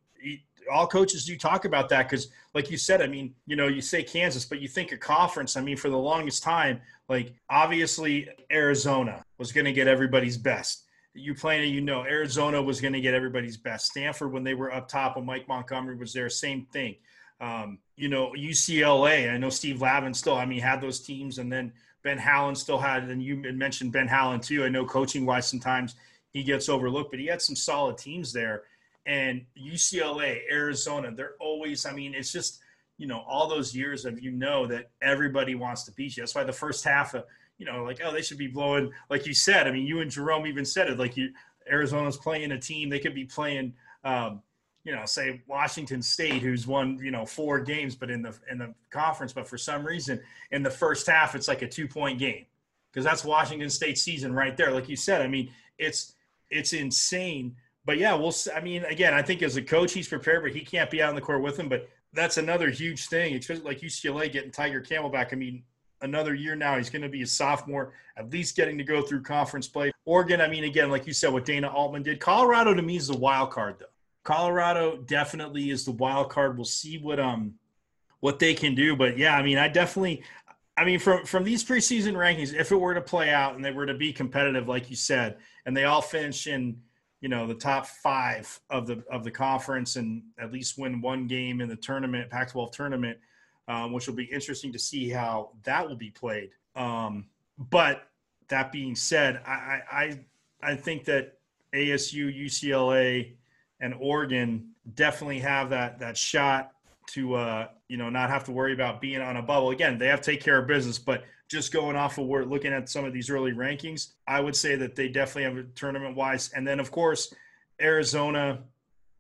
all 0.72 0.88
coaches 0.88 1.26
do 1.26 1.38
talk 1.38 1.66
about 1.66 1.90
that 1.90 2.10
because, 2.10 2.30
like 2.54 2.72
you 2.72 2.78
said, 2.78 3.02
I 3.02 3.08
mean, 3.08 3.34
you 3.46 3.56
know, 3.56 3.68
you 3.68 3.82
say 3.82 4.04
Kansas, 4.04 4.46
but 4.46 4.60
you 4.60 4.68
think 4.68 4.92
a 4.92 4.98
conference. 4.98 5.58
I 5.58 5.62
mean, 5.62 5.78
for 5.78 5.90
the 5.90 5.98
longest 5.98 6.44
time, 6.44 6.82
like 7.10 7.34
obviously 7.50 8.30
Arizona 8.52 9.24
was 9.38 9.52
going 9.52 9.66
to 9.66 9.74
get 9.74 9.88
everybody's 9.88 10.38
best 10.38 10.84
you 11.18 11.34
playing 11.34 11.74
you 11.74 11.82
know 11.82 12.04
Arizona 12.04 12.62
was 12.62 12.80
going 12.80 12.94
to 12.94 13.02
get 13.02 13.14
everybody's 13.14 13.58
best. 13.58 13.88
Stanford 13.88 14.32
when 14.32 14.44
they 14.44 14.54
were 14.54 14.74
up 14.74 14.88
top 14.88 15.16
when 15.16 15.26
Mike 15.26 15.48
Montgomery 15.48 15.96
was 15.96 16.14
there, 16.14 16.30
same 16.30 16.66
thing. 16.72 16.96
Um, 17.42 17.80
you 17.96 18.10
know 18.10 18.34
UCLA. 18.38 19.32
I 19.34 19.38
know 19.38 19.50
Steve 19.50 19.82
Lavin 19.82 20.14
still. 20.14 20.36
I 20.36 20.46
mean, 20.46 20.60
had 20.60 20.82
those 20.82 21.00
teams, 21.00 21.40
and 21.40 21.52
then 21.52 21.74
Ben 22.04 22.18
Howland 22.18 22.58
still 22.58 22.78
had. 22.78 23.04
And 23.04 23.22
you 23.22 23.38
mentioned 23.54 23.92
Ben 23.92 24.08
Howland 24.08 24.44
too. 24.44 24.64
I 24.64 24.70
know 24.70 24.86
coaching 24.86 25.26
wise, 25.26 25.48
sometimes 25.48 25.96
he 26.32 26.44
gets 26.44 26.70
overlooked, 26.70 27.12
but 27.12 27.20
he 27.20 27.26
had 27.26 27.42
some 27.42 27.56
solid 27.56 27.98
teams 27.98 28.32
there. 28.32 28.64
And 29.08 29.46
UCLA, 29.58 30.42
Arizona, 30.52 31.12
they're 31.12 31.36
always. 31.40 31.86
I 31.86 31.94
mean, 31.94 32.14
it's 32.14 32.32
just 32.32 32.60
you 33.00 33.08
know 33.08 33.24
all 33.28 33.48
those 33.48 33.76
years 33.76 34.06
of 34.06 34.22
you 34.22 34.32
know 34.32 34.68
that 34.68 34.92
everybody 35.02 35.56
wants 35.56 35.84
to 35.86 35.92
beat 35.94 36.16
you. 36.16 36.22
That's 36.22 36.36
why 36.36 36.44
the 36.44 36.54
first 36.54 36.84
half 36.84 37.16
of 37.16 37.24
you 37.58 37.66
know, 37.66 37.84
like, 37.84 38.00
oh, 38.04 38.12
they 38.12 38.22
should 38.22 38.38
be 38.38 38.48
blowing, 38.48 38.92
like 39.10 39.26
you 39.26 39.34
said. 39.34 39.68
I 39.68 39.72
mean, 39.72 39.88
you 39.88 40.02
and 40.02 40.12
Jerome 40.12 40.46
even 40.46 40.66
said 40.66 40.90
it, 40.90 41.00
like 41.00 41.18
you, 41.18 41.32
Arizona's 41.70 42.18
playing 42.18 42.52
a 42.52 42.60
team, 42.60 42.90
they 42.90 43.00
could 43.00 43.16
be 43.16 43.26
playing, 43.26 43.74
um, 44.04 44.42
you 44.84 44.96
know, 44.96 45.06
say 45.06 45.42
Washington 45.48 46.02
State, 46.02 46.42
who's 46.42 46.68
won, 46.68 47.00
you 47.02 47.12
know, 47.12 47.26
four 47.26 47.60
games, 47.60 47.96
but 47.96 48.10
in 48.10 48.22
the 48.22 48.38
in 48.50 48.58
the 48.58 48.74
conference, 48.90 49.34
but 49.34 49.48
for 49.48 49.58
some 49.58 49.86
reason 49.86 50.20
in 50.52 50.64
the 50.64 50.70
first 50.70 51.08
half, 51.08 51.36
it's 51.36 51.48
like 51.48 51.62
a 51.62 51.68
two 51.68 51.88
point 51.88 52.20
game 52.20 52.46
because 52.92 53.04
that's 53.04 53.26
Washington 53.26 53.70
State 53.70 53.98
season 53.98 54.34
right 54.34 54.56
there. 54.56 54.72
Like 54.72 54.88
you 54.88 54.96
said, 54.96 55.22
I 55.22 55.28
mean, 55.28 55.52
it's 55.78 56.14
it's 56.50 56.74
insane. 56.74 57.56
But 57.88 57.98
yeah, 57.98 58.14
we'll. 58.14 58.34
I 58.54 58.60
mean, 58.60 58.84
again, 58.84 59.14
I 59.14 59.22
think 59.22 59.42
as 59.42 59.56
a 59.56 59.62
coach, 59.62 59.94
he's 59.94 60.10
prepared, 60.10 60.44
but 60.44 60.52
he 60.52 60.60
can't 60.60 60.92
be 60.92 61.02
out 61.02 61.08
on 61.10 61.16
the 61.16 61.22
court 61.22 61.42
with 61.42 61.58
him. 61.58 61.70
But 61.70 61.90
that's 62.12 62.36
another 62.36 62.70
huge 62.70 63.08
thing. 63.08 63.34
It's 63.34 63.50
like 63.50 63.80
UCLA 63.80 64.30
getting 64.30 64.52
Tyger 64.52 64.88
Campbell 64.88 65.10
Camelback. 65.10 65.32
I 65.32 65.38
mean, 65.38 65.64
another 66.02 66.36
year 66.36 66.54
now. 66.54 66.76
He's 66.76 66.90
going 66.90 67.02
to 67.04 67.10
be 67.10 67.22
a 67.22 67.28
sophomore, 67.28 67.94
at 68.18 68.30
least 68.30 68.58
getting 68.58 68.78
to 68.78 68.84
go 68.84 69.02
through 69.02 69.24
conference 69.24 69.70
play. 69.70 69.94
Oregon, 70.04 70.42
I 70.42 70.50
mean, 70.50 70.66
again, 70.66 70.92
like 70.92 71.08
you 71.08 71.14
said, 71.14 71.32
what 71.32 71.46
Dana 71.46 71.70
Altman 71.70 72.04
did. 72.04 72.20
Colorado 72.20 72.74
to 72.74 72.82
me 72.82 72.98
is 72.98 73.08
the 73.08 73.18
wild 73.18 73.52
card, 73.52 73.78
though. 73.80 73.86
Colorado 74.26 74.98
definitely 74.98 75.70
is 75.70 75.86
the 75.86 75.94
wild 75.94 76.30
card. 76.30 76.58
We'll 76.58 76.66
see 76.66 76.98
what 76.98 77.22
um 77.22 77.54
what 78.20 78.40
they 78.40 78.54
can 78.54 78.76
do, 78.76 78.98
but 78.98 79.18
yeah, 79.18 79.38
I 79.38 79.44
mean, 79.44 79.58
I 79.58 79.70
definitely, 79.70 80.24
I 80.76 80.84
mean, 80.84 81.00
from 81.00 81.26
from 81.26 81.46
these 81.46 81.64
preseason 81.64 82.16
rankings, 82.16 82.54
if 82.54 82.74
it 82.74 82.76
were 82.76 82.96
to 82.96 83.02
play 83.02 83.30
out 83.30 83.56
and 83.56 83.64
they 83.64 83.72
were 83.72 83.86
to 83.86 83.94
be 83.94 84.12
competitive, 84.12 84.68
like 84.68 84.90
you 84.90 84.98
said, 84.98 85.38
and 85.66 85.78
they 85.78 85.86
all 85.86 86.02
finish 86.02 86.48
in 86.48 86.82
you 87.22 87.30
know 87.30 87.48
the 87.48 87.56
top 87.56 87.88
five 87.88 88.60
of 88.70 88.88
the 88.88 89.04
of 89.10 89.24
the 89.24 89.32
conference 89.32 89.96
and 89.96 90.24
at 90.40 90.52
least 90.52 90.78
win 90.78 91.02
one 91.02 91.28
game 91.28 91.62
in 91.62 91.70
the 91.70 91.76
tournament, 91.76 92.30
Pac-12 92.30 92.72
tournament 92.72 93.18
um, 93.68 93.92
which 93.92 94.08
will 94.08 94.16
be 94.16 94.26
interesting 94.26 94.72
to 94.72 94.80
see 94.80 95.10
how 95.10 95.52
that 95.64 95.88
will 95.88 95.96
be 95.96 96.10
played. 96.10 96.52
Um, 96.76 97.26
but 97.58 98.08
that 98.48 98.72
being 98.72 98.96
said, 98.96 99.42
I, 99.46 99.82
I 99.92 100.20
I 100.62 100.76
think 100.76 101.06
that 101.06 101.38
ASU, 101.74 102.46
UCLA, 102.46 103.34
and 103.80 103.94
Oregon 104.00 104.70
definitely 104.96 105.40
have 105.40 105.70
that 105.72 106.00
that 106.00 106.16
shot 106.16 106.72
to 107.08 107.36
uh, 107.36 107.68
you 107.90 107.98
know 107.98 108.10
not 108.10 108.30
have 108.30 108.46
to 108.46 108.52
worry 108.52 108.74
about 108.74 109.02
being 109.02 109.22
on 109.22 109.38
a 109.38 109.42
bubble. 109.42 109.72
Again, 109.72 109.98
they 109.98 110.08
have 110.08 110.22
to 110.22 110.32
take 110.32 110.42
care 110.42 110.58
of 110.60 110.68
business, 110.68 110.98
but 110.98 111.24
just 111.50 111.72
going 111.72 111.96
off 111.96 112.18
of 112.18 112.28
where 112.28 112.46
looking 112.46 112.74
at 112.74 112.90
some 112.90 113.06
of 113.06 113.14
these 113.14 113.30
early 113.30 113.54
rankings, 113.54 114.10
I 114.28 114.42
would 114.42 114.56
say 114.56 114.76
that 114.76 114.96
they 114.96 115.08
definitely 115.08 115.44
have 115.44 115.58
a 115.58 115.64
tournament 115.76 116.16
wise. 116.16 116.52
And 116.54 116.68
then 116.68 116.80
of 116.80 116.92
course, 116.92 117.34
Arizona, 117.82 118.60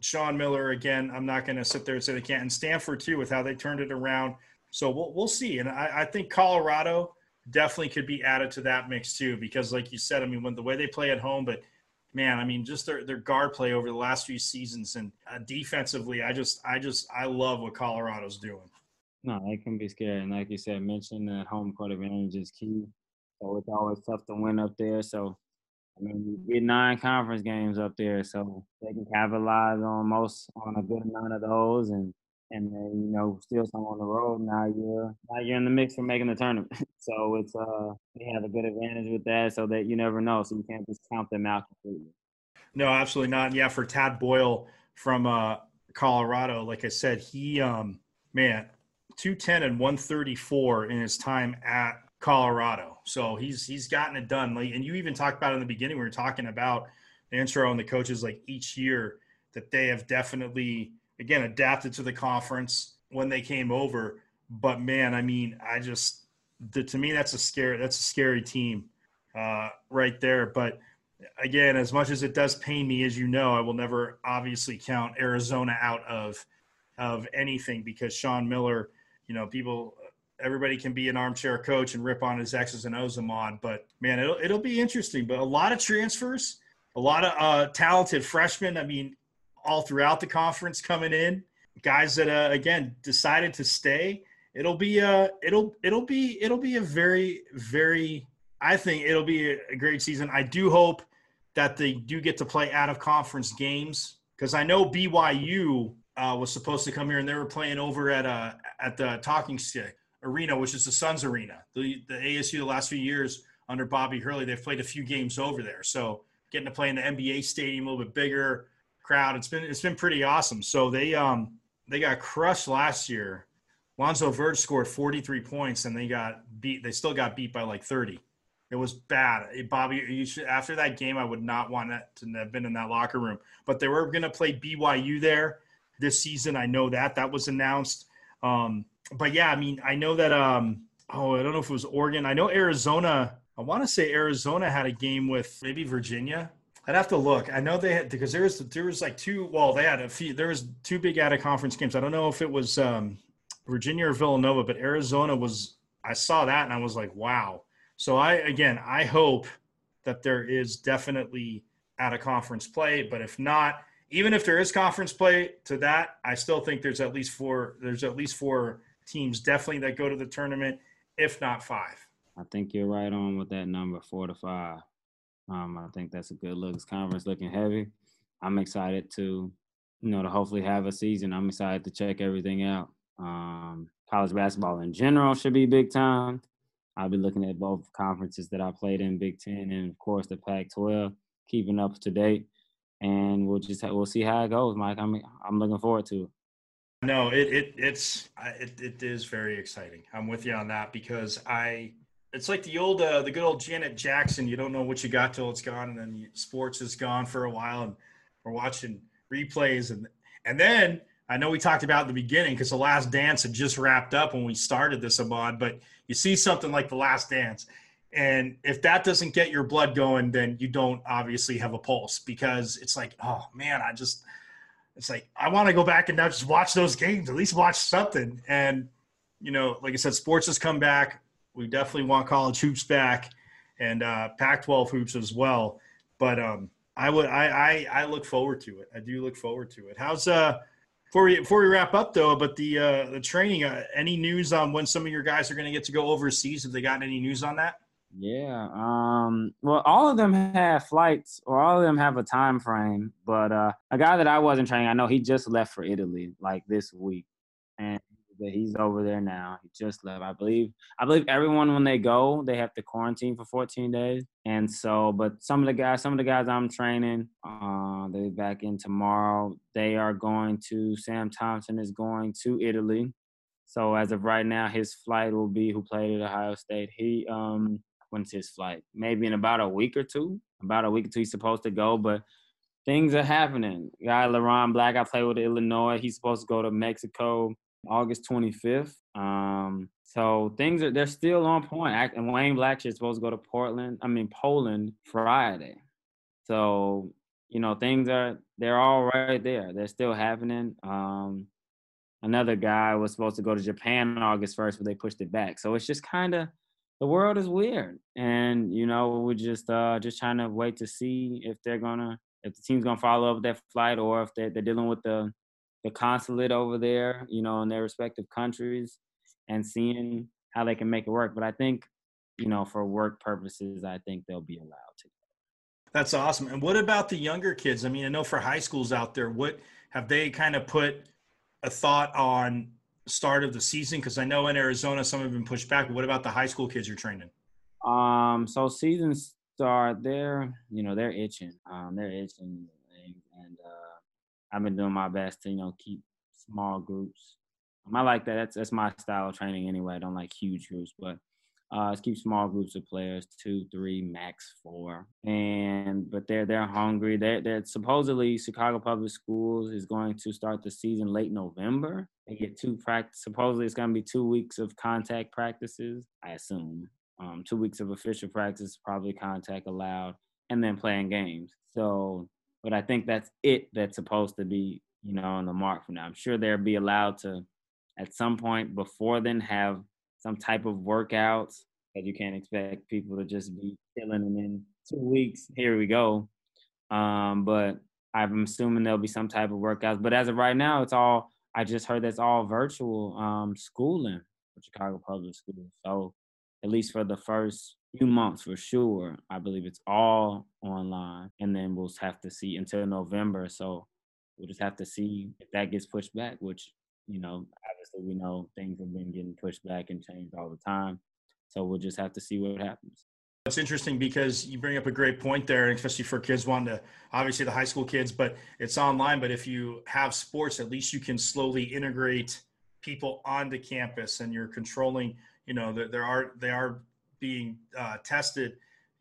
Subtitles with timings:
[0.02, 1.12] Sean Miller again.
[1.14, 2.42] I'm not going to sit there and say they can't.
[2.42, 4.36] And Stanford too, with how they turned it around.
[4.72, 5.60] So we'll we'll see.
[5.60, 7.16] And I, I, think Colorado
[7.50, 10.56] definitely could be added to that mix too, because like you said, I mean, when
[10.56, 11.64] the way they play at home, but
[12.14, 15.40] man, I mean, just their their guard play over the last few seasons and uh,
[15.46, 18.70] defensively, I just I just I love what Colorado's doing.
[19.28, 20.22] No, it can be scary.
[20.22, 22.86] And like you said, mention that home court advantage is key.
[23.42, 25.02] So it's always tough to win up there.
[25.02, 25.38] So
[26.00, 30.50] I mean, we get nine conference games up there, so they can capitalize on most
[30.56, 32.14] on a good amount of those, and
[32.52, 34.42] and then you know still some on the road.
[34.42, 38.32] Now you're now you're in the mix for making the tournament, so it's uh they
[38.34, 41.02] have a good advantage with that, so that you never know, so you can't just
[41.12, 42.14] count them out completely.
[42.76, 43.54] No, absolutely not.
[43.54, 45.58] Yeah, for Tad Boyle from uh,
[45.94, 48.00] Colorado, like I said, he um
[48.34, 48.68] man,
[49.18, 53.00] two ten and one thirty four in his time at Colorado.
[53.04, 54.56] So he's he's gotten it done.
[54.56, 56.88] Like, and you even talked about in the beginning, we were talking about
[57.32, 59.18] the intro and the coaches like each year
[59.54, 64.20] that they have definitely again adapted to the conference when they came over.
[64.50, 66.26] But man, I mean, I just
[66.72, 68.86] the, to me that's a scary that's a scary team
[69.36, 70.46] uh, right there.
[70.46, 70.80] But
[71.42, 74.78] again, as much as it does pain me, as you know, I will never obviously
[74.78, 76.46] count Arizona out of
[76.98, 78.90] of anything because Sean Miller,
[79.28, 79.96] you know, people
[80.40, 83.86] everybody can be an armchair coach and rip on his X's and O's Ahmad, but
[84.02, 85.26] man, it'll it'll be interesting.
[85.26, 86.58] But a lot of transfers,
[86.96, 88.78] a lot of uh, talented freshmen.
[88.78, 89.16] I mean,
[89.66, 91.44] all throughout the conference coming in,
[91.82, 94.24] guys that uh, again decided to stay.
[94.54, 98.26] It'll be uh it'll it'll be it'll be a very very
[98.60, 100.30] I think it'll be a great season.
[100.34, 101.04] I do hope
[101.54, 106.36] that they do get to play out of conference games because I know BYU uh,
[106.36, 109.60] was supposed to come here and they were playing over at uh, at the Talking
[109.60, 111.64] Stick Arena, which is the Suns Arena.
[111.76, 115.38] The the ASU the last few years under Bobby Hurley, they've played a few games
[115.38, 115.84] over there.
[115.84, 118.68] So getting to play in the NBA stadium, a little bit bigger
[119.04, 120.64] crowd, it's been it's been pretty awesome.
[120.64, 121.54] So they um
[121.88, 123.46] they got crushed last year.
[124.00, 126.84] Lonzo Verge scored 43 points and they got beat.
[126.84, 128.20] They still got beat by like 30.
[128.70, 129.48] It was bad.
[129.70, 132.90] Bobby, you should, after that game, I would not want to have been in that
[132.90, 133.40] locker room.
[133.66, 135.60] But they were going to play BYU there
[136.00, 136.56] this season.
[136.56, 138.06] I know that that was announced.
[138.44, 140.32] Um, but yeah, I mean, I know that.
[140.32, 142.26] Um, oh, I don't know if it was Oregon.
[142.26, 143.38] I know Arizona.
[143.58, 146.52] I want to say Arizona had a game with maybe Virginia.
[146.88, 147.52] I'd have to look.
[147.52, 149.46] I know they had because there was there was like two.
[149.48, 150.34] Well, they had a few.
[150.34, 151.96] There was two big out of conference games.
[151.96, 153.18] I don't know if it was um,
[153.68, 155.76] Virginia or Villanova, but Arizona was.
[156.04, 157.64] I saw that and I was like, wow.
[157.98, 159.48] So I again, I hope
[160.06, 161.64] that there is definitely
[162.00, 163.04] out of conference play.
[163.04, 167.02] But if not, even if there is conference play to that, I still think there's
[167.02, 167.76] at least four.
[167.82, 170.80] There's at least four teams definitely that go to the tournament,
[171.18, 172.08] if not five.
[172.38, 174.80] I think you're right on with that number, four to five.
[175.50, 176.74] Um, I think that's a good look.
[176.74, 177.88] This conference looking heavy.
[178.42, 179.52] I'm excited to,
[180.02, 181.34] you know, to hopefully have a season.
[181.34, 182.90] I'm excited to check everything out.
[183.18, 186.42] Um, college basketball in general should be big time.
[186.96, 190.28] I'll be looking at both conferences that I played in, Big Ten and of course
[190.28, 191.14] the Pac-12,
[191.48, 192.48] keeping up to date
[193.02, 194.98] and we'll just we'll see how it goes, Mike.
[195.00, 196.30] I'm I'm looking forward to it.
[197.04, 198.30] No, it it it's
[198.60, 200.04] it, it is very exciting.
[200.14, 201.94] I'm with you on that because I
[202.34, 204.48] it's like the old uh, the good old Janet Jackson.
[204.48, 207.46] You don't know what you got till it's gone, and then sports is gone for
[207.46, 207.96] a while, and
[208.44, 209.02] we're watching
[209.34, 210.08] replays, and
[210.46, 213.54] and then I know we talked about in the beginning because the Last Dance had
[213.54, 217.30] just wrapped up when we started this Ahmad, but you see something like the Last
[217.30, 217.68] Dance,
[218.14, 222.20] and if that doesn't get your blood going, then you don't obviously have a pulse
[222.20, 224.24] because it's like, oh man, I just,
[224.96, 227.54] it's like, I want to go back and not just watch those games, at least
[227.54, 228.42] watch something.
[228.48, 228.88] And,
[229.42, 231.22] you know, like I said, sports has come back.
[231.54, 233.32] We definitely want college hoops back
[233.80, 235.80] and uh, Pac 12 hoops as well.
[236.18, 238.90] But um, I would, I, I, I look forward to it.
[238.96, 239.98] I do look forward to it.
[239.98, 240.60] How's, uh,
[241.06, 244.52] before we before we wrap up though, but the uh, the training, uh, any news
[244.52, 246.64] on when some of your guys are going to get to go overseas?
[246.64, 247.80] Have they gotten any news on that?
[248.16, 248.70] Yeah.
[248.74, 253.14] Um, well, all of them have flights, or all of them have a time frame.
[253.26, 256.34] But uh, a guy that I wasn't training, I know he just left for Italy
[256.40, 257.26] like this week,
[257.78, 258.00] and
[258.40, 259.60] he's over there now.
[259.62, 260.22] He just left.
[260.24, 260.72] I believe.
[261.00, 264.26] I believe everyone when they go, they have to quarantine for 14 days.
[264.46, 268.30] And so, but some of the guys, some of the guys I'm training, uh, they're
[268.30, 269.58] back in tomorrow.
[269.76, 270.96] They are going to.
[270.98, 273.14] Sam Thompson is going to Italy.
[273.68, 276.90] So as of right now, his flight will be who played at Ohio State.
[276.96, 278.84] He um when's his flight?
[278.94, 280.40] Maybe in about a week or two.
[280.64, 282.24] About a week or two, he's supposed to go, but
[282.86, 283.92] things are happening.
[284.04, 286.00] Guy Leron Black, I play with Illinois.
[286.00, 287.54] He's supposed to go to Mexico
[287.88, 288.94] August 25th.
[289.16, 292.14] Um, so things are they're still on point.
[292.16, 294.00] And Wayne Black is supposed to go to Portland.
[294.02, 295.76] I mean Poland Friday.
[296.46, 297.12] So
[297.50, 299.74] you know things are they're all right there.
[299.74, 300.76] They're still happening.
[300.82, 301.48] Um,
[302.24, 305.60] another guy was supposed to go to Japan August 1st, but they pushed it back.
[305.60, 306.48] So it's just kind of
[307.00, 310.88] the world is weird, and you know we're just uh just trying to wait to
[310.88, 314.50] see if they're gonna if the team's gonna follow up that flight or if they're,
[314.50, 315.32] they're dealing with the
[315.84, 318.98] the consulate over there, you know, in their respective countries,
[319.48, 321.36] and seeing how they can make it work.
[321.36, 321.86] But I think,
[322.38, 325.10] you know, for work purposes, I think they'll be allowed to.
[325.94, 326.48] That's awesome.
[326.48, 327.86] And what about the younger kids?
[327.86, 329.60] I mean, I know for high schools out there, what
[329.92, 331.08] have they kind of put
[331.64, 332.72] a thought on
[333.08, 334.00] start of the season?
[334.00, 335.90] Because I know in Arizona some have been pushed back.
[335.90, 337.30] What about the high school kids you're training?
[337.86, 339.14] Um, so season
[339.56, 341.54] start, they're you know they're itching.
[341.70, 342.68] Um, they're itching,
[343.06, 343.98] and, and uh,
[344.52, 346.02] I've been doing my best to you know keep
[346.46, 347.38] small groups.
[347.88, 348.36] Um, I like that.
[348.36, 349.96] That's that's my style of training anyway.
[349.96, 351.18] I don't like huge groups, but
[351.70, 355.06] uh, let's keep small groups of players, two, three, max four.
[355.26, 357.18] And but they're they're hungry.
[357.18, 362.08] They're, they're supposedly Chicago Public Schools is going to start the season late November.
[362.28, 363.22] They get two practice.
[363.22, 366.08] Supposedly it's going to be two weeks of contact practices.
[366.24, 366.90] I assume
[367.20, 370.16] um, two weeks of official practice, probably contact allowed,
[370.50, 371.52] and then playing games.
[371.74, 372.30] So,
[372.64, 373.68] but I think that's it.
[373.74, 376.06] That's supposed to be you know on the mark for now.
[376.06, 377.42] I'm sure they'll be allowed to
[378.00, 379.82] at some point before then have
[380.20, 381.64] some type of workouts
[381.96, 385.88] that you can't expect people to just be chilling and in two weeks, here we
[385.88, 386.30] go.
[386.90, 387.80] Um, but
[388.14, 390.02] I'm assuming there'll be some type of workouts.
[390.02, 394.22] But as of right now, it's all I just heard that's all virtual um, schooling
[394.54, 395.72] for Chicago Public Schools.
[395.86, 396.14] So
[396.64, 401.32] at least for the first few months for sure, I believe it's all online.
[401.40, 403.50] And then we'll have to see until November.
[403.50, 403.88] So
[404.38, 406.74] we'll just have to see if that gets pushed back, which,
[407.08, 407.46] you know,
[407.88, 411.00] obviously we know things have been getting pushed back and changed all the time.
[411.48, 413.06] So we'll just have to see what happens.
[413.46, 416.82] It's interesting because you bring up a great point there, especially for kids wanting to,
[417.14, 419.22] obviously the high school kids, but it's online.
[419.22, 422.42] But if you have sports, at least you can slowly integrate
[422.82, 425.16] people onto campus and you're controlling,
[425.46, 426.82] you know, there, there are, they are
[427.22, 428.58] being uh, tested,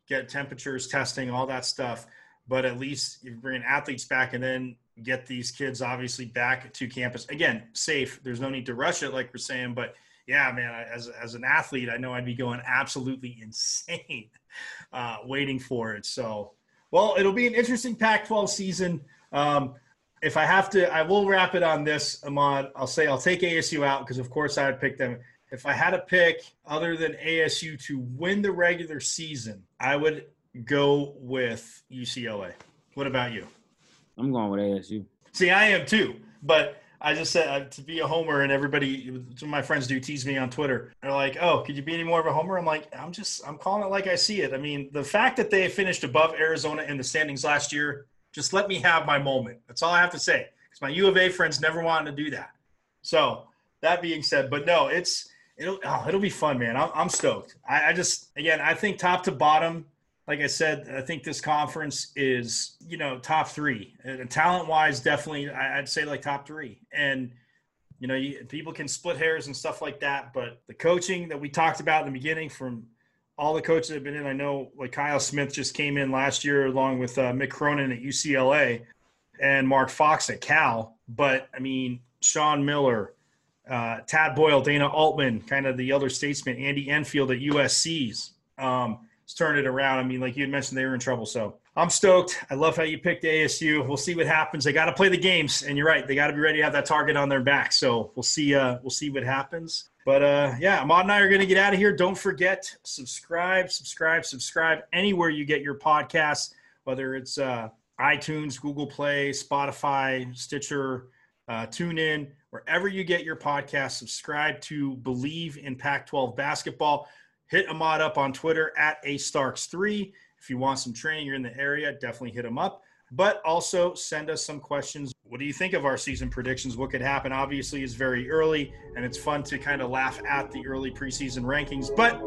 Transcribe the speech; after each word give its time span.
get 0.07 0.29
temperatures 0.29 0.87
testing, 0.87 1.29
all 1.29 1.45
that 1.47 1.65
stuff. 1.65 2.07
But 2.47 2.63
at 2.63 2.79
least 2.79 3.25
you 3.25 3.35
bring 3.35 3.61
athletes 3.63 4.05
back 4.05 4.33
and 4.33 4.41
then 4.41 4.77
get 5.03 5.25
these 5.25 5.51
kids 5.51 5.81
obviously 5.81 6.25
back 6.25 6.73
to 6.73 6.87
campus. 6.87 7.25
Again, 7.29 7.63
safe. 7.73 8.19
There's 8.23 8.39
no 8.39 8.49
need 8.49 8.65
to 8.65 8.75
rush 8.75 9.03
it, 9.03 9.13
like 9.13 9.33
we're 9.33 9.39
saying, 9.39 9.73
but 9.73 9.95
yeah, 10.27 10.51
man, 10.51 10.85
as, 10.93 11.07
as 11.07 11.35
an 11.35 11.43
athlete, 11.45 11.89
I 11.89 11.97
know 11.97 12.13
I'd 12.13 12.25
be 12.25 12.35
going 12.35 12.61
absolutely 12.65 13.37
insane 13.41 14.29
uh, 14.91 15.17
waiting 15.25 15.59
for 15.59 15.93
it. 15.93 16.05
So, 16.05 16.51
well, 16.91 17.15
it'll 17.17 17.33
be 17.33 17.47
an 17.47 17.53
interesting 17.53 17.95
Pac 17.95 18.27
12 18.27 18.49
season. 18.49 19.01
Um, 19.31 19.75
if 20.21 20.35
I 20.35 20.45
have 20.45 20.69
to, 20.71 20.91
I 20.91 21.03
will 21.03 21.27
wrap 21.27 21.55
it 21.55 21.63
on 21.63 21.83
this, 21.83 22.23
Ahmad. 22.23 22.71
I'll 22.75 22.87
say 22.87 23.07
I'll 23.07 23.17
take 23.19 23.41
ASU 23.41 23.85
out 23.85 24.01
because, 24.01 24.17
of 24.17 24.29
course, 24.29 24.57
I 24.57 24.65
would 24.69 24.79
pick 24.79 24.97
them. 24.97 25.19
If 25.51 25.65
I 25.65 25.73
had 25.73 25.91
to 25.91 25.99
pick 25.99 26.43
other 26.65 26.97
than 26.97 27.13
ASU 27.13 27.81
to 27.85 27.99
win 27.99 28.41
the 28.41 28.51
regular 28.51 28.99
season, 28.99 29.63
I 29.79 29.95
would 29.95 30.25
go 30.65 31.13
with 31.17 31.83
UCLA. 31.91 32.51
What 32.95 33.07
about 33.07 33.31
you? 33.31 33.47
I'm 34.17 34.31
going 34.31 34.49
with 34.49 34.59
ASU. 34.59 35.05
See, 35.31 35.49
I 35.49 35.65
am 35.65 35.85
too, 35.85 36.15
but 36.43 36.81
I 36.99 37.13
just 37.13 37.31
said 37.31 37.47
uh, 37.47 37.65
to 37.65 37.81
be 37.81 37.99
a 37.99 38.07
homer, 38.07 38.41
and 38.41 38.51
everybody, 38.51 39.05
some 39.35 39.49
of 39.49 39.51
my 39.51 39.61
friends 39.61 39.85
do 39.85 39.99
tease 39.99 40.25
me 40.25 40.37
on 40.37 40.49
Twitter. 40.49 40.93
They're 41.01 41.11
like, 41.11 41.37
"Oh, 41.39 41.59
could 41.59 41.75
you 41.75 41.83
be 41.83 41.93
any 41.93 42.03
more 42.03 42.19
of 42.19 42.25
a 42.25 42.33
homer?" 42.33 42.57
I'm 42.57 42.65
like, 42.65 42.87
"I'm 42.97 43.11
just, 43.11 43.47
I'm 43.47 43.57
calling 43.57 43.83
it 43.83 43.89
like 43.89 44.07
I 44.07 44.15
see 44.15 44.41
it." 44.41 44.53
I 44.53 44.57
mean, 44.57 44.89
the 44.91 45.03
fact 45.03 45.37
that 45.37 45.51
they 45.51 45.69
finished 45.69 46.03
above 46.03 46.33
Arizona 46.33 46.83
in 46.83 46.97
the 46.97 47.03
standings 47.03 47.43
last 47.43 47.71
year, 47.71 48.07
just 48.31 48.51
let 48.51 48.67
me 48.67 48.75
have 48.75 49.05
my 49.05 49.19
moment. 49.19 49.59
That's 49.67 49.83
all 49.83 49.93
I 49.93 50.01
have 50.01 50.11
to 50.11 50.19
say. 50.19 50.47
Because 50.69 50.81
my 50.81 50.89
U 50.89 51.07
of 51.07 51.17
A 51.17 51.29
friends 51.29 51.61
never 51.61 51.83
wanted 51.83 52.15
to 52.15 52.23
do 52.23 52.31
that. 52.31 52.51
So 53.03 53.47
that 53.81 54.01
being 54.01 54.23
said, 54.23 54.49
but 54.49 54.65
no, 54.65 54.87
it's 54.87 55.29
it'll 55.55 55.79
oh, 55.85 56.05
it'll 56.07 56.19
be 56.19 56.29
fun, 56.31 56.57
man. 56.57 56.75
I'm, 56.75 56.89
I'm 56.95 57.09
stoked. 57.09 57.55
I, 57.69 57.89
I 57.89 57.93
just 57.93 58.29
again, 58.37 58.59
I 58.59 58.73
think 58.73 58.97
top 58.97 59.23
to 59.23 59.31
bottom 59.31 59.85
like 60.27 60.41
I 60.41 60.47
said, 60.47 60.93
I 60.93 61.01
think 61.01 61.23
this 61.23 61.39
conference 61.39 62.11
is, 62.15 62.75
you 62.85 62.97
know, 62.97 63.17
top 63.17 63.47
three. 63.47 63.95
And 64.03 64.29
talent 64.29 64.67
wise, 64.67 64.99
definitely, 64.99 65.49
I'd 65.49 65.87
say 65.87 66.03
like 66.03 66.21
top 66.21 66.45
three. 66.45 66.81
And, 66.91 67.31
you 67.99 68.07
know, 68.07 68.15
you, 68.15 68.43
people 68.49 68.73
can 68.73 68.89
split 68.89 69.17
hairs 69.17 69.47
and 69.47 69.55
stuff 69.55 69.81
like 69.81 70.01
that. 70.01 70.33
But 70.33 70.61
the 70.67 70.73
coaching 70.73 71.29
that 71.29 71.39
we 71.39 71.47
talked 71.47 71.79
about 71.79 72.05
in 72.05 72.11
the 72.11 72.19
beginning 72.19 72.49
from 72.49 72.87
all 73.37 73.53
the 73.53 73.61
coaches 73.61 73.87
that 73.87 73.95
have 73.95 74.03
been 74.03 74.15
in, 74.15 74.25
I 74.25 74.33
know 74.33 74.69
like 74.77 74.91
Kyle 74.91 75.19
Smith 75.19 75.53
just 75.53 75.73
came 75.73 75.97
in 75.97 76.11
last 76.11 76.43
year 76.43 76.65
along 76.65 76.99
with 76.99 77.17
uh, 77.17 77.31
Mick 77.31 77.49
Cronin 77.49 77.93
at 77.93 78.01
UCLA 78.01 78.83
and 79.39 79.65
Mark 79.65 79.89
Fox 79.89 80.29
at 80.29 80.41
Cal. 80.41 80.97
But 81.07 81.47
I 81.55 81.59
mean, 81.59 82.01
Sean 82.21 82.65
Miller, 82.65 83.13
uh, 83.69 83.99
Tad 84.05 84.35
Boyle, 84.35 84.61
Dana 84.61 84.87
Altman, 84.87 85.41
kind 85.41 85.65
of 85.65 85.77
the 85.77 85.91
elder 85.91 86.09
statesman, 86.09 86.57
Andy 86.57 86.89
Enfield 86.89 87.31
at 87.31 87.39
USC's. 87.39 88.31
Um, 88.57 89.06
turn 89.33 89.57
it 89.57 89.65
around. 89.65 89.99
I 89.99 90.03
mean, 90.03 90.19
like 90.19 90.35
you 90.35 90.43
had 90.43 90.49
mentioned, 90.49 90.77
they 90.77 90.85
were 90.85 90.93
in 90.93 90.99
trouble. 90.99 91.25
So 91.25 91.57
I'm 91.75 91.89
stoked. 91.89 92.43
I 92.49 92.55
love 92.55 92.77
how 92.77 92.83
you 92.83 92.97
picked 92.97 93.23
ASU. 93.23 93.85
We'll 93.87 93.97
see 93.97 94.15
what 94.15 94.25
happens. 94.25 94.63
They 94.63 94.73
got 94.73 94.85
to 94.85 94.93
play 94.93 95.09
the 95.09 95.17
games, 95.17 95.63
and 95.63 95.77
you're 95.77 95.87
right. 95.87 96.07
They 96.07 96.15
got 96.15 96.27
to 96.27 96.33
be 96.33 96.39
ready 96.39 96.57
to 96.59 96.63
have 96.63 96.73
that 96.73 96.85
target 96.85 97.17
on 97.17 97.29
their 97.29 97.41
back. 97.41 97.73
So 97.73 98.11
we'll 98.15 98.23
see. 98.23 98.55
Uh, 98.55 98.77
we'll 98.81 98.89
see 98.89 99.09
what 99.09 99.23
happens. 99.23 99.89
But 100.05 100.23
uh, 100.23 100.55
yeah, 100.59 100.81
Ahmad 100.81 101.01
and 101.01 101.11
I 101.11 101.19
are 101.19 101.27
going 101.27 101.41
to 101.41 101.45
get 101.45 101.57
out 101.57 101.73
of 101.73 101.79
here. 101.79 101.93
Don't 101.93 102.17
forget 102.17 102.73
subscribe, 102.83 103.69
subscribe, 103.69 104.23
subscribe 104.23 104.79
anywhere 104.93 105.29
you 105.29 105.43
get 105.43 105.61
your 105.61 105.75
podcasts, 105.75 106.53
whether 106.85 107.15
it's 107.15 107.37
uh, 107.37 107.67
iTunes, 107.99 108.59
Google 108.61 108.87
Play, 108.87 109.31
Spotify, 109.31 110.33
Stitcher, 110.33 111.07
uh, 111.49 111.65
TuneIn, 111.65 112.29
wherever 112.51 112.87
you 112.87 113.03
get 113.03 113.25
your 113.25 113.35
podcast. 113.35 113.91
Subscribe 113.91 114.61
to 114.61 114.95
Bleav 114.95 115.57
in 115.57 115.75
Pac-12 115.75 116.37
Basketball 116.37 117.09
hit 117.47 117.69
Ahmad 117.69 118.01
up 118.01 118.17
on 118.17 118.33
Twitter 118.33 118.73
at 118.77 118.97
A 119.03 119.15
Starks3. 119.15 120.11
If 120.39 120.49
you 120.49 120.57
want 120.57 120.79
some 120.79 120.93
training, 120.93 121.25
you're 121.25 121.35
in 121.35 121.41
the 121.41 121.57
area, 121.57 121.93
definitely 121.93 122.31
hit 122.31 122.45
him 122.45 122.57
up. 122.57 122.81
But 123.11 123.41
also 123.45 123.93
send 123.93 124.29
us 124.29 124.45
some 124.45 124.59
questions. 124.59 125.13
What 125.23 125.39
do 125.39 125.45
you 125.45 125.53
think 125.53 125.73
of 125.73 125.85
our 125.85 125.97
season 125.97 126.29
predictions? 126.29 126.75
What 126.75 126.91
could 126.91 127.01
happen? 127.01 127.31
Obviously, 127.31 127.81
it's 127.81 127.93
very 127.93 128.29
early, 128.29 128.73
and 128.95 129.05
it's 129.05 129.17
fun 129.17 129.43
to 129.43 129.57
kind 129.57 129.81
of 129.81 129.89
laugh 129.89 130.19
at 130.27 130.51
the 130.51 130.65
early 130.67 130.91
preseason 130.91 131.43
rankings. 131.43 131.95
But 131.95 132.19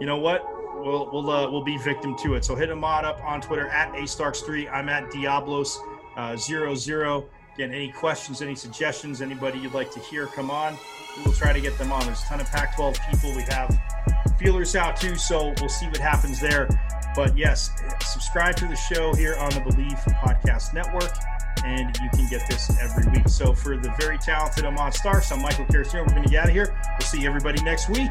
you 0.00 0.06
know 0.06 0.18
what? 0.18 0.44
We'll 0.76 1.10
we'll 1.12 1.28
uh, 1.28 1.50
we'll 1.50 1.64
be 1.64 1.76
victim 1.78 2.16
to 2.18 2.34
it. 2.34 2.44
So 2.44 2.54
hit 2.54 2.70
Ahmad 2.70 3.04
up 3.04 3.22
on 3.24 3.40
Twitter 3.40 3.66
at 3.68 3.88
A 3.96 4.02
Starks3. 4.02 4.72
I'm 4.72 4.88
at 4.88 5.10
Diablos 5.10 5.80
uh, 6.16 6.36
zero 6.36 6.74
zero. 6.74 7.26
Again, 7.54 7.72
any 7.72 7.92
questions, 7.92 8.40
any 8.40 8.54
suggestions, 8.54 9.20
anybody 9.20 9.58
you'd 9.58 9.74
like 9.74 9.90
to 9.92 10.00
hear, 10.00 10.26
come 10.26 10.50
on. 10.50 10.76
We 11.16 11.24
will 11.24 11.32
try 11.32 11.52
to 11.52 11.60
get 11.60 11.76
them 11.78 11.92
on. 11.92 12.06
There's 12.06 12.22
a 12.22 12.24
ton 12.24 12.40
of 12.40 12.46
Pac-12 12.46 13.10
people. 13.10 13.36
We 13.36 13.42
have 13.42 13.78
feelers 14.42 14.74
out 14.74 14.96
too, 14.96 15.16
so 15.16 15.54
we'll 15.60 15.68
see 15.68 15.86
what 15.86 15.98
happens 15.98 16.40
there. 16.40 16.68
But 17.14 17.36
yes, 17.36 17.70
subscribe 18.00 18.56
to 18.56 18.66
the 18.66 18.76
show 18.76 19.14
here 19.14 19.36
on 19.36 19.50
the 19.50 19.60
Bleav 19.60 19.98
Podcast 20.20 20.74
Network, 20.74 21.12
and 21.64 21.96
you 22.02 22.10
can 22.10 22.28
get 22.28 22.48
this 22.48 22.76
every 22.80 23.10
week. 23.12 23.28
So 23.28 23.54
for 23.54 23.76
the 23.76 23.94
very 24.00 24.18
talented 24.18 24.64
Ahmad 24.64 24.94
Starks, 24.94 25.30
I'm 25.30 25.42
Michael 25.42 25.66
Caracino. 25.66 26.06
We're 26.06 26.14
going 26.14 26.24
to 26.24 26.30
get 26.30 26.44
out 26.44 26.48
of 26.48 26.54
here. 26.54 26.74
We'll 26.98 27.06
see 27.06 27.26
everybody 27.26 27.62
next 27.62 27.88
week. 27.88 28.10